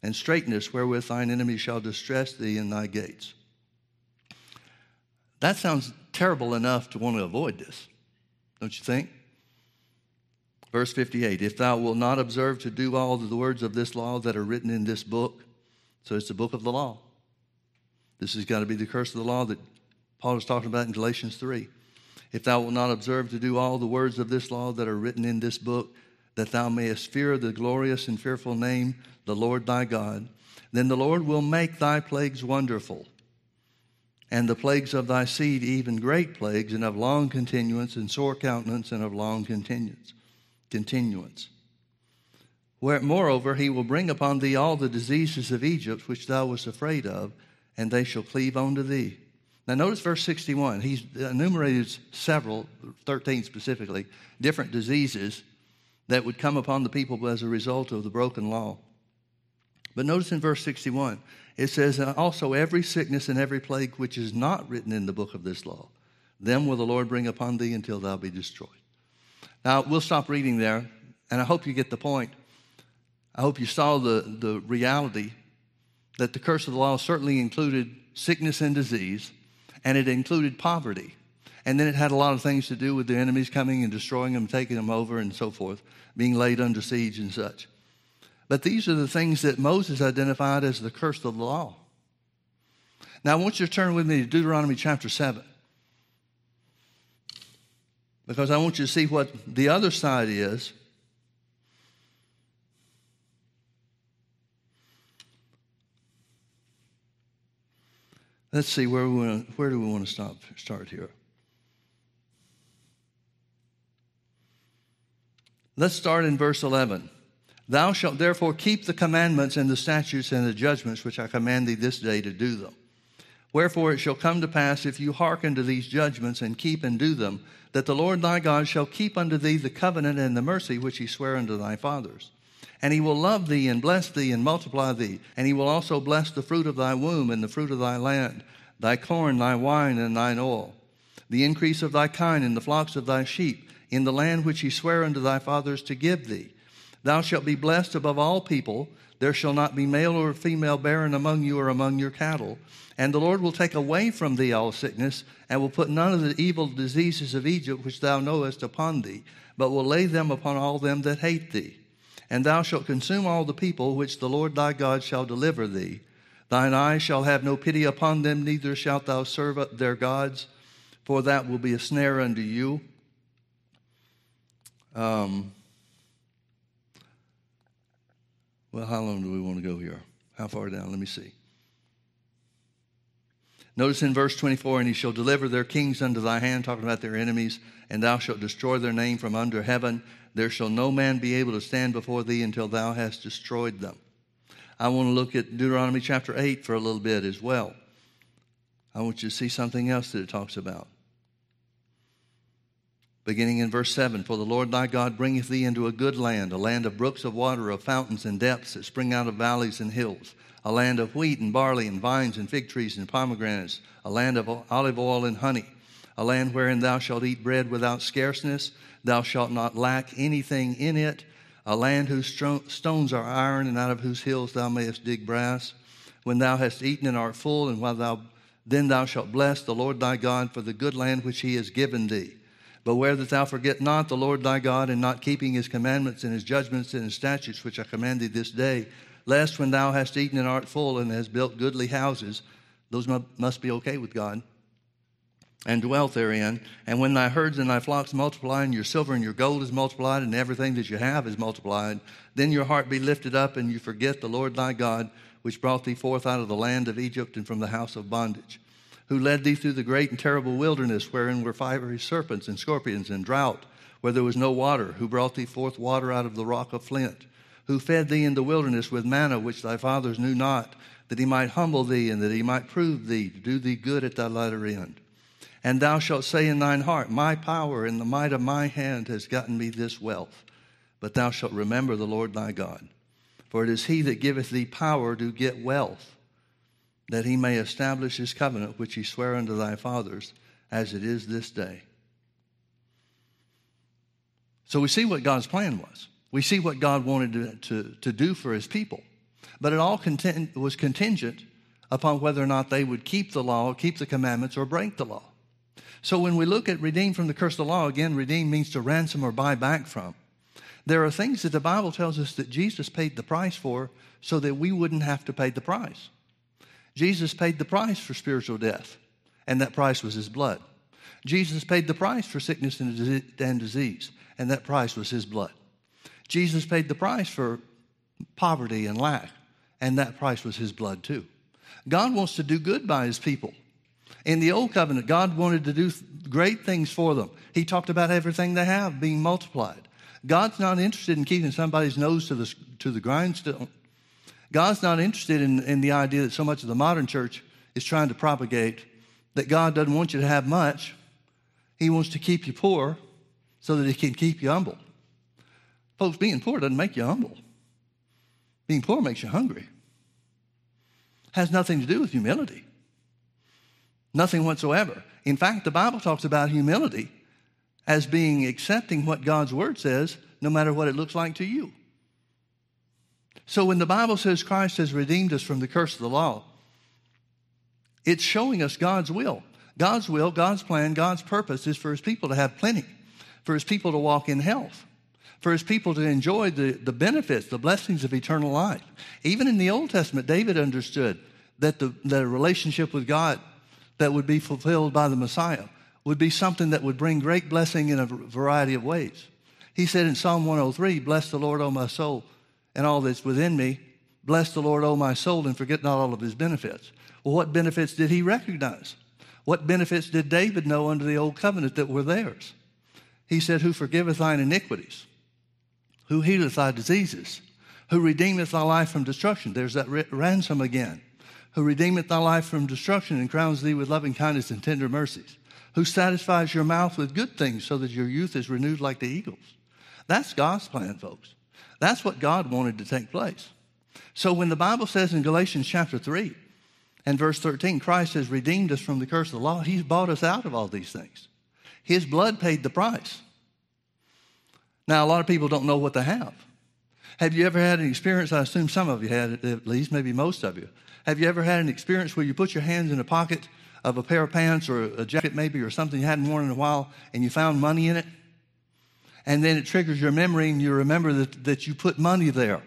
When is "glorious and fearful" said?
27.51-28.55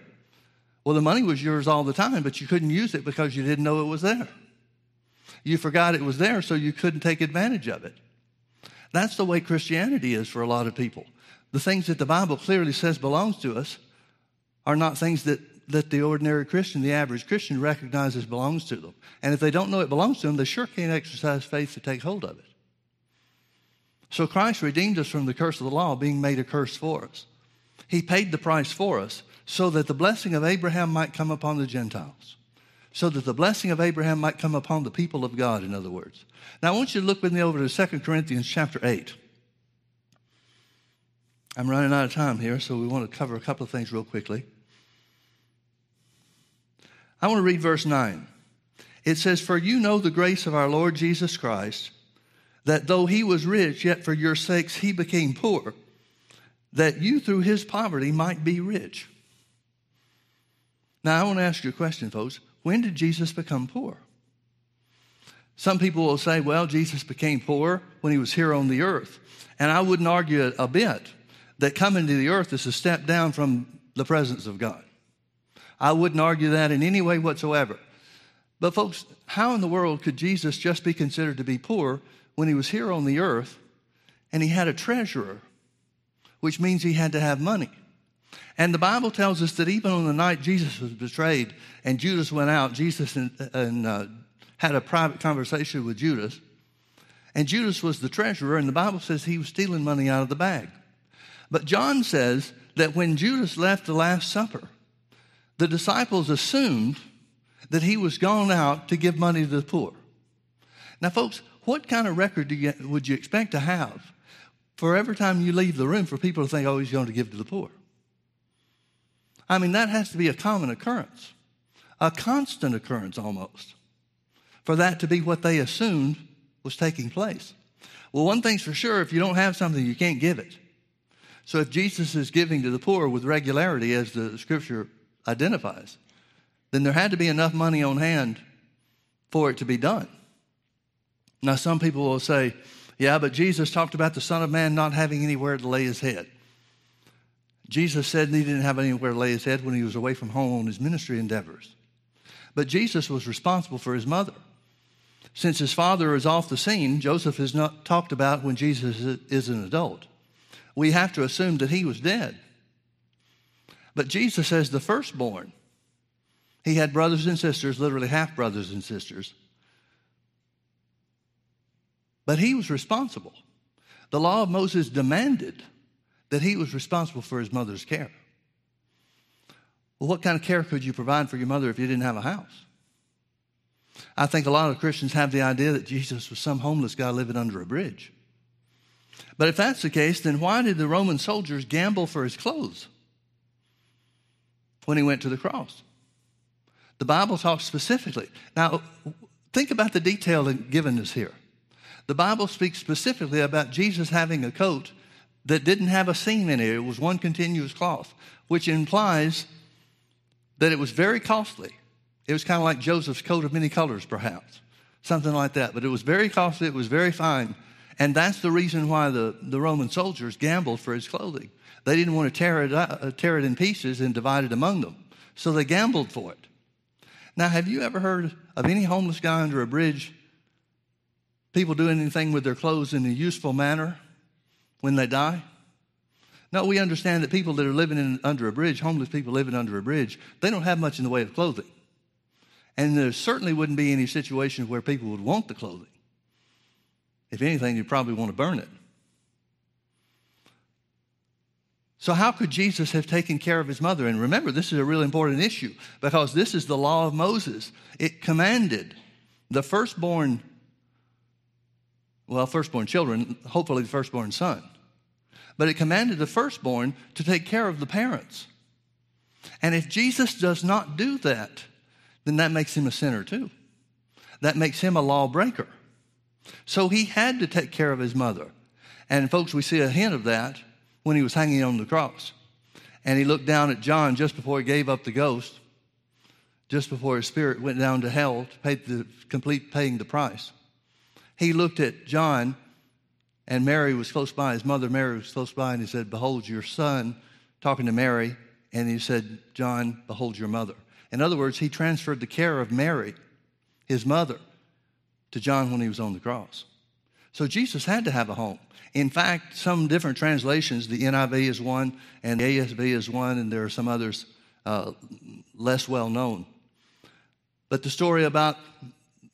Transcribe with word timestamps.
Well, 0.85 0.95
the 0.95 1.01
money 1.01 1.23
was 1.23 1.43
yours 1.43 1.67
all 1.67 1.85
the 1.85 1.95
time, 1.95 2.23
but 2.23 2.39
you 2.39 2.47
couldn't 2.47 2.69
use 2.69 2.95
it 2.95 3.03
because 3.03 3.35
you 3.35 3.43
didn't 3.43 3.65
know 3.65 3.81
it 3.81 3.89
was 3.89 4.03
there. 4.03 4.29
You 5.43 5.57
forgot 5.57 5.95
it 5.95 6.03
was 6.03 6.19
there, 6.19 6.43
so 6.43 6.55
you 6.55 6.75
couldn't 6.75 7.01
take 7.01 7.23
advantage 7.23 7.67
of 7.67 7.87
it. 7.87 7.95
That's 8.93 9.17
the 9.17 9.25
way 9.25 9.41
Christianity 9.41 10.13
is 10.13 10.29
for 10.29 10.43
a 10.43 10.47
lot 10.47 10.67
of 10.67 10.75
people. 10.75 11.07
The 11.53 11.61
things 11.61 11.87
that 11.87 11.99
the 11.99 12.05
Bible 12.05 12.37
clearly 12.37 12.73
says 12.73 12.99
belongs 12.99 13.39
to 13.39 13.57
us 13.57 13.79
are 14.67 14.77
not 14.77 14.99
things 14.99 15.25
that, 15.25 15.41
that 15.69 15.89
the 15.89 16.03
ordinary 16.03 16.45
Christian, 16.45 16.83
the 16.83 16.93
average 16.93 17.27
Christian, 17.27 17.59
recognizes 17.59 18.27
belongs 18.27 18.67
to 18.67 18.77
them. 18.77 18.93
And 19.23 19.33
if 19.33 19.41
they 19.41 19.51
don't 19.51 19.71
know 19.71 19.81
it 19.81 19.89
belongs 19.89 20.21
to 20.21 20.27
them, 20.27 20.37
they 20.37 20.45
sure 20.45 20.67
can't 20.67 20.93
exercise 20.93 21.43
faith 21.43 21.73
to 21.73 21.81
take 21.81 22.03
hold 22.03 22.23
of 22.25 22.39
it. 22.39 22.45
So 24.11 24.27
Christ 24.27 24.61
redeemed 24.61 24.99
us 24.99 25.09
from 25.09 25.27
the 25.27 25.35
curse 25.35 25.61
of 25.61 25.65
the 25.65 25.75
law, 25.75 25.95
being 25.95 26.21
made 26.21 26.39
a 26.39 26.45
curse 26.45 26.77
for 26.77 27.05
us. 27.05 27.27
He 27.87 28.03
paid 28.03 28.33
the 28.33 28.39
price 28.39 28.73
for 28.73 28.99
us 28.99 29.23
so 29.47 29.71
that 29.71 29.87
the 29.87 29.95
blessing 29.95 30.35
of 30.35 30.45
Abraham 30.45 30.91
might 30.91 31.13
come 31.13 31.31
upon 31.31 31.59
the 31.59 31.67
Gentiles. 31.67 32.37
So 32.93 33.09
that 33.11 33.25
the 33.25 33.35
blessing 33.35 33.71
of 33.71 33.81
Abraham 33.81 34.21
might 34.21 34.39
come 34.39 34.55
upon 34.55 34.83
the 34.83 34.91
people 34.91 35.25
of 35.25 35.37
God, 35.37 35.63
in 35.63 35.75
other 35.75 35.91
words. 35.91 36.25
Now 36.61 36.75
I 36.75 36.77
want 36.77 36.95
you 36.95 37.01
to 37.01 37.07
look 37.07 37.23
with 37.23 37.33
me 37.33 37.41
over 37.41 37.67
to 37.67 37.87
2 37.87 38.01
Corinthians 38.01 38.49
chapter 38.49 38.81
8. 38.83 39.15
I'm 41.57 41.71
running 41.71 41.93
out 41.93 42.05
of 42.05 42.13
time 42.13 42.39
here, 42.39 42.59
so 42.59 42.77
we 42.77 42.87
want 42.87 43.11
to 43.11 43.17
cover 43.17 43.37
a 43.37 43.41
couple 43.41 43.65
of 43.65 43.71
things 43.71 43.93
real 43.93 44.05
quickly. 44.05 44.45
I 47.23 47.29
want 47.29 47.39
to 47.39 47.43
read 47.43 47.61
verse 47.61 47.87
9. 47.87 48.27
It 49.05 49.19
says, 49.19 49.41
For 49.41 49.57
you 49.57 49.79
know 49.79 49.99
the 49.99 50.11
grace 50.11 50.47
of 50.47 50.55
our 50.55 50.69
Lord 50.69 50.95
Jesus 50.95 51.37
Christ, 51.37 51.91
that 52.65 52.87
though 52.87 53.07
he 53.07 53.23
was 53.23 53.47
rich, 53.47 53.85
yet 53.85 54.05
for 54.05 54.13
your 54.13 54.35
sakes 54.35 54.77
he 54.77 54.93
became 54.93 55.35
poor, 55.35 55.75
that 56.73 57.01
you 57.01 57.21
through 57.21 57.41
his 57.41 57.65
poverty 57.65 58.13
might 58.13 58.45
be 58.45 58.61
rich. 58.61 59.09
Now, 61.03 61.21
I 61.21 61.25
want 61.25 61.39
to 61.39 61.45
ask 61.45 61.65
you 61.65 61.71
a 61.71 61.73
question, 61.73 62.11
folks. 62.11 62.41
When 62.63 62.83
did 62.83 62.95
Jesus 62.95 63.33
become 63.33 63.67
poor? 63.67 63.97
Some 65.57 65.79
people 65.79 66.05
will 66.07 66.19
say, 66.19 66.41
well, 66.41 66.67
Jesus 66.67 67.03
became 67.03 67.41
poor 67.41 67.83
when 68.01 68.13
he 68.13 68.19
was 68.19 68.33
here 68.33 68.55
on 68.55 68.69
the 68.69 68.83
earth. 68.83 69.19
And 69.59 69.71
I 69.71 69.81
wouldn't 69.81 70.09
argue 70.09 70.53
a 70.59 70.69
bit 70.69 71.03
that 71.59 71.75
coming 71.75 72.07
to 72.07 72.17
the 72.17 72.29
earth 72.29 72.53
is 72.53 72.67
a 72.67 72.73
step 72.73 73.07
down 73.07 73.33
from 73.33 73.67
the 73.95 74.05
presence 74.05 74.47
of 74.47 74.59
God. 74.59 74.83
I 75.79 75.93
wouldn't 75.93 76.21
argue 76.21 76.51
that 76.51 76.71
in 76.71 76.83
any 76.83 77.01
way 77.01 77.19
whatsoever. 77.19 77.79
But, 78.59 78.75
folks, 78.75 79.05
how 79.27 79.55
in 79.55 79.61
the 79.61 79.69
world 79.69 80.03
could 80.03 80.17
Jesus 80.17 80.59
just 80.59 80.85
be 80.85 80.95
considered 80.95 81.39
to 81.39 81.45
be 81.45 81.59
poor 81.59 82.01
when 82.41 82.49
he 82.49 82.55
was 82.55 82.71
here 82.71 82.91
on 82.91 83.05
the 83.05 83.19
earth 83.19 83.59
and 84.33 84.43
he 84.43 84.49
had 84.49 84.67
a 84.67 84.73
treasurer, 84.73 85.43
which 86.41 86.59
means 86.59 86.83
he 86.83 86.95
had 86.95 87.13
to 87.13 87.21
have 87.21 87.39
money? 87.39 87.69
And 88.57 88.73
the 88.73 88.79
Bible 88.79 89.11
tells 89.11 89.43
us 89.43 89.53
that 89.57 89.69
even 89.69 89.91
on 89.91 90.07
the 90.07 90.15
night 90.15 90.41
Jesus 90.41 90.81
was 90.81 90.93
betrayed 90.93 91.53
and 91.85 91.99
Judas 91.99 92.33
went 92.33 92.49
out, 92.49 92.73
Jesus 92.73 93.15
and, 93.15 93.31
and 93.53 93.87
uh, 93.87 94.07
had 94.57 94.75
a 94.75 94.81
private 94.81 95.21
conversation 95.21 95.85
with 95.85 95.99
Judas. 95.99 96.41
And 97.35 97.47
Judas 97.47 97.83
was 97.83 98.01
the 98.01 98.09
treasurer, 98.09 98.57
and 98.57 98.67
the 98.67 98.73
Bible 98.73 99.01
says 99.01 99.23
he 99.23 99.37
was 99.37 99.49
stealing 99.49 99.85
money 99.85 100.09
out 100.09 100.23
of 100.23 100.31
the 100.31 100.35
bag. 100.35 100.71
But 101.51 101.67
John 101.67 102.03
says 102.05 102.55
that 102.77 102.97
when 102.97 103.19
Judas 103.19 103.59
left 103.59 103.85
the 103.85 103.93
Last 103.93 104.33
Supper, 104.33 104.67
the 105.59 105.69
disciples 105.69 106.31
assumed 106.31 106.97
that 107.69 107.83
he 107.83 107.99
was 107.99 108.17
gone 108.17 108.51
out 108.51 108.89
to 108.89 108.97
give 108.97 109.19
money 109.19 109.43
to 109.43 109.47
the 109.47 109.63
poor. 109.63 109.93
Now, 111.03 111.11
folks, 111.11 111.43
what 111.65 111.89
kind 111.89 112.07
of 112.07 112.17
record 112.17 112.51
you, 112.51 112.73
would 112.83 113.07
you 113.07 113.15
expect 113.15 113.53
to 113.53 113.61
have 113.61 114.13
for 114.77 114.97
every 114.97 115.15
time 115.15 115.41
you 115.41 115.53
leave 115.53 115.77
the 115.77 115.87
room 115.87 116.07
for 116.07 116.17
people 116.17 116.45
to 116.45 116.49
think, 116.49 116.67
oh, 116.67 116.79
he's 116.79 116.93
going 116.93 117.07
to 117.07 117.13
give 117.13 117.31
to 117.31 117.37
the 117.37 117.45
poor? 117.45 117.71
I 119.49 119.59
mean, 119.59 119.73
that 119.73 119.89
has 119.89 120.11
to 120.11 120.17
be 120.17 120.29
a 120.29 120.35
common 120.35 120.71
occurrence, 120.71 121.33
a 122.01 122.11
constant 122.11 122.75
occurrence 122.75 123.19
almost, 123.19 123.75
for 124.65 124.77
that 124.77 125.01
to 125.01 125.07
be 125.07 125.21
what 125.21 125.43
they 125.43 125.59
assumed 125.59 126.17
was 126.63 126.77
taking 126.77 127.11
place. 127.11 127.53
Well, 128.13 128.25
one 128.25 128.43
thing's 128.43 128.63
for 128.63 128.75
sure 128.75 129.01
if 129.01 129.13
you 129.13 129.21
don't 129.21 129.35
have 129.35 129.57
something, 129.57 129.85
you 129.85 129.95
can't 129.95 130.21
give 130.21 130.39
it. 130.39 130.57
So 131.45 131.59
if 131.59 131.71
Jesus 131.71 132.15
is 132.15 132.31
giving 132.31 132.63
to 132.63 132.71
the 132.71 132.79
poor 132.79 133.09
with 133.09 133.25
regularity, 133.25 133.93
as 133.95 134.13
the 134.13 134.39
scripture 134.39 134.87
identifies, 135.27 135.99
then 136.71 136.85
there 136.85 136.93
had 136.93 137.11
to 137.11 137.17
be 137.17 137.29
enough 137.29 137.53
money 137.53 137.83
on 137.83 137.97
hand 137.97 138.41
for 139.31 139.51
it 139.51 139.57
to 139.59 139.65
be 139.65 139.77
done. 139.77 140.09
Now, 141.43 141.57
some 141.57 141.79
people 141.79 142.05
will 142.05 142.21
say, 142.21 142.55
yeah, 142.99 143.19
but 143.19 143.33
Jesus 143.33 143.71
talked 143.71 143.95
about 143.95 144.15
the 144.15 144.21
Son 144.21 144.43
of 144.43 144.51
Man 144.51 144.75
not 144.75 144.93
having 144.93 145.25
anywhere 145.25 145.57
to 145.57 145.69
lay 145.69 145.85
his 145.85 146.01
head. 146.01 146.27
Jesus 147.69 148.07
said 148.07 148.29
he 148.29 148.45
didn't 148.45 148.63
have 148.63 148.79
anywhere 148.79 149.13
to 149.13 149.19
lay 149.19 149.31
his 149.31 149.45
head 149.45 149.65
when 149.65 149.75
he 149.75 149.83
was 149.83 149.97
away 149.97 150.13
from 150.13 150.31
home 150.31 150.61
on 150.61 150.67
his 150.67 150.81
ministry 150.81 151.19
endeavors. 151.19 151.75
But 152.55 152.67
Jesus 152.67 153.09
was 153.09 153.29
responsible 153.29 153.79
for 153.79 153.95
his 153.95 154.07
mother. 154.07 154.35
Since 155.33 155.61
his 155.61 155.73
father 155.73 156.15
is 156.15 156.27
off 156.27 156.49
the 156.49 156.57
scene, 156.57 157.01
Joseph 157.01 157.39
is 157.39 157.55
not 157.55 157.85
talked 157.85 158.11
about 158.11 158.43
when 158.43 158.57
Jesus 158.57 159.01
is 159.01 159.49
an 159.49 159.65
adult. 159.65 160.07
We 160.75 160.91
have 160.91 161.13
to 161.13 161.23
assume 161.23 161.59
that 161.59 161.71
he 161.71 161.85
was 161.85 162.01
dead. 162.01 162.37
But 163.95 164.09
Jesus 164.09 164.49
says 164.49 164.71
the 164.71 164.81
firstborn. 164.81 165.53
He 166.65 166.75
had 166.75 166.93
brothers 166.93 167.27
and 167.27 167.39
sisters, 167.39 167.79
literally 167.79 168.09
half 168.09 168.35
brothers 168.37 168.73
and 168.73 168.83
sisters. 168.83 169.33
But 172.27 172.39
he 172.39 172.55
was 172.55 172.71
responsible. 172.71 173.35
The 174.11 174.21
law 174.21 174.43
of 174.43 174.51
Moses 174.51 174.89
demanded 174.89 175.63
that 176.31 176.43
he 176.43 176.57
was 176.57 176.75
responsible 176.75 177.23
for 177.23 177.41
his 177.41 177.53
mother's 177.53 177.85
care. 177.85 178.11
Well, 179.99 180.09
what 180.09 180.23
kind 180.23 180.37
of 180.37 180.43
care 180.43 180.63
could 180.63 180.85
you 180.85 180.93
provide 180.93 181.29
for 181.29 181.37
your 181.37 181.47
mother 181.47 181.71
if 181.71 181.79
you 181.79 181.87
didn't 181.87 182.03
have 182.03 182.17
a 182.17 182.23
house? 182.23 182.65
I 184.17 184.27
think 184.27 184.47
a 184.47 184.51
lot 184.51 184.71
of 184.71 184.79
Christians 184.79 185.13
have 185.13 185.33
the 185.33 185.43
idea 185.43 185.73
that 185.73 185.87
Jesus 185.87 186.31
was 186.31 186.39
some 186.39 186.61
homeless 186.61 186.95
guy 186.95 187.11
living 187.11 187.37
under 187.37 187.61
a 187.61 187.67
bridge. 187.67 188.13
But 189.37 189.49
if 189.49 189.57
that's 189.57 189.83
the 189.83 189.91
case, 189.91 190.21
then 190.21 190.41
why 190.41 190.63
did 190.63 190.79
the 190.79 190.89
Roman 190.89 191.19
soldiers 191.19 191.65
gamble 191.65 192.07
for 192.07 192.25
his 192.25 192.37
clothes 192.37 192.89
when 194.87 194.97
he 194.97 195.03
went 195.03 195.23
to 195.23 195.29
the 195.29 195.37
cross? 195.37 195.83
The 196.99 197.05
Bible 197.05 197.39
talks 197.39 197.65
specifically. 197.65 198.29
Now, 198.57 198.83
think 199.53 199.71
about 199.71 199.93
the 199.93 200.01
detail 200.01 200.51
given 200.53 200.99
us 200.99 201.13
here. 201.13 201.33
The 202.11 202.15
Bible 202.17 202.49
speaks 202.49 202.79
specifically 202.79 203.39
about 203.39 203.71
Jesus 203.71 204.11
having 204.11 204.45
a 204.45 204.51
coat 204.51 204.91
that 205.45 205.63
didn't 205.63 205.87
have 205.87 206.09
a 206.09 206.15
seam 206.17 206.49
in 206.49 206.59
it, 206.59 206.75
it 206.75 206.81
was 206.81 206.99
one 206.99 207.19
continuous 207.19 207.73
cloth, 207.73 208.13
which 208.49 208.67
implies 208.67 209.47
that 210.59 210.73
it 210.73 210.79
was 210.81 210.91
very 210.91 211.21
costly. 211.21 211.71
It 212.27 212.33
was 212.33 212.43
kind 212.43 212.59
of 212.59 212.65
like 212.65 212.81
Joseph's 212.81 213.23
coat 213.23 213.45
of 213.45 213.53
many 213.53 213.69
colors, 213.69 214.05
perhaps, 214.05 214.61
something 215.03 215.33
like 215.33 215.53
that. 215.53 215.73
But 215.73 215.85
it 215.85 215.89
was 215.89 216.03
very 216.03 216.29
costly, 216.29 216.67
it 216.67 216.75
was 216.75 216.89
very 216.89 217.13
fine. 217.13 217.55
And 217.97 218.13
that's 218.13 218.41
the 218.41 218.51
reason 218.51 218.89
why 218.89 219.11
the, 219.11 219.37
the 219.41 219.61
Roman 219.61 219.89
soldiers 219.89 220.37
gambled 220.37 220.81
for 220.81 220.95
his 220.95 221.07
clothing. 221.07 221.53
They 221.85 221.95
didn't 221.95 222.17
want 222.17 222.35
to 222.35 222.37
tear 222.37 222.65
it, 222.65 222.73
uh, 222.73 223.13
tear 223.17 223.39
it 223.39 223.45
in 223.45 223.55
pieces 223.55 224.01
and 224.01 224.13
divide 224.13 224.43
it 224.43 224.53
among 224.53 224.81
them. 224.81 224.97
So 225.37 225.53
they 225.53 225.65
gambled 225.65 226.11
for 226.11 226.33
it. 226.33 226.49
Now, 227.37 227.51
have 227.51 227.69
you 227.69 227.83
ever 227.83 228.01
heard 228.01 228.33
of 228.57 228.65
any 228.65 228.83
homeless 228.83 229.21
guy 229.21 229.43
under 229.43 229.63
a 229.63 229.67
bridge, 229.69 230.13
people 231.53 231.75
doing 231.75 232.01
anything 232.01 232.33
with 232.33 232.45
their 232.45 232.55
clothes 232.55 232.95
in 232.95 233.05
a 233.05 233.09
useful 233.09 233.53
manner 233.53 233.99
when 234.81 234.97
they 234.97 235.07
die? 235.07 235.43
No, 236.53 236.65
we 236.65 236.79
understand 236.79 237.23
that 237.23 237.31
people 237.31 237.55
that 237.55 237.67
are 237.67 237.73
living 237.73 237.99
in, 237.99 238.19
under 238.25 238.49
a 238.49 238.53
bridge, 238.53 238.81
homeless 238.81 239.09
people 239.09 239.33
living 239.33 239.55
under 239.55 239.79
a 239.79 239.83
bridge, 239.83 240.19
they 240.41 240.51
don't 240.51 240.63
have 240.63 240.81
much 240.81 240.99
in 240.99 241.05
the 241.05 241.11
way 241.11 241.23
of 241.23 241.35
clothing. 241.35 241.67
And 242.77 242.97
there 242.97 243.13
certainly 243.13 243.53
wouldn't 243.53 243.77
be 243.77 243.93
any 243.93 244.07
situation 244.07 244.69
where 244.69 244.81
people 244.81 245.09
would 245.11 245.21
want 245.21 245.49
the 245.49 245.55
clothing. 245.55 245.87
If 247.31 247.43
anything, 247.43 247.77
you'd 247.77 247.89
probably 247.89 248.15
want 248.15 248.31
to 248.31 248.37
burn 248.37 248.59
it. 248.59 248.69
So, 251.99 252.15
how 252.15 252.33
could 252.33 252.51
Jesus 252.51 252.93
have 252.93 253.07
taken 253.07 253.39
care 253.39 253.61
of 253.61 253.69
his 253.69 253.81
mother? 253.81 254.09
And 254.09 254.19
remember, 254.19 254.51
this 254.51 254.73
is 254.73 254.79
a 254.79 254.85
really 254.85 255.05
important 255.05 255.41
issue 255.41 255.75
because 256.01 256.33
this 256.33 256.55
is 256.55 256.65
the 256.65 256.77
law 256.77 257.07
of 257.07 257.13
Moses. 257.13 257.73
It 257.99 258.23
commanded 258.23 258.95
the 259.51 259.63
firstborn, 259.63 260.43
well, 262.31 262.47
firstborn 262.47 262.87
children, 262.87 263.37
hopefully 263.49 263.83
the 263.83 263.89
firstborn 263.89 264.31
son, 264.31 264.63
but 265.59 265.69
it 265.69 265.75
commanded 265.75 266.19
the 266.19 266.29
firstborn 266.29 266.95
to 267.15 267.25
take 267.25 267.45
care 267.45 267.67
of 267.67 267.81
the 267.81 267.87
parents. 267.87 268.47
And 269.61 269.75
if 269.75 269.89
Jesus 269.89 270.39
does 270.39 270.63
not 270.63 270.97
do 270.97 271.19
that, 271.19 271.65
then 272.25 272.37
that 272.37 272.53
makes 272.53 272.77
him 272.77 272.87
a 272.87 272.93
sinner 272.93 273.25
too. 273.25 273.51
That 274.43 274.57
makes 274.57 274.81
him 274.81 274.97
a 274.97 275.03
lawbreaker. 275.03 275.67
So 276.67 276.89
he 276.89 277.07
had 277.07 277.41
to 277.41 277.49
take 277.49 277.73
care 277.73 277.91
of 277.91 277.99
his 277.99 278.15
mother. 278.15 278.47
And 279.11 279.29
folks, 279.29 279.53
we 279.53 279.63
see 279.63 279.81
a 279.81 279.89
hint 279.89 280.15
of 280.15 280.25
that 280.25 280.57
when 281.03 281.17
he 281.17 281.23
was 281.23 281.35
hanging 281.35 281.65
on 281.65 281.79
the 281.79 281.85
cross. 281.85 282.33
And 283.05 283.19
he 283.19 283.25
looked 283.25 283.47
down 283.47 283.71
at 283.71 283.81
John 283.81 284.15
just 284.15 284.37
before 284.37 284.59
he 284.59 284.65
gave 284.65 284.89
up 284.89 285.03
the 285.03 285.11
ghost, 285.11 285.59
just 286.69 286.91
before 286.91 287.17
his 287.17 287.27
spirit 287.27 287.61
went 287.61 287.81
down 287.81 288.03
to 288.03 288.11
hell 288.11 288.47
to 288.49 288.59
pay 288.61 288.77
the 288.77 289.05
complete 289.29 289.73
paying 289.73 289.99
the 289.99 290.05
price. 290.05 290.53
He 291.41 291.55
looked 291.55 291.81
at 291.81 292.05
John, 292.05 292.55
and 293.49 293.65
Mary 293.65 293.95
was 293.95 294.13
close 294.13 294.31
by. 294.31 294.53
His 294.53 294.63
mother 294.63 294.91
Mary 294.91 295.17
was 295.17 295.33
close 295.33 295.51
by, 295.51 295.73
and 295.73 295.81
he 295.81 295.89
said, 295.89 296.11
Behold 296.11 296.47
your 296.47 296.61
son, 296.61 297.17
talking 297.63 297.87
to 297.87 297.93
Mary. 297.93 298.37
And 298.75 298.91
he 298.91 298.99
said, 298.99 299.39
John, 299.55 300.03
behold 300.07 300.37
your 300.37 300.49
mother. 300.49 300.75
In 301.11 301.23
other 301.23 301.39
words, 301.39 301.59
he 301.59 301.71
transferred 301.71 302.21
the 302.21 302.27
care 302.27 302.61
of 302.61 302.71
Mary, 302.71 303.15
his 303.87 304.05
mother, 304.05 304.39
to 305.31 305.41
John 305.41 305.71
when 305.71 305.81
he 305.81 305.89
was 305.89 305.99
on 305.99 306.13
the 306.13 306.21
cross. 306.21 306.67
So 307.33 307.47
Jesus 307.47 307.87
had 307.87 308.05
to 308.05 308.11
have 308.11 308.29
a 308.29 308.35
home. 308.35 308.59
In 308.93 309.09
fact, 309.09 309.57
some 309.57 309.89
different 309.89 310.19
translations, 310.19 310.89
the 310.89 310.99
NIV 310.99 311.49
is 311.49 311.59
one 311.59 311.99
and 312.23 312.39
the 312.39 312.59
ASV 312.59 312.81
is 312.81 313.09
one, 313.09 313.39
and 313.39 313.51
there 313.51 313.65
are 313.65 313.71
some 313.71 313.89
others 313.89 314.27
uh, 314.67 314.93
less 315.57 315.89
well 315.89 316.11
known. 316.11 316.45
But 317.71 317.83
the 317.83 317.89
story 317.89 318.25
about 318.25 318.59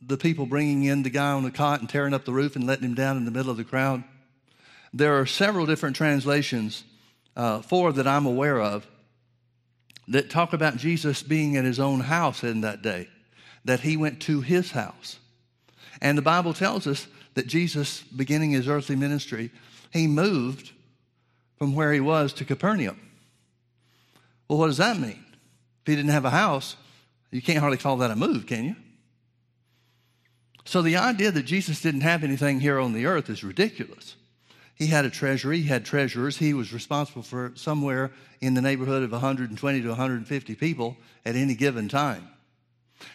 the 0.07 0.17
people 0.17 0.47
bringing 0.47 0.85
in 0.85 1.03
the 1.03 1.11
guy 1.11 1.33
on 1.33 1.43
the 1.43 1.51
cot 1.51 1.81
and 1.81 1.89
tearing 1.89 2.15
up 2.15 2.25
the 2.25 2.33
roof 2.33 2.55
and 2.55 2.67
letting 2.67 2.85
him 2.85 2.95
down 2.95 3.17
in 3.17 3.25
the 3.25 3.31
middle 3.31 3.51
of 3.51 3.57
the 3.57 3.65
crowd, 3.65 4.05
there 4.93 5.19
are 5.19 5.27
several 5.27 5.67
different 5.67 5.97
translations, 5.97 6.85
uh, 7.37 7.61
four 7.61 7.93
that 7.93 8.07
I'm 8.07 8.25
aware 8.25 8.61
of, 8.61 8.87
that 10.09 10.31
talk 10.31 10.53
about 10.53 10.77
Jesus 10.77 11.23
being 11.23 11.57
at 11.57 11.65
his 11.65 11.81
own 11.81 12.01
house 12.01 12.45
in 12.45 12.61
that 12.61 12.83
day, 12.83 13.09
that 13.65 13.81
he 13.81 13.97
went 13.97 14.21
to 14.23 14.41
his 14.41 14.71
house. 14.71 15.19
And 16.01 16.17
the 16.17 16.23
Bible 16.23 16.55
tells 16.55 16.87
us 16.87 17.09
that 17.35 17.49
Jesus, 17.49 18.03
beginning 18.03 18.53
his 18.53 18.69
earthly 18.69 18.97
ministry, 18.97 19.51
he 19.91 20.07
moved 20.07 20.71
from 21.59 21.75
where 21.75 21.93
he 21.93 22.01
was 22.01 22.33
to 22.35 22.45
Capernaum. 22.45 23.01
Well, 24.49 24.59
what 24.59 24.69
does 24.69 24.77
that 24.77 24.99
mean? 24.99 25.25
If 25.83 25.87
he 25.87 25.97
didn't 25.97 26.13
have 26.13 26.25
a 26.25 26.31
house, 26.31 26.77
you 27.33 27.43
can't 27.43 27.59
hardly 27.59 27.79
call 27.79 27.97
that 27.99 28.13
a 28.13 28.17
move, 28.17 28.47
can 28.47 28.65
you? 28.65 28.77
So 30.67 30.83
the 30.83 30.97
idea 30.97 31.31
that 31.31 31.45
Jesus 31.45 31.81
didn't 31.81 32.01
have 32.01 32.25
anything 32.25 32.59
here 32.59 32.81
on 32.81 32.93
the 32.93 33.07
earth 33.07 33.31
is 33.31 33.45
ridiculous. 33.45 34.17
He 34.75 34.89
had 34.89 35.05
a 35.05 35.11
treasury, 35.11 35.61
he 35.61 35.69
had 35.69 35.85
treasurers, 35.85 36.37
he 36.37 36.55
was 36.55 36.73
responsible 36.73 37.23
for 37.23 37.53
somewhere 37.55 38.11
in 38.41 38.55
the 38.55 38.61
neighborhood 38.61 39.05
of 39.05 39.13
120 39.13 39.83
to 39.83 39.89
150 39.89 40.55
people 40.57 40.97
at 41.25 41.37
any 41.37 41.55
given 41.55 41.89
time. 41.89 42.29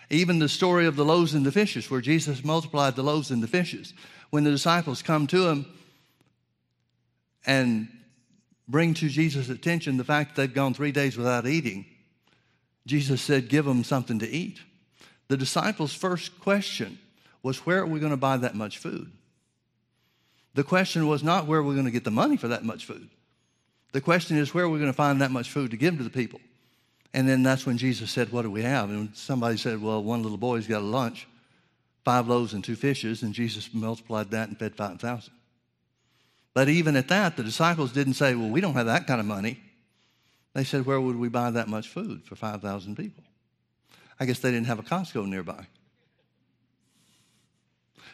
Even 0.09 0.39
the 0.39 0.47
story 0.47 0.85
of 0.85 0.95
the 0.95 1.03
loaves 1.03 1.33
and 1.33 1.45
the 1.45 1.51
fishes, 1.51 1.91
where 1.91 1.99
Jesus 1.99 2.43
multiplied 2.43 2.95
the 2.95 3.03
loaves 3.03 3.31
and 3.31 3.43
the 3.43 3.47
fishes. 3.47 3.93
When 4.29 4.45
the 4.45 4.51
disciples 4.51 5.01
come 5.01 5.27
to 5.27 5.49
him 5.49 5.65
and 7.45 7.89
bring 8.69 8.93
to 8.95 9.09
Jesus' 9.09 9.49
attention 9.49 9.97
the 9.97 10.05
fact 10.05 10.35
that 10.35 10.41
they've 10.41 10.55
gone 10.55 10.73
three 10.73 10.93
days 10.93 11.17
without 11.17 11.45
eating, 11.45 11.85
Jesus 12.87 13.21
said, 13.21 13.49
Give 13.49 13.65
them 13.65 13.83
something 13.83 14.19
to 14.19 14.29
eat. 14.29 14.61
The 15.27 15.37
disciples' 15.37 15.93
first 15.93 16.39
question 16.39 16.97
was, 17.43 17.65
Where 17.65 17.79
are 17.79 17.87
we 17.87 17.99
going 17.99 18.11
to 18.11 18.17
buy 18.17 18.37
that 18.37 18.55
much 18.55 18.77
food? 18.77 19.11
The 20.53 20.63
question 20.63 21.07
was 21.07 21.23
not 21.23 21.47
where 21.47 21.59
are 21.59 21.63
we're 21.63 21.73
going 21.73 21.85
to 21.85 21.91
get 21.91 22.03
the 22.03 22.11
money 22.11 22.37
for 22.37 22.49
that 22.49 22.63
much 22.63 22.85
food. 22.85 23.09
The 23.93 24.01
question 24.01 24.37
is, 24.37 24.53
where 24.53 24.65
are 24.65 24.69
we 24.69 24.79
going 24.79 24.91
to 24.91 24.95
find 24.95 25.21
that 25.21 25.31
much 25.31 25.49
food 25.49 25.71
to 25.71 25.77
give 25.77 25.97
to 25.97 26.03
the 26.03 26.09
people? 26.09 26.39
And 27.13 27.27
then 27.27 27.43
that's 27.43 27.65
when 27.65 27.77
Jesus 27.77 28.11
said, 28.11 28.31
What 28.31 28.43
do 28.43 28.51
we 28.51 28.63
have? 28.63 28.89
And 28.89 29.15
somebody 29.15 29.57
said, 29.57 29.81
Well, 29.81 30.03
one 30.03 30.23
little 30.23 30.37
boy's 30.37 30.67
got 30.67 30.81
a 30.81 30.85
lunch, 30.85 31.27
five 32.05 32.27
loaves 32.27 32.53
and 32.53 32.63
two 32.63 32.75
fishes, 32.75 33.21
and 33.21 33.33
Jesus 33.33 33.69
multiplied 33.73 34.31
that 34.31 34.47
and 34.47 34.57
fed 34.57 34.75
5,000. 34.75 35.33
But 36.53 36.69
even 36.69 36.95
at 36.95 37.07
that, 37.09 37.37
the 37.37 37.43
disciples 37.43 37.91
didn't 37.91 38.13
say, 38.13 38.35
Well, 38.35 38.49
we 38.49 38.61
don't 38.61 38.73
have 38.73 38.85
that 38.85 39.07
kind 39.07 39.19
of 39.19 39.25
money. 39.25 39.59
They 40.53 40.63
said, 40.63 40.85
Where 40.85 41.01
would 41.01 41.17
we 41.17 41.27
buy 41.27 41.51
that 41.51 41.67
much 41.67 41.89
food 41.89 42.23
for 42.23 42.35
5,000 42.35 42.95
people? 42.95 43.23
I 44.19 44.25
guess 44.25 44.39
they 44.39 44.51
didn't 44.51 44.67
have 44.67 44.79
a 44.79 44.83
Costco 44.83 45.27
nearby. 45.27 45.65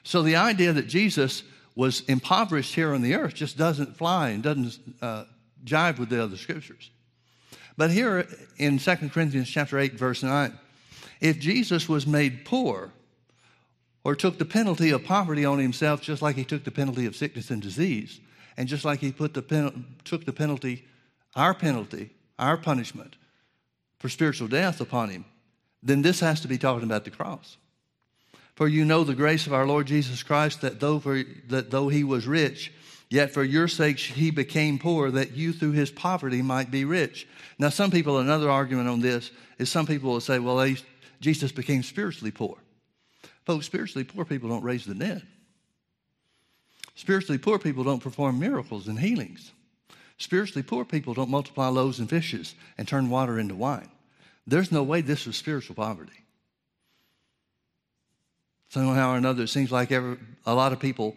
So 0.04 0.22
the 0.22 0.36
idea 0.36 0.74
that 0.74 0.88
Jesus 0.88 1.44
was 1.76 2.02
impoverished 2.02 2.74
here 2.74 2.94
on 2.94 3.02
the 3.02 3.16
earth 3.16 3.36
just 3.36 3.58
doesn't 3.58 3.98
fly 3.98 4.30
and 4.30 4.42
doesn't 4.42 4.80
uh, 5.02 5.26
jive 5.64 6.00
with 6.00 6.10
the 6.10 6.24
other 6.24 6.38
scriptures. 6.38 6.90
But 7.78 7.92
here 7.92 8.28
in 8.58 8.80
2 8.80 8.96
Corinthians 9.10 9.50
chapter 9.50 9.78
8 9.78 9.94
verse 9.94 10.24
9, 10.24 10.58
if 11.22 11.40
Jesus 11.40 11.88
was 11.88 12.08
made 12.08 12.46
poor 12.46 12.92
or 14.04 14.16
took 14.16 14.38
the 14.38 14.46
penalty 14.46 14.90
of 14.90 15.04
poverty 15.04 15.46
on 15.46 15.60
himself 15.60 16.02
just 16.02 16.22
like 16.22 16.36
he 16.36 16.44
took 16.44 16.64
the 16.64 16.72
penalty 16.72 17.06
of 17.06 17.16
sickness 17.16 17.52
and 17.52 17.62
disease, 17.62 18.20
and 18.58 18.68
just 18.68 18.84
like 18.84 19.00
he 19.00 19.12
put 19.12 19.36
the 19.36 19.42
pen, 19.42 19.86
took 20.04 20.26
the 20.26 20.34
penalty, 20.34 20.86
our 21.36 21.54
penalty, 21.54 22.10
our 22.40 22.58
punishment 22.58 23.16
for 24.00 24.10
spiritual 24.10 24.48
death 24.48 24.82
upon 24.82 25.10
him, 25.10 25.26
then 25.84 26.02
this 26.02 26.20
has 26.20 26.42
to 26.42 26.48
be 26.48 26.58
talking 26.58 26.84
about 26.84 27.06
the 27.06 27.12
cross. 27.12 27.58
For 28.58 28.68
you 28.68 28.86
know 28.86 29.04
the 29.04 29.14
grace 29.14 29.46
of 29.46 29.54
our 29.54 29.68
Lord 29.68 29.86
Jesus 29.86 30.24
Christ, 30.24 30.62
that 30.62 30.80
though, 30.80 30.98
for, 30.98 31.24
that 31.50 31.70
though 31.70 31.90
he 31.90 32.04
was 32.04 32.26
rich, 32.26 32.74
yet 33.08 33.30
for 33.30 33.44
your 33.44 33.68
sakes 33.68 34.02
he 34.02 34.32
became 34.32 34.80
poor, 34.80 35.12
that 35.12 35.34
you 35.34 35.54
through 35.54 35.74
his 35.74 35.92
poverty 35.92 36.42
might 36.42 36.72
be 36.72 36.84
rich. 36.84 37.28
Now, 37.60 37.70
some 37.70 37.92
people, 37.92 38.18
another 38.18 38.50
argument 38.50 38.90
on 38.90 39.00
this 39.00 39.30
is 39.60 39.70
some 39.70 39.86
people 39.86 40.10
will 40.10 40.22
say, 40.22 40.40
well, 40.40 40.74
Jesus 41.22 41.52
became 41.52 41.84
spiritually 41.84 42.32
poor. 42.32 42.58
Folks, 43.46 43.68
spiritually 43.68 44.04
poor 44.04 44.26
people 44.26 44.50
don't 44.50 44.64
raise 44.64 44.86
the 44.86 44.96
dead. 44.96 45.22
Spiritually 46.96 47.38
poor 47.38 47.60
people 47.60 47.84
don't 47.84 48.02
perform 48.02 48.40
miracles 48.40 48.88
and 48.88 49.00
healings. 49.00 49.52
Spiritually 50.18 50.64
poor 50.64 50.84
people 50.84 51.14
don't 51.14 51.30
multiply 51.30 51.68
loaves 51.68 52.00
and 52.00 52.10
fishes 52.10 52.56
and 52.76 52.88
turn 52.88 53.12
water 53.12 53.38
into 53.38 53.54
wine. 53.54 53.92
There's 54.48 54.72
no 54.72 54.82
way 54.82 55.02
this 55.02 55.28
was 55.28 55.38
spiritual 55.38 55.76
poverty. 55.76 56.24
Somehow 58.70 59.14
or 59.14 59.18
another, 59.18 59.44
it 59.44 59.50
seems 59.50 59.72
like 59.72 59.92
every, 59.92 60.18
a 60.46 60.54
lot 60.54 60.74
of 60.74 60.80
people 60.80 61.16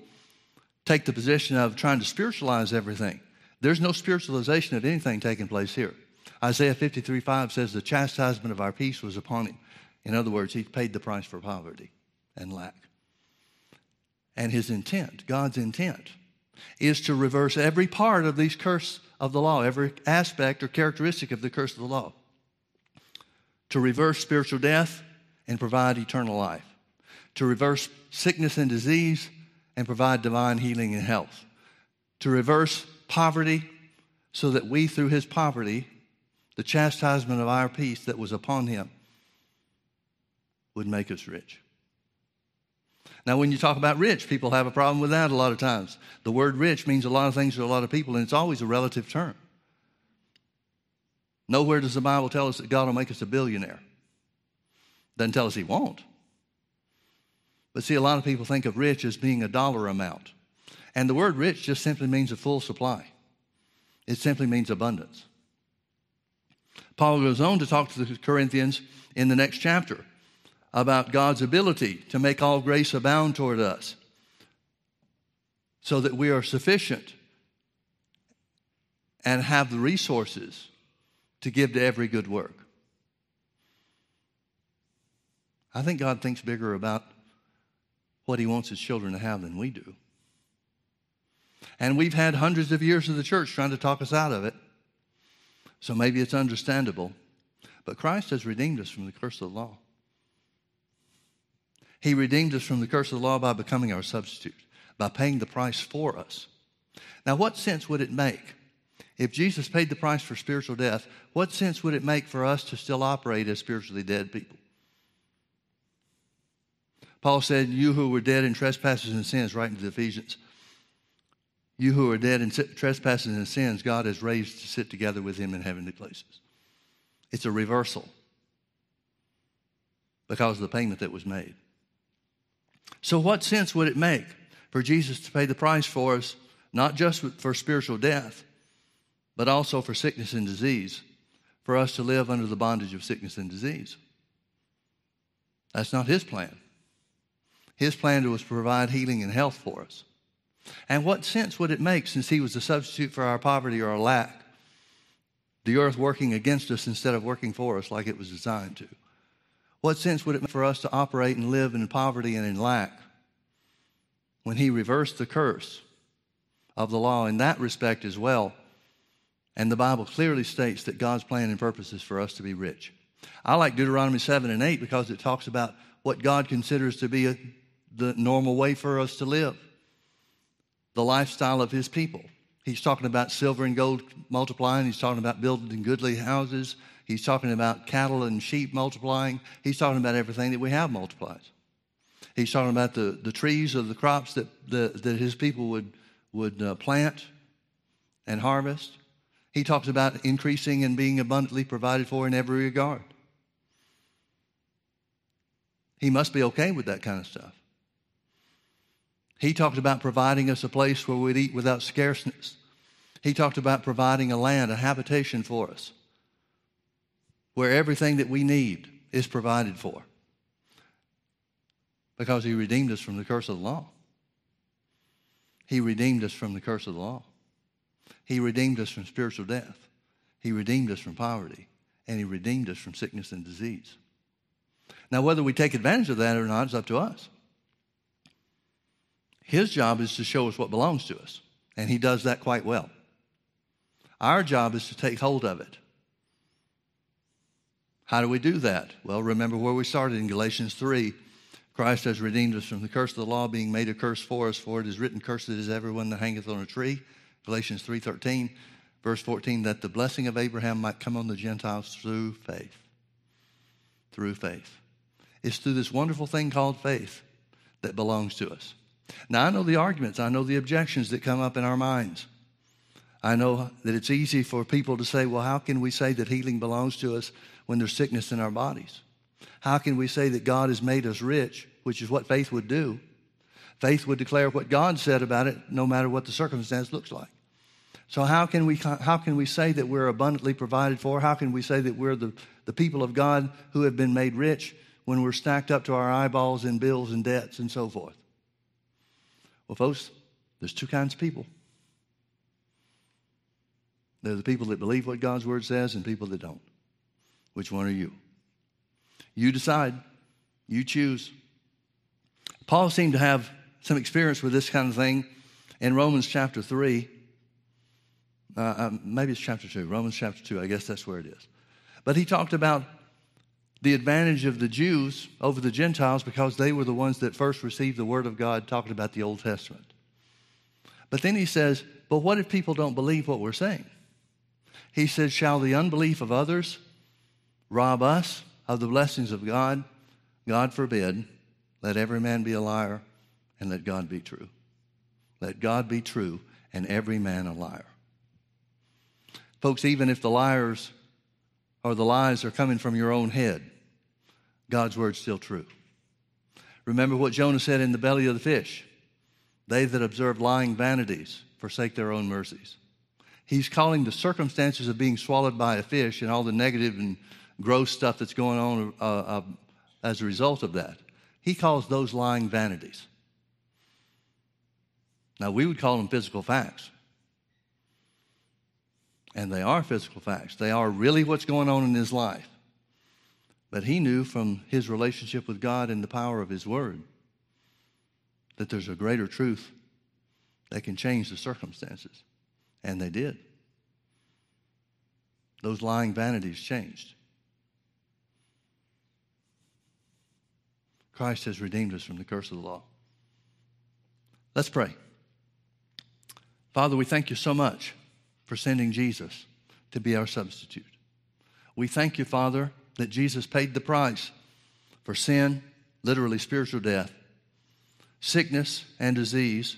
take 0.85 1.05
the 1.05 1.13
position 1.13 1.57
of 1.57 1.77
trying 1.77 1.99
to 1.99 2.05
spiritualize 2.05 2.73
everything. 2.73 3.21
There's 3.61 3.81
no 3.81 3.93
spiritualization 3.93 4.77
of 4.77 4.85
anything 4.85 5.21
taking 5.21 5.49
place 5.49 5.75
here. 5.75 5.95
Isaiah 6.43 6.75
53 6.75 7.21
5 7.21 7.53
says, 7.53 7.73
The 7.73 7.83
chastisement 7.83 8.53
of 8.53 8.61
our 8.61 8.73
peace 8.73 9.03
was 9.03 9.17
upon 9.17 9.47
him. 9.47 9.59
In 10.05 10.15
other 10.15 10.31
words, 10.31 10.55
he 10.55 10.63
paid 10.63 10.93
the 10.93 11.01
price 11.01 11.27
for 11.27 11.41
poverty 11.41 11.91
and 12.37 12.53
lack. 12.53 12.75
And 14.37 14.51
his 14.51 14.71
intent, 14.71 15.27
God's 15.27 15.59
intent, 15.59 16.11
is 16.79 17.01
to 17.03 17.15
reverse 17.15 17.57
every 17.57 17.87
part 17.87 18.25
of 18.25 18.37
these 18.37 18.57
curse 18.57 19.01
of 19.19 19.33
the 19.33 19.41
law, 19.41 19.63
every 19.63 19.93
aspect 20.07 20.63
or 20.63 20.69
characteristic 20.69 21.31
of 21.31 21.43
the 21.43 21.51
curse 21.51 21.73
of 21.73 21.79
the 21.79 21.85
law. 21.85 22.13
To 23.71 23.81
reverse 23.81 24.19
spiritual 24.19 24.59
death 24.59 25.03
and 25.47 25.61
provide 25.61 25.99
eternal 25.99 26.37
life. 26.37 26.65
To 27.41 27.47
reverse 27.47 27.89
sickness 28.11 28.59
and 28.59 28.69
disease 28.69 29.31
and 29.75 29.87
provide 29.87 30.21
divine 30.21 30.59
healing 30.59 30.95
and 30.95 31.03
health. 31.03 31.47
To 32.19 32.29
reverse 32.29 32.85
poverty 33.09 33.65
so 34.31 34.51
that 34.51 34.67
we, 34.67 34.87
through 34.87 35.09
his 35.09 35.25
poverty, 35.25 35.87
the 36.57 36.63
chastisement 36.63 37.41
of 37.41 37.49
our 37.49 37.71
peace 37.71 38.05
that 38.05 38.19
was 38.19 38.33
upon 38.33 38.67
him, 38.67 38.91
would 40.75 40.87
make 40.87 41.11
us 41.11 41.27
rich. 41.27 41.63
Now, 43.25 43.39
when 43.39 43.51
you 43.51 43.57
talk 43.57 43.79
about 43.79 43.97
rich, 43.97 44.29
people 44.29 44.51
have 44.51 44.67
a 44.67 44.71
problem 44.71 45.01
with 45.01 45.09
that 45.09 45.31
a 45.31 45.35
lot 45.35 45.51
of 45.51 45.57
times. 45.57 45.97
The 46.25 46.33
word 46.33 46.59
rich 46.59 46.87
means 46.87 47.07
a 47.07 47.09
lot 47.09 47.29
of 47.29 47.35
things 47.35 47.55
to 47.55 47.65
a 47.65 47.65
lot 47.65 47.85
of 47.85 47.91
people, 47.91 48.17
and 48.17 48.23
it's 48.23 48.35
always 48.35 48.61
a 48.61 48.67
relative 48.67 49.09
term. 49.09 49.35
Nowhere 51.49 51.81
does 51.81 51.95
the 51.95 52.03
Bible 52.03 52.29
tell 52.29 52.49
us 52.49 52.59
that 52.59 52.69
God 52.69 52.85
will 52.85 52.93
make 52.93 53.11
us 53.11 53.23
a 53.23 53.27
billionaire. 53.27 53.81
Doesn't 55.17 55.33
tell 55.33 55.47
us 55.47 55.55
He 55.55 55.65
won't. 55.65 56.03
But 57.73 57.85
see, 57.85 57.95
a 57.95 58.01
lot 58.01 58.19
of 58.19 58.25
people 58.25 58.45
think 58.45 58.67
of 58.67 58.77
rich 58.77 59.05
as 59.05 59.17
being 59.17 59.43
a 59.43 59.49
dollar 59.49 59.87
amount. 59.87 60.33
And 60.95 61.09
the 61.09 61.15
word 61.15 61.37
rich 61.37 61.63
just 61.63 61.83
simply 61.83 62.07
means 62.07 62.33
a 62.33 62.37
full 62.37 62.61
supply, 62.61 63.07
it 64.07 64.17
simply 64.17 64.47
means 64.47 64.71
abundance. 64.71 65.25
Paul 66.97 67.21
goes 67.21 67.41
on 67.41 67.59
to 67.61 67.67
talk 67.67 67.91
to 67.91 68.05
the 68.05 68.19
Corinthians 68.19 68.83
in 69.17 69.29
the 69.29 69.37
next 69.37 69.59
chapter 69.59 70.05
about 70.73 71.13
God's 71.13 71.43
ability 71.43 72.05
to 72.11 72.19
make 72.19 72.43
all 72.43 72.61
grace 72.61 72.95
abound 72.95 73.35
toward 73.35 73.59
us 73.59 73.97
so 75.81 76.01
that 76.01 76.15
we 76.15 76.31
are 76.31 76.43
sufficient 76.43 77.15
and 79.25 79.43
have 79.43 79.71
the 79.71 79.79
resources 79.79 80.69
to 81.41 81.51
give 81.51 81.73
to 81.73 81.83
every 81.83 82.07
good 82.07 82.29
work. 82.29 82.55
I 85.75 85.83
think 85.83 86.01
God 86.01 86.21
thinks 86.21 86.43
bigger 86.43 86.75
about 86.75 87.05
what 88.31 88.39
He 88.39 88.47
wants 88.47 88.69
His 88.69 88.79
children 88.79 89.13
to 89.13 89.19
have 89.19 89.43
than 89.43 89.59
we 89.59 89.71
do. 89.71 89.95
And 91.81 91.99
we've 91.99 92.15
had 92.15 92.37
hundreds 92.37 92.71
of 92.71 92.81
years 92.81 93.09
of 93.09 93.17
the 93.17 93.25
church 93.25 93.53
trying 93.53 93.71
to 93.71 93.77
talk 93.77 94.01
us 94.01 94.13
out 94.13 94.31
of 94.31 94.45
it. 94.45 94.55
So 95.81 95.97
maybe 95.97 96.21
it's 96.21 96.33
understandable. 96.33 97.13
But 97.85 97.99
Christ 97.99 98.31
has 98.31 98.47
redeemed 98.47 98.79
us 98.79 98.89
from 98.89 99.07
the 99.07 99.13
curse 99.13 99.41
of 99.41 99.53
the 99.53 99.59
law. 99.59 99.79
He 101.99 102.15
redeemed 102.15 102.55
us 102.55 102.63
from 102.63 102.79
the 102.79 102.87
curse 102.87 103.11
of 103.11 103.21
the 103.21 103.27
law 103.27 103.41
by 103.41 103.53
becoming 103.53 103.93
our 103.93 104.03
substitute, 104.03 104.55
by 104.97 105.09
paying 105.09 105.41
the 105.41 105.47
price 105.47 105.81
for 105.81 106.17
us. 106.17 106.47
Now, 107.27 107.35
what 107.35 107.57
sense 107.57 107.89
would 107.89 108.01
it 108.01 108.13
make? 108.13 108.55
If 109.19 109.33
Jesus 109.33 109.69
paid 109.69 109.91
the 109.91 109.97
price 109.97 110.23
for 110.23 110.37
spiritual 110.37 110.77
death, 110.77 111.07
what 111.33 111.53
sense 111.53 111.83
would 111.83 111.95
it 111.95 112.05
make 112.05 112.27
for 112.27 112.45
us 112.45 112.63
to 112.65 112.77
still 112.77 113.03
operate 113.03 113.49
as 113.49 113.59
spiritually 113.59 114.05
dead 114.05 114.31
people? 114.31 114.57
Paul 117.21 117.41
said, 117.41 117.69
You 117.69 117.93
who 117.93 118.11
were 118.11 118.21
dead 118.21 118.45
in 118.45 118.55
trespasses 118.55 119.13
and 119.13 119.27
sins, 119.27 119.55
writing 119.55 119.77
into 119.77 119.83
the 119.83 119.89
Ephesians, 119.89 120.37
you 121.79 121.93
who 121.93 122.11
are 122.11 122.19
dead 122.19 122.41
in 122.41 122.51
trespasses 122.51 123.35
and 123.35 123.49
sins, 123.49 123.83
God 123.83 124.07
has 124.07 124.23
raised 124.23 124.61
to 124.61 124.69
sit 124.69 124.91
together 124.91 125.23
with 125.23 125.39
him 125.39 125.55
in 125.55 125.63
heavenly 125.63 125.93
places. 125.93 126.41
It's 127.33 127.47
a 127.47 127.51
reversal 127.51 128.07
because 130.29 130.59
of 130.59 130.63
the 130.63 130.69
payment 130.69 131.01
that 131.01 131.13
was 131.13 131.25
made. 131.25 131.55
So, 133.03 133.19
what 133.19 133.43
sense 133.43 133.75
would 133.75 133.89
it 133.89 133.97
make 133.97 134.27
for 134.71 134.83
Jesus 134.83 135.21
to 135.21 135.33
pay 135.33 135.47
the 135.47 135.55
price 135.55 135.87
for 135.87 136.17
us, 136.17 136.37
not 136.73 136.97
just 136.97 137.23
for 137.23 137.55
spiritual 137.55 137.99
death, 137.99 138.45
but 139.37 139.49
also 139.49 139.81
for 139.81 139.95
sickness 139.95 140.33
and 140.33 140.47
disease, 140.47 141.03
for 141.63 141.77
us 141.77 141.97
to 141.97 142.03
live 142.03 142.31
under 142.31 142.47
the 142.47 142.57
bondage 142.57 142.95
of 142.95 143.05
sickness 143.05 143.39
and 143.39 143.51
disease? 143.51 143.97
That's 145.73 145.93
not 145.93 146.07
His 146.07 146.25
plan. 146.25 146.59
His 147.81 147.97
plan 147.97 148.31
was 148.31 148.43
to 148.43 148.47
provide 148.47 148.91
healing 148.91 149.23
and 149.23 149.33
health 149.33 149.57
for 149.57 149.81
us. 149.81 150.05
And 150.87 151.03
what 151.03 151.25
sense 151.25 151.59
would 151.59 151.71
it 151.71 151.81
make 151.81 152.07
since 152.07 152.29
He 152.29 152.39
was 152.39 152.53
the 152.53 152.61
substitute 152.61 153.11
for 153.11 153.25
our 153.25 153.39
poverty 153.39 153.81
or 153.81 153.89
our 153.89 153.99
lack? 153.99 154.39
The 155.65 155.79
earth 155.79 155.97
working 155.97 156.35
against 156.35 156.71
us 156.71 156.87
instead 156.87 157.15
of 157.15 157.25
working 157.25 157.55
for 157.55 157.79
us 157.79 157.91
like 157.91 158.07
it 158.07 158.19
was 158.19 158.29
designed 158.29 158.77
to. 158.77 158.89
What 159.81 159.97
sense 159.97 160.27
would 160.27 160.37
it 160.37 160.43
make 160.43 160.51
for 160.51 160.63
us 160.63 160.83
to 160.83 160.93
operate 160.93 161.39
and 161.39 161.51
live 161.51 161.75
in 161.75 161.89
poverty 161.89 162.37
and 162.37 162.47
in 162.47 162.61
lack 162.61 162.93
when 164.43 164.59
he 164.59 164.69
reversed 164.69 165.17
the 165.17 165.25
curse 165.25 165.81
of 166.77 166.91
the 166.91 166.99
law 166.99 167.25
in 167.25 167.39
that 167.39 167.59
respect 167.59 168.05
as 168.05 168.19
well? 168.19 168.53
And 169.57 169.73
the 169.73 169.77
Bible 169.77 170.05
clearly 170.05 170.45
states 170.45 170.83
that 170.85 170.99
God's 170.99 171.25
plan 171.25 171.49
and 171.49 171.59
purpose 171.59 171.95
is 171.95 172.03
for 172.03 172.21
us 172.21 172.35
to 172.35 172.43
be 172.43 172.53
rich. 172.53 172.93
I 173.43 173.55
like 173.55 173.75
Deuteronomy 173.75 174.19
7 174.19 174.51
and 174.51 174.63
8 174.63 174.81
because 174.81 175.11
it 175.11 175.19
talks 175.19 175.47
about 175.47 175.75
what 176.03 176.23
God 176.23 176.47
considers 176.47 176.97
to 176.97 177.09
be 177.09 177.27
a, 177.27 177.39
the 177.95 178.15
normal 178.17 178.57
way 178.57 178.75
for 178.75 179.01
us 179.01 179.17
to 179.17 179.25
live, 179.25 179.57
the 180.95 181.05
lifestyle 181.05 181.61
of 181.61 181.71
his 181.71 181.89
people. 181.89 182.23
He's 182.65 182.81
talking 182.81 183.07
about 183.07 183.33
silver 183.33 183.65
and 183.65 183.75
gold 183.75 184.03
multiplying. 184.29 184.87
He's 184.87 184.99
talking 184.99 185.19
about 185.19 185.41
building 185.41 185.83
goodly 185.83 186.15
houses. 186.15 186.77
He's 187.05 187.25
talking 187.25 187.53
about 187.53 187.87
cattle 187.87 188.23
and 188.23 188.43
sheep 188.43 188.73
multiplying. 188.73 189.41
He's 189.65 189.79
talking 189.79 189.99
about 189.99 190.15
everything 190.15 190.53
that 190.53 190.61
we 190.61 190.71
have 190.71 190.91
multiplies. 190.91 191.51
He's 192.37 192.53
talking 192.53 192.71
about 192.71 192.95
the, 192.95 193.19
the 193.23 193.33
trees 193.33 193.75
of 193.75 193.89
the 193.89 193.95
crops 193.95 194.35
that, 194.35 194.47
the, 194.69 194.93
that 195.03 195.19
his 195.19 195.35
people 195.35 195.69
would, 195.71 195.93
would 196.33 196.63
uh, 196.63 196.75
plant 196.77 197.27
and 198.27 198.41
harvest. 198.41 198.93
He 199.53 199.65
talks 199.65 199.89
about 199.89 200.25
increasing 200.25 200.85
and 200.85 200.97
being 200.97 201.19
abundantly 201.19 201.65
provided 201.65 202.07
for 202.07 202.27
in 202.27 202.35
every 202.35 202.65
regard. 202.65 203.03
He 205.99 206.11
must 206.11 206.33
be 206.33 206.43
okay 206.45 206.71
with 206.71 206.87
that 206.87 207.03
kind 207.03 207.21
of 207.21 207.27
stuff. 207.27 207.53
He 209.41 209.55
talked 209.55 209.79
about 209.79 210.01
providing 210.01 210.51
us 210.51 210.63
a 210.63 210.69
place 210.69 211.09
where 211.09 211.17
we'd 211.17 211.37
eat 211.37 211.55
without 211.55 211.81
scarceness. 211.81 212.57
He 213.23 213.33
talked 213.33 213.57
about 213.57 213.83
providing 213.83 214.31
a 214.31 214.37
land, 214.37 214.71
a 214.71 214.77
habitation 214.77 215.43
for 215.43 215.71
us 215.71 215.93
where 217.55 217.73
everything 217.73 218.19
that 218.19 218.29
we 218.29 218.45
need 218.45 218.87
is 219.13 219.27
provided 219.27 219.79
for 219.79 220.03
because 222.17 222.45
he 222.45 222.53
redeemed 222.53 222.93
us 222.93 223.01
from 223.01 223.17
the 223.17 223.25
curse 223.25 223.49
of 223.49 223.57
the 223.57 223.65
law. 223.65 223.87
He 225.67 225.81
redeemed 225.81 226.23
us 226.23 226.33
from 226.33 226.53
the 226.53 226.61
curse 226.61 226.87
of 226.87 226.95
the 226.95 227.01
law. 227.01 227.23
He 228.27 228.41
redeemed 228.41 228.79
us 228.79 228.91
from 228.91 229.07
spiritual 229.07 229.47
death. 229.47 229.89
He 230.41 230.53
redeemed 230.53 230.91
us 230.91 231.01
from 231.01 231.15
poverty. 231.15 231.69
And 232.07 232.19
he 232.19 232.25
redeemed 232.25 232.69
us 232.69 232.77
from 232.77 232.93
sickness 232.93 233.33
and 233.33 233.45
disease. 233.45 233.97
Now, 235.11 235.23
whether 235.23 235.43
we 235.43 235.53
take 235.55 235.73
advantage 235.73 236.11
of 236.11 236.19
that 236.19 236.37
or 236.37 236.47
not 236.47 236.67
is 236.67 236.75
up 236.75 236.87
to 236.87 236.99
us. 236.99 237.31
His 239.51 239.71
job 239.71 240.01
is 240.01 240.17
to 240.17 240.25
show 240.25 240.49
us 240.49 240.57
what 240.57 240.71
belongs 240.71 241.05
to 241.07 241.21
us, 241.21 241.41
and 241.77 241.91
he 241.91 241.99
does 241.99 242.23
that 242.23 242.41
quite 242.41 242.65
well. 242.65 242.89
Our 244.21 244.43
job 244.43 244.75
is 244.75 244.89
to 244.89 244.97
take 244.97 245.19
hold 245.19 245.45
of 245.45 245.61
it 245.61 245.77
how 248.11 248.21
do 248.21 248.29
we 248.29 248.41
do 248.41 248.59
that? 248.59 248.91
Well, 249.05 249.23
remember 249.23 249.57
where 249.57 249.73
we 249.73 249.85
started 249.85 250.19
in 250.19 250.27
Galatians 250.27 250.75
3. 250.75 251.15
Christ 251.75 252.03
has 252.07 252.21
redeemed 252.21 252.57
us 252.57 252.65
from 252.65 252.83
the 252.83 252.89
curse 252.89 253.13
of 253.13 253.19
the 253.19 253.25
law, 253.25 253.47
being 253.47 253.71
made 253.71 253.89
a 253.89 253.95
curse 253.95 254.21
for 254.21 254.49
us, 254.49 254.59
for 254.59 254.81
it 254.81 254.89
is 254.89 254.99
written, 254.99 255.21
Cursed 255.21 255.49
is 255.51 255.71
everyone 255.71 256.11
that 256.11 256.19
hangeth 256.19 256.49
on 256.49 256.61
a 256.61 256.67
tree. 256.67 257.01
Galatians 257.47 257.85
3.13, 257.85 258.51
verse 259.05 259.23
14, 259.23 259.63
that 259.63 259.81
the 259.81 259.89
blessing 259.89 260.27
of 260.27 260.37
Abraham 260.37 260.81
might 260.81 260.99
come 260.99 261.17
on 261.17 261.29
the 261.29 261.37
Gentiles 261.37 261.95
through 261.95 262.33
faith. 262.33 262.77
Through 264.11 264.35
faith. 264.35 264.81
It's 265.45 265.59
through 265.59 265.75
this 265.75 265.93
wonderful 265.93 266.27
thing 266.27 266.51
called 266.51 266.79
faith 266.79 267.23
that 267.83 267.95
belongs 267.95 268.35
to 268.39 268.51
us. 268.51 268.75
Now, 269.29 269.47
I 269.47 269.51
know 269.51 269.63
the 269.63 269.77
arguments, 269.77 270.19
I 270.21 270.29
know 270.29 270.45
the 270.45 270.57
objections 270.57 271.11
that 271.11 271.23
come 271.23 271.41
up 271.41 271.57
in 271.57 271.65
our 271.65 271.77
minds. 271.77 272.27
I 273.23 273.37
know 273.37 273.71
that 273.85 273.95
it's 273.95 274.11
easy 274.11 274.43
for 274.43 274.65
people 274.65 274.97
to 274.97 275.05
say, 275.05 275.27
well, 275.27 275.43
how 275.43 275.59
can 275.59 275.81
we 275.81 275.91
say 275.91 276.13
that 276.15 276.29
healing 276.29 276.59
belongs 276.59 276.97
to 276.99 277.17
us 277.17 277.33
when 277.67 277.79
there's 277.79 277.93
sickness 277.93 278.33
in 278.33 278.41
our 278.41 278.51
bodies? 278.51 279.01
How 279.61 279.79
can 279.79 279.97
we 279.97 280.09
say 280.09 280.31
that 280.31 280.45
God 280.45 280.71
has 280.71 280.81
made 280.81 281.07
us 281.07 281.21
rich, 281.21 281.69
which 281.83 282.01
is 282.01 282.11
what 282.11 282.27
faith 282.27 282.51
would 282.51 282.67
do? 282.67 282.99
Faith 283.79 284.07
would 284.07 284.19
declare 284.19 284.51
what 284.51 284.69
God 284.69 284.99
said 284.99 285.23
about 285.23 285.47
it, 285.47 285.57
no 285.71 285.87
matter 285.87 286.09
what 286.09 286.25
the 286.25 286.33
circumstance 286.33 286.93
looks 286.93 287.13
like. 287.13 287.29
So, 288.09 288.25
how 288.25 288.47
can 288.47 288.67
we, 288.67 288.77
how 288.77 289.19
can 289.19 289.37
we 289.37 289.47
say 289.47 289.73
that 289.73 289.87
we're 289.87 290.09
abundantly 290.09 290.53
provided 290.53 290.99
for? 290.99 291.21
How 291.21 291.35
can 291.35 291.53
we 291.53 291.63
say 291.63 291.81
that 291.81 291.97
we're 291.97 292.17
the, 292.17 292.33
the 292.65 292.73
people 292.73 293.03
of 293.03 293.15
God 293.15 293.51
who 293.73 293.83
have 293.83 293.97
been 293.97 294.13
made 294.13 294.35
rich 294.35 294.75
when 295.05 295.23
we're 295.23 295.33
stacked 295.33 295.71
up 295.71 295.85
to 295.85 295.95
our 295.95 296.11
eyeballs 296.11 296.65
in 296.65 296.79
bills 296.79 297.13
and 297.13 297.23
debts 297.23 297.61
and 297.61 297.71
so 297.71 297.89
forth? 297.89 298.17
Well, 299.71 299.77
folks, 299.77 300.11
there's 300.59 300.73
two 300.73 300.89
kinds 300.89 301.15
of 301.15 301.21
people. 301.21 301.47
There 304.21 304.33
are 304.33 304.37
the 304.37 304.43
people 304.43 304.67
that 304.67 304.81
believe 304.81 305.07
what 305.07 305.21
God's 305.21 305.47
word 305.47 305.65
says 305.65 305.95
and 305.95 306.05
people 306.05 306.27
that 306.27 306.41
don't. 306.41 306.61
Which 307.55 307.71
one 307.71 307.87
are 307.87 307.91
you? 307.91 308.11
You 309.37 309.53
decide. 309.53 309.95
You 310.67 310.83
choose. 310.83 311.31
Paul 312.67 312.91
seemed 312.91 313.13
to 313.13 313.21
have 313.21 313.49
some 313.83 313.97
experience 313.97 314.43
with 314.43 314.53
this 314.53 314.69
kind 314.69 314.89
of 314.89 314.97
thing 314.97 315.25
in 315.79 315.95
Romans 315.95 316.27
chapter 316.27 316.63
3. 316.63 317.09
Uh, 318.57 318.75
um, 318.77 319.01
maybe 319.05 319.31
it's 319.31 319.41
chapter 319.41 319.69
2. 319.69 319.87
Romans 319.87 320.17
chapter 320.17 320.43
2. 320.43 320.61
I 320.61 320.67
guess 320.67 320.85
that's 320.85 321.07
where 321.07 321.21
it 321.21 321.27
is. 321.27 321.47
But 322.03 322.17
he 322.17 322.25
talked 322.25 322.55
about 322.55 322.83
the 323.83 323.95
advantage 323.95 324.45
of 324.45 324.59
the 324.59 324.69
Jews 324.69 325.29
over 325.41 325.61
the 325.61 325.71
Gentiles 325.71 326.23
because 326.23 326.57
they 326.57 326.73
were 326.73 326.85
the 326.85 326.95
ones 326.95 327.19
that 327.21 327.35
first 327.35 327.63
received 327.63 327.97
the 327.97 328.05
word 328.05 328.27
of 328.27 328.37
God, 328.37 328.69
talking 328.69 328.93
about 328.93 329.13
the 329.13 329.23
Old 329.23 329.41
Testament. 329.41 329.85
But 331.09 331.23
then 331.23 331.35
he 331.35 331.47
says, 331.47 331.83
But 332.09 332.19
what 332.19 332.39
if 332.39 332.49
people 332.49 332.75
don't 332.75 332.95
believe 332.95 333.27
what 333.27 333.41
we're 333.41 333.53
saying? 333.53 333.87
He 334.93 335.07
said, 335.07 335.33
Shall 335.33 335.61
the 335.61 335.75
unbelief 335.75 336.21
of 336.21 336.31
others 336.31 336.79
rob 337.69 338.03
us 338.03 338.43
of 338.69 338.81
the 338.81 338.87
blessings 338.87 339.33
of 339.33 339.47
God? 339.47 339.85
God 340.47 340.75
forbid. 340.75 341.25
Let 341.83 341.97
every 341.97 342.21
man 342.21 342.43
be 342.43 342.53
a 342.53 342.61
liar 342.61 343.01
and 343.59 343.71
let 343.71 343.85
God 343.85 344.09
be 344.09 344.21
true. 344.21 344.49
Let 345.41 345.61
God 345.61 345.89
be 345.89 346.03
true 346.03 346.41
and 346.73 346.87
every 346.87 347.19
man 347.19 347.47
a 347.47 347.55
liar. 347.55 347.87
Folks, 349.61 349.85
even 349.85 350.09
if 350.09 350.21
the 350.21 350.31
liars 350.31 350.93
or 351.83 351.95
the 351.95 352.05
lies 352.05 352.45
are 352.45 352.51
coming 352.51 352.79
from 352.79 352.95
your 352.95 353.13
own 353.13 353.31
head, 353.31 353.63
God's 354.69 354.97
word's 354.97 355.19
still 355.19 355.39
true. 355.39 355.67
Remember 356.85 357.17
what 357.17 357.33
Jonah 357.33 357.61
said 357.61 357.81
in 357.81 357.93
the 357.93 357.99
belly 357.99 358.27
of 358.27 358.35
the 358.35 358.41
fish 358.41 358.85
they 359.69 359.85
that 359.85 360.03
observe 360.03 360.41
lying 360.41 360.75
vanities 360.75 361.43
forsake 361.59 361.95
their 361.95 362.11
own 362.11 362.29
mercies. 362.29 362.77
He's 363.47 363.69
calling 363.69 364.03
the 364.03 364.13
circumstances 364.13 364.89
of 364.89 364.99
being 364.99 365.17
swallowed 365.17 365.57
by 365.57 365.77
a 365.77 365.83
fish 365.83 366.23
and 366.23 366.31
all 366.31 366.43
the 366.43 366.53
negative 366.53 366.99
and 366.99 367.17
gross 367.61 367.91
stuff 367.91 368.19
that's 368.19 368.35
going 368.35 368.59
on 368.59 368.95
uh, 369.01 369.05
uh, 369.05 369.43
as 370.03 370.21
a 370.21 370.25
result 370.25 370.65
of 370.65 370.73
that. 370.73 370.99
He 371.41 371.55
calls 371.55 371.87
those 371.87 372.13
lying 372.13 372.49
vanities. 372.49 373.07
Now, 375.39 375.51
we 375.51 375.67
would 375.67 375.79
call 375.79 375.97
them 375.97 376.09
physical 376.09 376.43
facts. 376.43 376.91
And 379.35 379.53
they 379.53 379.63
are 379.63 379.83
physical 379.83 380.21
facts. 380.21 380.57
They 380.57 380.71
are 380.71 380.91
really 380.91 381.25
what's 381.25 381.45
going 381.45 381.69
on 381.69 381.85
in 381.85 381.95
his 381.95 382.13
life. 382.13 382.49
But 383.71 383.85
he 383.85 384.01
knew 384.01 384.25
from 384.25 384.63
his 384.67 384.91
relationship 384.91 385.47
with 385.47 385.61
God 385.61 385.91
and 385.91 386.03
the 386.03 386.09
power 386.09 386.41
of 386.43 386.49
his 386.49 386.67
word 386.67 387.03
that 388.57 388.69
there's 388.69 388.89
a 388.89 388.95
greater 388.95 389.27
truth 389.27 389.71
that 390.71 390.83
can 390.83 390.97
change 390.97 391.31
the 391.31 391.37
circumstances. 391.37 392.25
And 392.83 393.01
they 393.01 393.11
did. 393.11 393.39
Those 395.63 395.83
lying 395.83 396.13
vanities 396.13 396.59
changed. 396.59 397.15
Christ 401.15 401.45
has 401.45 401.61
redeemed 401.61 401.95
us 401.95 402.03
from 402.03 402.17
the 402.17 402.25
curse 402.25 402.51
of 402.51 402.57
the 402.57 402.67
law. 402.67 402.83
Let's 404.55 404.71
pray. 404.71 404.95
Father, 406.73 406.97
we 406.97 407.05
thank 407.05 407.31
you 407.31 407.37
so 407.37 407.53
much 407.53 407.95
for 408.51 408.57
sending 408.57 408.91
Jesus 408.91 409.47
to 409.93 410.01
be 410.01 410.17
our 410.17 410.27
substitute. 410.27 410.85
We 411.77 411.87
thank 411.87 412.19
you, 412.19 412.25
Father, 412.25 412.73
that 412.97 413.09
Jesus 413.09 413.47
paid 413.47 413.75
the 413.75 413.81
price 413.81 414.33
for 415.05 415.15
sin, 415.15 415.63
literally 416.03 416.39
spiritual 416.39 416.81
death, 416.81 417.13
sickness 418.21 418.85
and 418.99 419.15
disease, 419.15 419.77